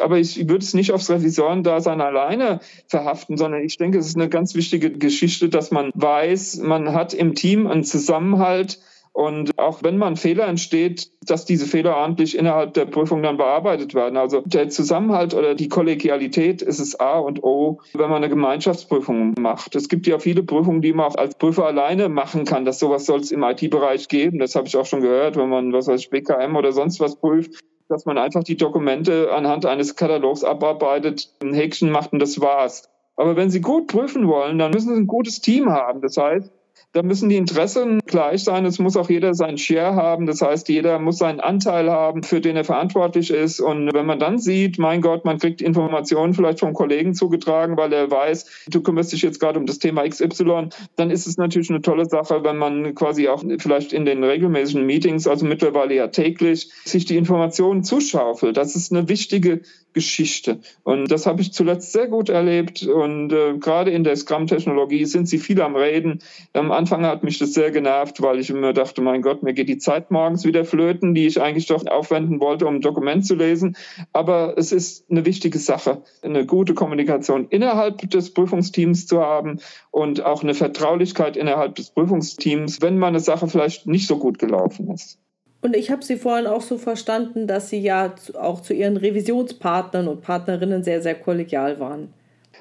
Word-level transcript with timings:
Aber 0.00 0.18
ich 0.18 0.48
würde 0.48 0.64
es 0.64 0.74
nicht 0.74 0.92
aufs 0.92 1.10
Revisorendasein 1.10 2.00
alleine 2.00 2.60
verhaften, 2.86 3.36
sondern 3.36 3.62
ich 3.62 3.76
denke, 3.76 3.98
es 3.98 4.06
ist 4.06 4.16
eine 4.16 4.28
ganz 4.28 4.54
wichtige 4.54 4.90
Geschichte, 4.90 5.48
dass 5.48 5.70
man 5.70 5.90
weiß, 5.94 6.58
man 6.58 6.92
hat 6.92 7.14
im 7.14 7.34
Team 7.34 7.66
einen 7.66 7.84
Zusammenhalt, 7.84 8.78
und 9.18 9.58
auch 9.58 9.82
wenn 9.82 9.98
man 9.98 10.14
Fehler 10.14 10.46
entsteht, 10.46 11.10
dass 11.26 11.44
diese 11.44 11.66
Fehler 11.66 11.96
ordentlich 11.96 12.38
innerhalb 12.38 12.74
der 12.74 12.84
Prüfung 12.84 13.20
dann 13.20 13.36
bearbeitet 13.36 13.92
werden. 13.92 14.16
Also 14.16 14.42
der 14.44 14.68
Zusammenhalt 14.68 15.34
oder 15.34 15.56
die 15.56 15.68
Kollegialität 15.68 16.62
ist 16.62 16.78
es 16.78 17.00
A 17.00 17.18
und 17.18 17.42
O, 17.42 17.80
wenn 17.94 18.10
man 18.10 18.18
eine 18.18 18.28
Gemeinschaftsprüfung 18.28 19.34
macht. 19.36 19.74
Es 19.74 19.88
gibt 19.88 20.06
ja 20.06 20.20
viele 20.20 20.44
Prüfungen, 20.44 20.82
die 20.82 20.92
man 20.92 21.06
auch 21.06 21.16
als 21.16 21.34
Prüfer 21.34 21.66
alleine 21.66 22.08
machen 22.08 22.44
kann. 22.44 22.64
Das 22.64 22.78
sowas 22.78 23.06
soll 23.06 23.18
es 23.18 23.32
im 23.32 23.42
IT-Bereich 23.42 24.06
geben. 24.06 24.38
Das 24.38 24.54
habe 24.54 24.68
ich 24.68 24.76
auch 24.76 24.86
schon 24.86 25.00
gehört, 25.00 25.36
wenn 25.36 25.48
man 25.48 25.72
was 25.72 25.88
weiß 25.88 26.10
BKM 26.10 26.54
oder 26.54 26.70
sonst 26.70 27.00
was 27.00 27.16
prüft 27.16 27.60
dass 27.88 28.04
man 28.04 28.18
einfach 28.18 28.44
die 28.44 28.56
Dokumente 28.56 29.32
anhand 29.32 29.66
eines 29.66 29.96
Katalogs 29.96 30.44
abarbeitet, 30.44 31.32
ein 31.42 31.54
Häkchen 31.54 31.90
macht 31.90 32.12
und 32.12 32.18
das 32.20 32.40
war's. 32.40 32.88
Aber 33.16 33.34
wenn 33.34 33.50
Sie 33.50 33.60
gut 33.60 33.88
prüfen 33.88 34.28
wollen, 34.28 34.58
dann 34.58 34.70
müssen 34.70 34.94
Sie 34.94 35.00
ein 35.00 35.06
gutes 35.06 35.40
Team 35.40 35.70
haben. 35.70 36.00
Das 36.00 36.16
heißt, 36.16 36.52
da 36.92 37.02
müssen 37.02 37.28
die 37.28 37.36
Interessen 37.36 38.00
gleich 38.06 38.44
sein. 38.44 38.64
Es 38.64 38.78
muss 38.78 38.96
auch 38.96 39.10
jeder 39.10 39.34
seinen 39.34 39.58
Share 39.58 39.94
haben. 39.94 40.26
Das 40.26 40.40
heißt, 40.40 40.68
jeder 40.70 40.98
muss 40.98 41.18
seinen 41.18 41.38
Anteil 41.38 41.90
haben, 41.90 42.22
für 42.22 42.40
den 42.40 42.56
er 42.56 42.64
verantwortlich 42.64 43.30
ist. 43.30 43.60
Und 43.60 43.92
wenn 43.92 44.06
man 44.06 44.18
dann 44.18 44.38
sieht, 44.38 44.78
mein 44.78 45.02
Gott, 45.02 45.24
man 45.26 45.38
kriegt 45.38 45.60
Informationen 45.60 46.32
vielleicht 46.32 46.60
vom 46.60 46.72
Kollegen 46.72 47.14
zugetragen, 47.14 47.76
weil 47.76 47.92
er 47.92 48.10
weiß, 48.10 48.64
du 48.68 48.80
kümmerst 48.80 49.12
dich 49.12 49.20
jetzt 49.20 49.38
gerade 49.38 49.58
um 49.58 49.66
das 49.66 49.78
Thema 49.78 50.08
XY, 50.08 50.68
dann 50.96 51.10
ist 51.10 51.26
es 51.26 51.36
natürlich 51.36 51.68
eine 51.68 51.82
tolle 51.82 52.06
Sache, 52.06 52.42
wenn 52.42 52.56
man 52.56 52.94
quasi 52.94 53.28
auch 53.28 53.44
vielleicht 53.58 53.92
in 53.92 54.06
den 54.06 54.24
regelmäßigen 54.24 54.86
Meetings, 54.86 55.26
also 55.26 55.44
mittlerweile 55.44 55.94
ja 55.94 56.08
täglich, 56.08 56.70
sich 56.84 57.04
die 57.04 57.16
Informationen 57.16 57.84
zuschaufelt. 57.84 58.56
Das 58.56 58.74
ist 58.74 58.92
eine 58.92 59.08
wichtige 59.08 59.60
Geschichte. 59.98 60.60
Und 60.84 61.10
das 61.10 61.26
habe 61.26 61.42
ich 61.42 61.52
zuletzt 61.52 61.90
sehr 61.90 62.06
gut 62.06 62.28
erlebt. 62.28 62.84
Und 62.84 63.32
äh, 63.32 63.58
gerade 63.58 63.90
in 63.90 64.04
der 64.04 64.14
Scrum-Technologie 64.14 65.04
sind 65.06 65.28
sie 65.28 65.38
viel 65.38 65.60
am 65.60 65.74
Reden. 65.74 66.20
Am 66.52 66.70
Anfang 66.70 67.04
hat 67.04 67.24
mich 67.24 67.38
das 67.38 67.52
sehr 67.52 67.72
genervt, 67.72 68.22
weil 68.22 68.38
ich 68.38 68.48
immer 68.50 68.72
dachte, 68.72 69.02
mein 69.02 69.22
Gott, 69.22 69.42
mir 69.42 69.54
geht 69.54 69.68
die 69.68 69.78
Zeit 69.78 70.12
morgens 70.12 70.44
wieder 70.44 70.64
flöten, 70.64 71.14
die 71.16 71.26
ich 71.26 71.40
eigentlich 71.42 71.66
doch 71.66 71.84
aufwenden 71.88 72.38
wollte, 72.38 72.66
um 72.68 72.76
ein 72.76 72.80
Dokument 72.80 73.26
zu 73.26 73.34
lesen. 73.34 73.76
Aber 74.12 74.54
es 74.56 74.70
ist 74.70 75.10
eine 75.10 75.26
wichtige 75.26 75.58
Sache, 75.58 76.02
eine 76.22 76.46
gute 76.46 76.74
Kommunikation 76.74 77.48
innerhalb 77.50 78.08
des 78.08 78.32
Prüfungsteams 78.32 79.08
zu 79.08 79.20
haben 79.20 79.58
und 79.90 80.24
auch 80.24 80.44
eine 80.44 80.54
Vertraulichkeit 80.54 81.36
innerhalb 81.36 81.74
des 81.74 81.90
Prüfungsteams, 81.90 82.80
wenn 82.82 82.98
mal 82.98 83.08
eine 83.08 83.20
Sache 83.20 83.48
vielleicht 83.48 83.88
nicht 83.88 84.06
so 84.06 84.16
gut 84.18 84.38
gelaufen 84.38 84.92
ist. 84.92 85.18
Und 85.60 85.74
ich 85.74 85.90
habe 85.90 86.04
Sie 86.04 86.16
vorhin 86.16 86.46
auch 86.46 86.62
so 86.62 86.78
verstanden, 86.78 87.46
dass 87.46 87.68
Sie 87.68 87.80
ja 87.80 88.14
auch 88.34 88.60
zu 88.60 88.74
Ihren 88.74 88.96
Revisionspartnern 88.96 90.06
und 90.06 90.22
Partnerinnen 90.22 90.84
sehr, 90.84 91.02
sehr 91.02 91.16
kollegial 91.16 91.80
waren. 91.80 92.12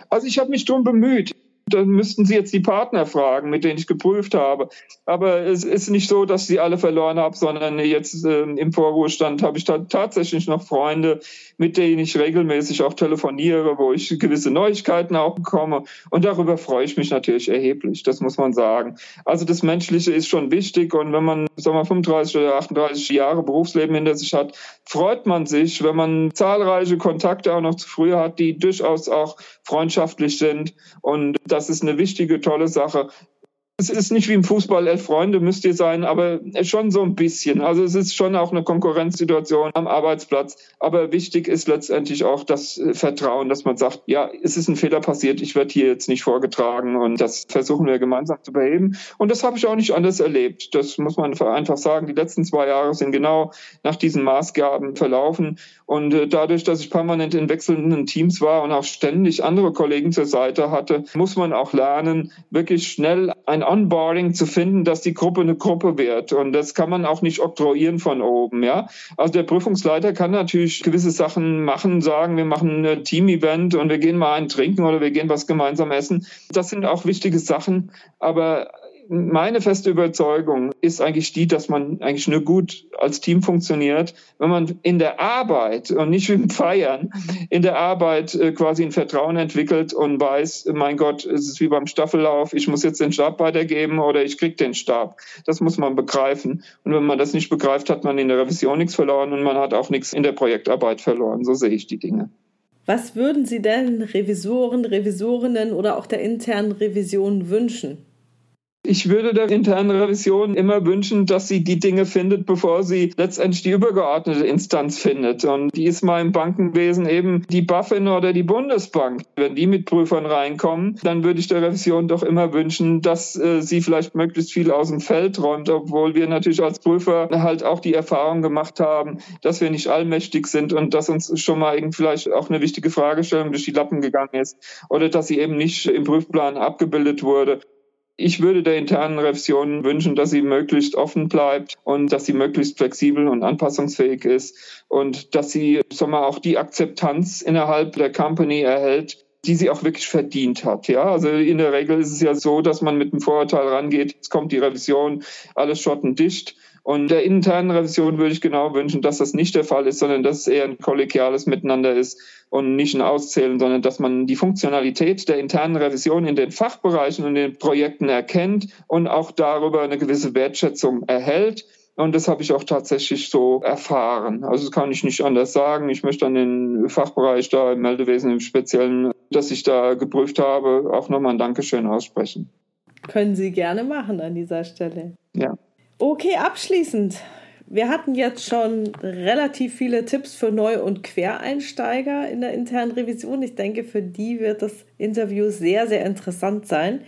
Also 0.09 0.27
ich 0.27 0.39
habe 0.39 0.49
mich 0.49 0.65
darum 0.65 0.83
bemüht 0.83 1.35
dann 1.67 1.89
müssten 1.89 2.25
Sie 2.25 2.33
jetzt 2.33 2.53
die 2.53 2.59
Partner 2.59 3.05
fragen, 3.05 3.49
mit 3.49 3.63
denen 3.63 3.77
ich 3.77 3.87
geprüft 3.87 4.33
habe. 4.33 4.69
Aber 5.05 5.41
es 5.41 5.63
ist 5.63 5.89
nicht 5.89 6.07
so, 6.07 6.25
dass 6.25 6.47
sie 6.47 6.59
alle 6.59 6.77
verloren 6.77 7.19
habe, 7.19 7.35
sondern 7.35 7.79
jetzt 7.79 8.25
äh, 8.25 8.43
im 8.43 8.71
Vorruhestand 8.71 9.43
habe 9.43 9.57
ich 9.57 9.65
da 9.65 9.79
tatsächlich 9.79 10.47
noch 10.47 10.63
Freunde, 10.63 11.19
mit 11.57 11.77
denen 11.77 11.99
ich 11.99 12.17
regelmäßig 12.17 12.83
auch 12.83 12.93
telefoniere, 12.93 13.77
wo 13.77 13.93
ich 13.93 14.17
gewisse 14.19 14.51
Neuigkeiten 14.51 15.15
auch 15.15 15.35
bekomme. 15.35 15.83
Und 16.09 16.25
darüber 16.25 16.57
freue 16.57 16.85
ich 16.85 16.97
mich 16.97 17.09
natürlich 17.09 17.49
erheblich, 17.49 18.03
das 18.03 18.21
muss 18.21 18.37
man 18.37 18.53
sagen. 18.53 18.95
Also 19.25 19.45
das 19.45 19.63
Menschliche 19.63 20.13
ist 20.13 20.27
schon 20.27 20.51
wichtig. 20.51 20.93
Und 20.93 21.13
wenn 21.13 21.23
man, 21.23 21.47
sagen 21.55 21.77
wir, 21.77 21.85
35 21.85 22.37
oder 22.37 22.55
38 22.55 23.09
Jahre 23.09 23.43
Berufsleben 23.43 23.95
hinter 23.95 24.15
sich 24.15 24.33
hat, 24.33 24.57
freut 24.85 25.25
man 25.25 25.45
sich, 25.45 25.83
wenn 25.83 25.95
man 25.95 26.31
zahlreiche 26.33 26.97
Kontakte 26.97 27.53
auch 27.53 27.61
noch 27.61 27.75
zu 27.75 27.87
früher 27.87 28.19
hat, 28.19 28.39
die 28.39 28.57
durchaus 28.57 29.09
auch 29.09 29.37
freundschaftlich 29.67 30.37
sind. 30.37 30.73
Und 31.01 31.37
das 31.45 31.69
ist 31.69 31.83
eine 31.83 31.97
wichtige, 31.97 32.39
tolle 32.39 32.67
Sache. 32.67 33.09
Es 33.79 33.91
ist 33.91 34.11
nicht 34.11 34.27
wie 34.27 34.33
im 34.33 34.43
Fußball, 34.43 34.87
elf 34.87 35.03
Freunde 35.03 35.39
müsst 35.39 35.63
ihr 35.63 35.75
sein, 35.75 36.03
aber 36.03 36.39
schon 36.63 36.89
so 36.89 37.03
ein 37.03 37.13
bisschen. 37.13 37.61
Also 37.61 37.83
es 37.83 37.93
ist 37.93 38.15
schon 38.15 38.35
auch 38.35 38.49
eine 38.49 38.63
Konkurrenzsituation 38.63 39.69
am 39.75 39.85
Arbeitsplatz. 39.85 40.57
Aber 40.79 41.11
wichtig 41.11 41.47
ist 41.47 41.67
letztendlich 41.67 42.23
auch 42.23 42.43
das 42.43 42.79
äh, 42.79 42.95
Vertrauen, 42.95 43.49
dass 43.49 43.65
man 43.65 43.77
sagt, 43.77 44.01
ja, 44.07 44.31
es 44.41 44.57
ist 44.57 44.67
ein 44.67 44.77
Fehler 44.77 44.99
passiert, 44.99 45.41
ich 45.41 45.53
werde 45.53 45.71
hier 45.71 45.85
jetzt 45.85 46.09
nicht 46.09 46.23
vorgetragen 46.23 46.95
und 46.95 47.21
das 47.21 47.45
versuchen 47.47 47.85
wir 47.85 47.99
gemeinsam 47.99 48.39
zu 48.41 48.51
beheben. 48.51 48.97
Und 49.19 49.29
das 49.29 49.43
habe 49.43 49.59
ich 49.59 49.67
auch 49.67 49.75
nicht 49.75 49.93
anders 49.93 50.21
erlebt. 50.21 50.73
Das 50.73 50.97
muss 50.97 51.15
man 51.15 51.39
einfach 51.39 51.77
sagen. 51.77 52.07
Die 52.07 52.13
letzten 52.13 52.45
zwei 52.45 52.65
Jahre 52.65 52.95
sind 52.95 53.11
genau 53.11 53.51
nach 53.83 53.95
diesen 53.95 54.23
Maßgaben 54.23 54.95
verlaufen. 54.95 55.59
Und 55.85 56.15
äh, 56.15 56.27
dadurch, 56.27 56.63
dass 56.63 56.79
ich 56.79 56.89
permanent 56.89 57.35
in 57.35 57.47
wechselnden 57.47 58.07
Teams 58.07 58.41
war 58.41 58.63
und 58.63 58.71
auch 58.71 58.83
ständig 58.83 59.43
andere 59.43 59.71
Kollegen 59.71 60.11
zur 60.11 60.25
Seite 60.25 60.71
hatte, 60.71 61.03
muss 61.13 61.35
man 61.35 61.53
auch 61.53 61.73
lernen, 61.73 62.31
wirklich 62.49 62.87
schnell 62.87 63.33
ein 63.45 63.66
Onboarding 63.67 64.33
zu 64.33 64.45
finden, 64.45 64.83
dass 64.83 65.01
die 65.01 65.13
Gruppe 65.13 65.41
eine 65.41 65.55
Gruppe 65.55 65.97
wird. 65.97 66.33
Und 66.33 66.53
das 66.53 66.73
kann 66.73 66.89
man 66.89 67.05
auch 67.05 67.21
nicht 67.21 67.39
oktroyieren 67.39 67.99
von 67.99 68.21
oben, 68.21 68.63
ja. 68.63 68.87
Also 69.17 69.33
der 69.33 69.43
Prüfungsleiter 69.43 70.13
kann 70.13 70.31
natürlich 70.31 70.83
gewisse 70.83 71.11
Sachen 71.11 71.63
machen, 71.63 72.01
sagen, 72.01 72.37
wir 72.37 72.45
machen 72.45 72.85
ein 72.85 73.03
Team-Event 73.03 73.75
und 73.75 73.89
wir 73.89 73.97
gehen 73.97 74.17
mal 74.17 74.33
einen 74.33 74.49
trinken 74.49 74.85
oder 74.85 75.01
wir 75.01 75.11
gehen 75.11 75.29
was 75.29 75.47
gemeinsam 75.47 75.91
essen. 75.91 76.25
Das 76.49 76.69
sind 76.69 76.85
auch 76.85 77.05
wichtige 77.05 77.39
Sachen. 77.39 77.91
Aber 78.19 78.69
meine 79.09 79.61
feste 79.61 79.89
Überzeugung 79.89 80.73
ist 80.81 81.01
eigentlich 81.01 81.31
die, 81.33 81.47
dass 81.47 81.69
man 81.69 82.01
eigentlich 82.01 82.27
nur 82.27 82.41
gut 82.41 82.85
als 82.97 83.21
Team 83.21 83.41
funktioniert, 83.41 84.13
wenn 84.39 84.49
man 84.49 84.79
in 84.81 84.99
der 84.99 85.19
Arbeit 85.19 85.91
und 85.91 86.09
nicht 86.09 86.29
im 86.29 86.49
Feiern, 86.49 87.11
in 87.49 87.61
der 87.61 87.77
Arbeit 87.77 88.35
äh, 88.35 88.51
quasi 88.51 88.83
ein 88.83 88.91
Vertrauen 88.91 89.37
entwickelt 89.37 89.93
und 89.93 90.19
weiß, 90.19 90.69
mein 90.73 90.97
Gott, 90.97 91.25
es 91.25 91.47
ist 91.47 91.59
wie 91.59 91.67
beim 91.67 91.87
Staffellauf, 91.87 92.53
ich 92.53 92.67
muss 92.67 92.83
jetzt 92.83 92.99
den 92.99 93.11
Stab 93.11 93.39
weitergeben 93.39 93.99
oder 93.99 94.23
ich 94.23 94.37
krieg 94.37 94.57
den 94.57 94.73
Stab. 94.73 95.19
Das 95.45 95.61
muss 95.61 95.77
man 95.77 95.95
begreifen. 95.95 96.63
Und 96.83 96.93
wenn 96.93 97.05
man 97.05 97.17
das 97.17 97.33
nicht 97.33 97.49
begreift, 97.49 97.89
hat 97.89 98.03
man 98.03 98.17
in 98.17 98.27
der 98.27 98.39
Revision 98.39 98.77
nichts 98.77 98.95
verloren 98.95 99.33
und 99.33 99.43
man 99.43 99.57
hat 99.57 99.73
auch 99.73 99.89
nichts 99.89 100.13
in 100.13 100.23
der 100.23 100.31
Projektarbeit 100.33 101.01
verloren. 101.01 101.43
So 101.43 101.53
sehe 101.53 101.69
ich 101.69 101.87
die 101.87 101.97
Dinge. 101.97 102.29
Was 102.85 103.17
würden 103.17 103.45
Sie 103.45 103.61
denn 103.61 104.01
Revisoren, 104.01 104.85
Revisorinnen 104.85 105.73
oder 105.73 105.97
auch 105.97 106.05
der 106.05 106.21
internen 106.21 106.71
Revision 106.71 107.49
wünschen? 107.49 108.06
Ich 108.89 109.09
würde 109.09 109.33
der 109.33 109.49
internen 109.49 109.91
Revision 109.91 110.55
immer 110.55 110.85
wünschen, 110.85 111.25
dass 111.25 111.49
sie 111.49 111.61
die 111.61 111.77
Dinge 111.77 112.05
findet, 112.05 112.45
bevor 112.45 112.83
sie 112.83 113.13
letztendlich 113.17 113.61
die 113.61 113.71
übergeordnete 113.71 114.47
Instanz 114.47 114.97
findet. 114.97 115.43
Und 115.43 115.75
die 115.75 115.83
ist 115.83 116.05
mal 116.05 116.21
im 116.21 116.31
Bankenwesen 116.31 117.05
eben 117.05 117.45
die 117.49 117.61
BaFin 117.61 118.07
oder 118.07 118.31
die 118.31 118.43
Bundesbank. 118.43 119.23
Wenn 119.35 119.55
die 119.55 119.67
mit 119.67 119.87
Prüfern 119.87 120.25
reinkommen, 120.25 120.97
dann 121.03 121.25
würde 121.25 121.41
ich 121.41 121.49
der 121.49 121.61
Revision 121.61 122.07
doch 122.07 122.23
immer 122.23 122.53
wünschen, 122.53 123.01
dass 123.01 123.35
äh, 123.35 123.61
sie 123.61 123.81
vielleicht 123.81 124.15
möglichst 124.15 124.53
viel 124.53 124.71
aus 124.71 124.87
dem 124.87 125.01
Feld 125.01 125.37
räumt, 125.43 125.69
obwohl 125.69 126.15
wir 126.15 126.29
natürlich 126.29 126.63
als 126.63 126.79
Prüfer 126.79 127.27
halt 127.29 127.63
auch 127.63 127.81
die 127.81 127.93
Erfahrung 127.93 128.41
gemacht 128.41 128.79
haben, 128.79 129.17
dass 129.41 129.59
wir 129.59 129.69
nicht 129.69 129.89
allmächtig 129.89 130.47
sind 130.47 130.71
und 130.71 130.93
dass 130.93 131.09
uns 131.09 131.37
schon 131.41 131.59
mal 131.59 131.75
irgendwie 131.75 131.97
vielleicht 131.97 132.31
auch 132.31 132.49
eine 132.49 132.61
wichtige 132.61 132.89
Fragestellung 132.89 133.51
durch 133.51 133.65
die 133.65 133.71
Lappen 133.71 133.99
gegangen 133.99 134.35
ist 134.35 134.55
oder 134.89 135.09
dass 135.09 135.27
sie 135.27 135.39
eben 135.39 135.57
nicht 135.57 135.87
im 135.87 136.05
Prüfplan 136.05 136.55
abgebildet 136.55 137.21
wurde. 137.21 137.59
Ich 138.19 138.41
würde 138.41 138.63
der 138.63 138.77
internen 138.77 139.19
Revision 139.19 139.83
wünschen, 139.83 140.15
dass 140.15 140.31
sie 140.31 140.41
möglichst 140.41 140.95
offen 140.95 141.29
bleibt 141.29 141.75
und 141.83 142.11
dass 142.11 142.25
sie 142.25 142.33
möglichst 142.33 142.77
flexibel 142.77 143.27
und 143.27 143.43
anpassungsfähig 143.43 144.25
ist 144.25 144.83
und 144.87 145.35
dass 145.35 145.51
sie 145.51 145.81
sagen 145.93 146.11
wir, 146.11 146.25
auch 146.25 146.39
die 146.39 146.57
Akzeptanz 146.57 147.43
innerhalb 147.43 147.93
der 147.93 148.11
Company 148.11 148.61
erhält, 148.61 149.23
die 149.45 149.53
sie 149.53 149.69
auch 149.69 149.83
wirklich 149.83 150.07
verdient 150.07 150.65
hat. 150.65 150.87
Ja, 150.87 151.03
also 151.03 151.29
in 151.29 151.59
der 151.59 151.71
Regel 151.71 151.99
ist 151.99 152.11
es 152.11 152.21
ja 152.21 152.33
so, 152.33 152.61
dass 152.61 152.81
man 152.81 152.97
mit 152.97 153.13
einem 153.13 153.21
Vorurteil 153.21 153.67
rangeht. 153.67 154.13
Jetzt 154.13 154.29
kommt 154.29 154.51
die 154.51 154.57
Revision, 154.57 155.23
alles 155.53 155.79
schottendicht. 155.79 156.55
Und 156.87 157.11
der 157.11 157.23
internen 157.23 157.69
Revision 157.69 158.17
würde 158.17 158.31
ich 158.31 158.39
genau 158.39 158.73
wünschen, 158.73 159.01
dass 159.01 159.17
das 159.17 159.33
nicht 159.33 159.53
der 159.55 159.65
Fall 159.65 159.87
ist, 159.87 159.99
sondern 159.99 160.23
dass 160.23 160.37
es 160.39 160.47
eher 160.47 160.63
ein 160.63 160.77
kollegiales 160.77 161.45
Miteinander 161.45 161.93
ist 161.93 162.17
und 162.49 162.77
nicht 162.77 162.95
ein 162.95 163.01
Auszählen, 163.01 163.59
sondern 163.59 163.81
dass 163.81 163.99
man 163.99 164.25
die 164.25 164.37
Funktionalität 164.37 165.27
der 165.27 165.37
internen 165.37 165.75
Revision 165.75 166.25
in 166.25 166.37
den 166.37 166.51
Fachbereichen 166.51 167.25
und 167.25 167.35
den 167.35 167.57
Projekten 167.57 168.07
erkennt 168.07 168.69
und 168.87 169.09
auch 169.09 169.31
darüber 169.31 169.81
eine 169.81 169.97
gewisse 169.97 170.33
Wertschätzung 170.33 171.03
erhält. 171.07 171.65
Und 171.97 172.15
das 172.15 172.29
habe 172.29 172.41
ich 172.41 172.53
auch 172.53 172.63
tatsächlich 172.63 173.29
so 173.29 173.61
erfahren. 173.63 174.45
Also 174.45 174.63
das 174.63 174.71
kann 174.71 174.89
ich 174.89 175.03
nicht 175.03 175.19
anders 175.25 175.51
sagen. 175.51 175.89
Ich 175.89 176.03
möchte 176.03 176.25
an 176.25 176.35
den 176.35 176.87
Fachbereich 176.87 177.49
da 177.49 177.73
im 177.73 177.81
Meldewesen 177.81 178.31
im 178.31 178.39
Speziellen, 178.39 179.11
dass 179.29 179.51
ich 179.51 179.63
da 179.63 179.95
geprüft 179.95 180.39
habe, 180.39 180.89
auch 180.93 181.09
nochmal 181.09 181.33
ein 181.33 181.37
Dankeschön 181.37 181.85
aussprechen. 181.85 182.49
Können 183.09 183.35
Sie 183.35 183.51
gerne 183.51 183.83
machen 183.83 184.21
an 184.21 184.35
dieser 184.35 184.63
Stelle. 184.63 185.15
Ja. 185.35 185.57
Okay, 185.99 186.35
abschließend. 186.35 187.15
Wir 187.65 187.89
hatten 187.89 188.13
jetzt 188.13 188.45
schon 188.45 188.93
relativ 189.01 189.73
viele 189.75 190.05
Tipps 190.05 190.35
für 190.35 190.51
Neu- 190.51 190.81
und 190.81 191.01
Quereinsteiger 191.01 192.29
in 192.29 192.41
der 192.41 192.53
internen 192.53 192.91
Revision. 192.91 193.41
Ich 193.41 193.55
denke, 193.55 193.83
für 193.83 194.03
die 194.03 194.39
wird 194.39 194.61
das 194.61 194.85
Interview 194.99 195.49
sehr, 195.49 195.87
sehr 195.87 196.05
interessant 196.05 196.67
sein. 196.67 197.01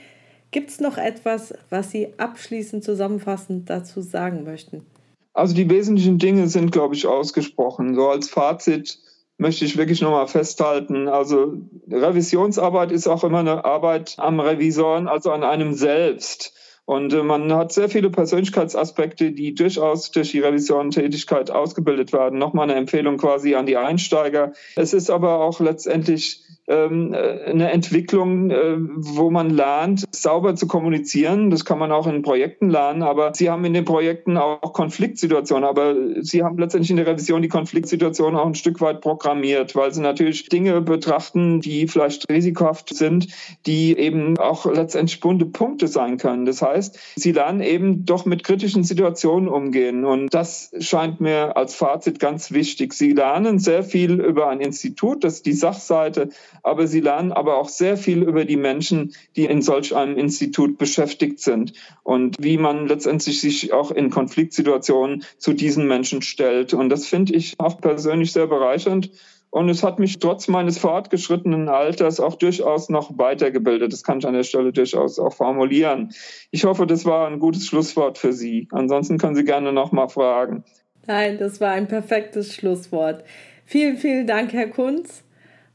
Gibt 0.50 0.72
es 0.72 0.80
noch 0.80 0.98
etwas, 0.98 1.54
was 1.70 1.92
Sie 1.92 2.16
abschließend 2.18 2.84
zusammenfassend 2.84 3.70
dazu 3.70 4.02
sagen 4.02 4.44
möchten? 4.44 4.88
Also 5.34 5.54
die 5.54 5.70
wesentlichen 5.70 6.18
Dinge 6.18 6.48
sind, 6.48 6.72
glaube 6.72 6.96
ich, 6.96 7.06
ausgesprochen. 7.06 7.94
So 7.94 8.10
als 8.10 8.28
Fazit 8.28 8.98
möchte 9.38 9.66
ich 9.66 9.78
wirklich 9.78 10.02
nochmal 10.02 10.28
festhalten. 10.28 11.08
Also 11.08 11.54
Revisionsarbeit 11.90 12.92
ist 12.92 13.08
auch 13.08 13.24
immer 13.24 13.40
eine 13.40 13.64
Arbeit 13.64 14.16
am 14.18 14.40
Revisoren, 14.40 15.08
also 15.08 15.32
an 15.32 15.44
einem 15.44 15.76
selbst. 15.76 16.54
Und 16.90 17.14
äh, 17.14 17.22
man 17.22 17.54
hat 17.54 17.72
sehr 17.72 17.88
viele 17.88 18.10
Persönlichkeitsaspekte, 18.10 19.32
die 19.32 19.54
durchaus 19.54 20.10
durch 20.10 20.32
die 20.32 20.40
Revision-Tätigkeit 20.40 21.52
ausgebildet 21.52 22.14
werden. 22.14 22.40
Nochmal 22.40 22.68
eine 22.68 22.80
Empfehlung 22.80 23.18
quasi 23.18 23.54
an 23.54 23.68
die 23.68 23.78
Einsteiger. 23.78 24.54
Es 24.76 24.96
ist 24.96 25.12
aber 25.12 25.40
auch 25.40 25.60
letztendlich 25.60 26.44
ähm, 26.70 27.14
äh, 27.14 27.46
eine 27.46 27.72
Entwicklung, 27.72 28.52
äh, 28.52 28.78
wo 28.78 29.32
man 29.32 29.50
lernt, 29.50 30.06
sauber 30.12 30.56
zu 30.56 30.68
kommunizieren. 30.68 31.50
Das 31.50 31.66
kann 31.66 31.80
man 31.80 31.92
auch 31.92 32.08
in 32.08 32.22
Projekten 32.22 32.70
lernen, 32.70 33.02
aber 33.02 33.34
Sie 33.34 33.50
haben 33.50 33.66
in 33.66 33.74
den 33.74 33.86
Projekten 33.86 34.38
auch 34.38 34.74
Konfliktsituationen. 34.74 35.64
Aber 35.68 35.96
Sie 36.22 36.44
haben 36.44 36.58
letztendlich 36.58 36.92
in 36.92 36.98
der 36.98 37.08
Revision 37.08 37.42
die 37.42 37.48
Konfliktsituation 37.48 38.36
auch 38.36 38.46
ein 38.46 38.56
Stück 38.56 38.82
weit 38.82 39.02
programmiert, 39.02 39.76
weil 39.76 39.94
Sie 39.94 40.02
natürlich 40.02 40.48
Dinge 40.50 40.82
betrachten, 40.82 41.60
die 41.60 41.88
vielleicht 41.88 42.30
risikohaft 42.30 42.96
sind, 42.96 43.28
die 43.66 43.98
eben 43.98 44.38
auch 44.38 44.66
letztendlich 44.66 45.20
bunte 45.20 45.46
Punkte 45.46 45.88
sein 45.88 46.18
können. 46.18 46.46
Das 46.46 46.62
heißt, 46.62 47.00
Sie 47.16 47.32
lernen 47.32 47.62
eben 47.62 48.06
doch 48.06 48.26
mit 48.26 48.44
kritischen 48.44 48.84
Situationen 48.84 49.50
umgehen. 49.50 50.06
Und 50.06 50.34
das 50.34 50.72
scheint 50.80 51.20
mir 51.20 51.58
als 51.58 51.74
Fazit 51.74 52.20
ganz 52.20 52.52
wichtig. 52.52 52.94
Sie 52.94 53.14
lernen 53.14 53.58
sehr 53.58 53.84
viel 53.84 54.22
über 54.22 54.50
ein 54.50 54.62
Institut, 54.62 55.24
das 55.24 55.42
die 55.42 55.54
Sachseite, 55.54 56.30
aber 56.64 56.88
sie 56.88 57.00
lernen 57.00 57.32
aber 57.32 57.58
auch 57.58 57.70
sehr 57.70 57.98
viel 57.98 58.24
über 58.24 58.46
die 58.46 58.58
Menschen, 58.58 59.14
die 59.36 59.46
in 59.46 59.62
solch 59.62 59.96
einem 59.96 60.18
Institut 60.18 60.78
beschäftigt 60.78 61.40
sind 61.40 61.74
und 62.04 62.36
wie 62.40 62.58
man 62.58 62.88
letztendlich 62.88 63.42
sich 63.42 63.74
auch 63.74 63.92
in 63.92 64.10
Konfliktsituationen 64.10 65.24
zu 65.38 65.54
diesen 65.54 65.88
Menschen 65.88 66.22
stellt. 66.22 66.74
Und 66.74 66.90
das 66.90 67.06
finde 67.06 67.34
ich 67.34 67.60
auch 67.60 67.80
persönlich 67.80 68.32
sehr 68.32 68.48
bereichernd. 68.48 69.12
Und 69.52 69.68
es 69.70 69.82
hat 69.82 69.98
mich 69.98 70.20
trotz 70.20 70.48
meines 70.48 70.78
fortgeschrittenen 70.78 71.70
Alters 71.70 72.20
auch 72.20 72.36
durchaus 72.36 72.90
noch 72.90 73.18
weitergebildet. 73.18 73.92
Das 73.92 74.04
kann 74.04 74.20
ich 74.20 74.28
an 74.28 74.36
der 74.36 74.44
Stelle 74.44 74.72
durchaus 74.72 75.18
auch 75.18 75.34
formulieren. 75.34 76.12
Ich 76.52 76.66
hoffe, 76.66 76.86
das 76.86 77.06
war 77.06 77.28
ein 77.28 77.40
gutes 77.40 77.66
Schlusswort 77.66 78.20
für 78.20 78.32
Sie. 78.32 78.68
Ansonsten 78.72 79.18
können 79.18 79.36
Sie 79.36 79.46
gerne 79.46 79.74
noch 79.74 79.92
mal 79.92 80.08
fragen. 80.08 80.64
Nein, 81.08 81.40
das 81.40 81.60
war 81.60 81.72
ein 81.72 81.88
perfektes 81.88 82.54
Schlusswort. 82.54 83.24
Vielen, 83.66 83.98
vielen 83.98 84.28
Dank, 84.28 84.54
Herr 84.54 84.68
Kunz. 84.68 85.24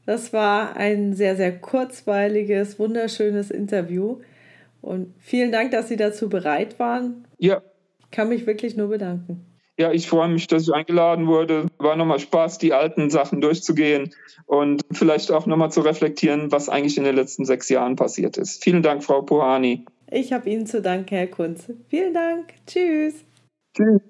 Das 0.05 0.33
war 0.33 0.75
ein 0.75 1.13
sehr, 1.13 1.35
sehr 1.35 1.57
kurzweiliges, 1.59 2.77
wunderschönes 2.79 3.51
Interview. 3.51 4.19
Und 4.81 5.13
vielen 5.19 5.51
Dank, 5.51 5.71
dass 5.71 5.87
Sie 5.87 5.97
dazu 5.97 6.29
bereit 6.29 6.77
waren. 6.79 7.25
Ja. 7.39 7.61
Ich 7.99 8.11
kann 8.11 8.29
mich 8.29 8.45
wirklich 8.45 8.77
nur 8.77 8.89
bedanken. 8.89 9.45
Ja, 9.77 9.91
ich 9.91 10.07
freue 10.07 10.29
mich, 10.29 10.47
dass 10.47 10.63
ich 10.63 10.73
eingeladen 10.73 11.27
wurde. 11.27 11.65
War 11.79 11.97
nochmal 11.97 12.19
Spaß, 12.19 12.59
die 12.59 12.71
alten 12.71 13.09
Sachen 13.09 13.41
durchzugehen 13.41 14.11
und 14.45 14.83
vielleicht 14.91 15.31
auch 15.31 15.47
nochmal 15.47 15.71
zu 15.71 15.81
reflektieren, 15.81 16.51
was 16.51 16.69
eigentlich 16.69 16.97
in 16.97 17.03
den 17.03 17.15
letzten 17.15 17.43
sechs 17.43 17.67
Jahren 17.67 17.97
passiert 17.97 18.37
ist. 18.37 18.63
Vielen 18.63 18.83
Dank, 18.83 19.03
Frau 19.03 19.21
Pohani. 19.21 19.85
Ich 20.11 20.31
habe 20.31 20.49
Ihnen 20.49 20.65
zu 20.65 20.81
danken, 20.81 21.15
Herr 21.15 21.27
Kunze. 21.27 21.75
Vielen 21.89 22.13
Dank. 22.13 22.53
Tschüss. 22.67 23.25
Tschüss. 23.75 24.01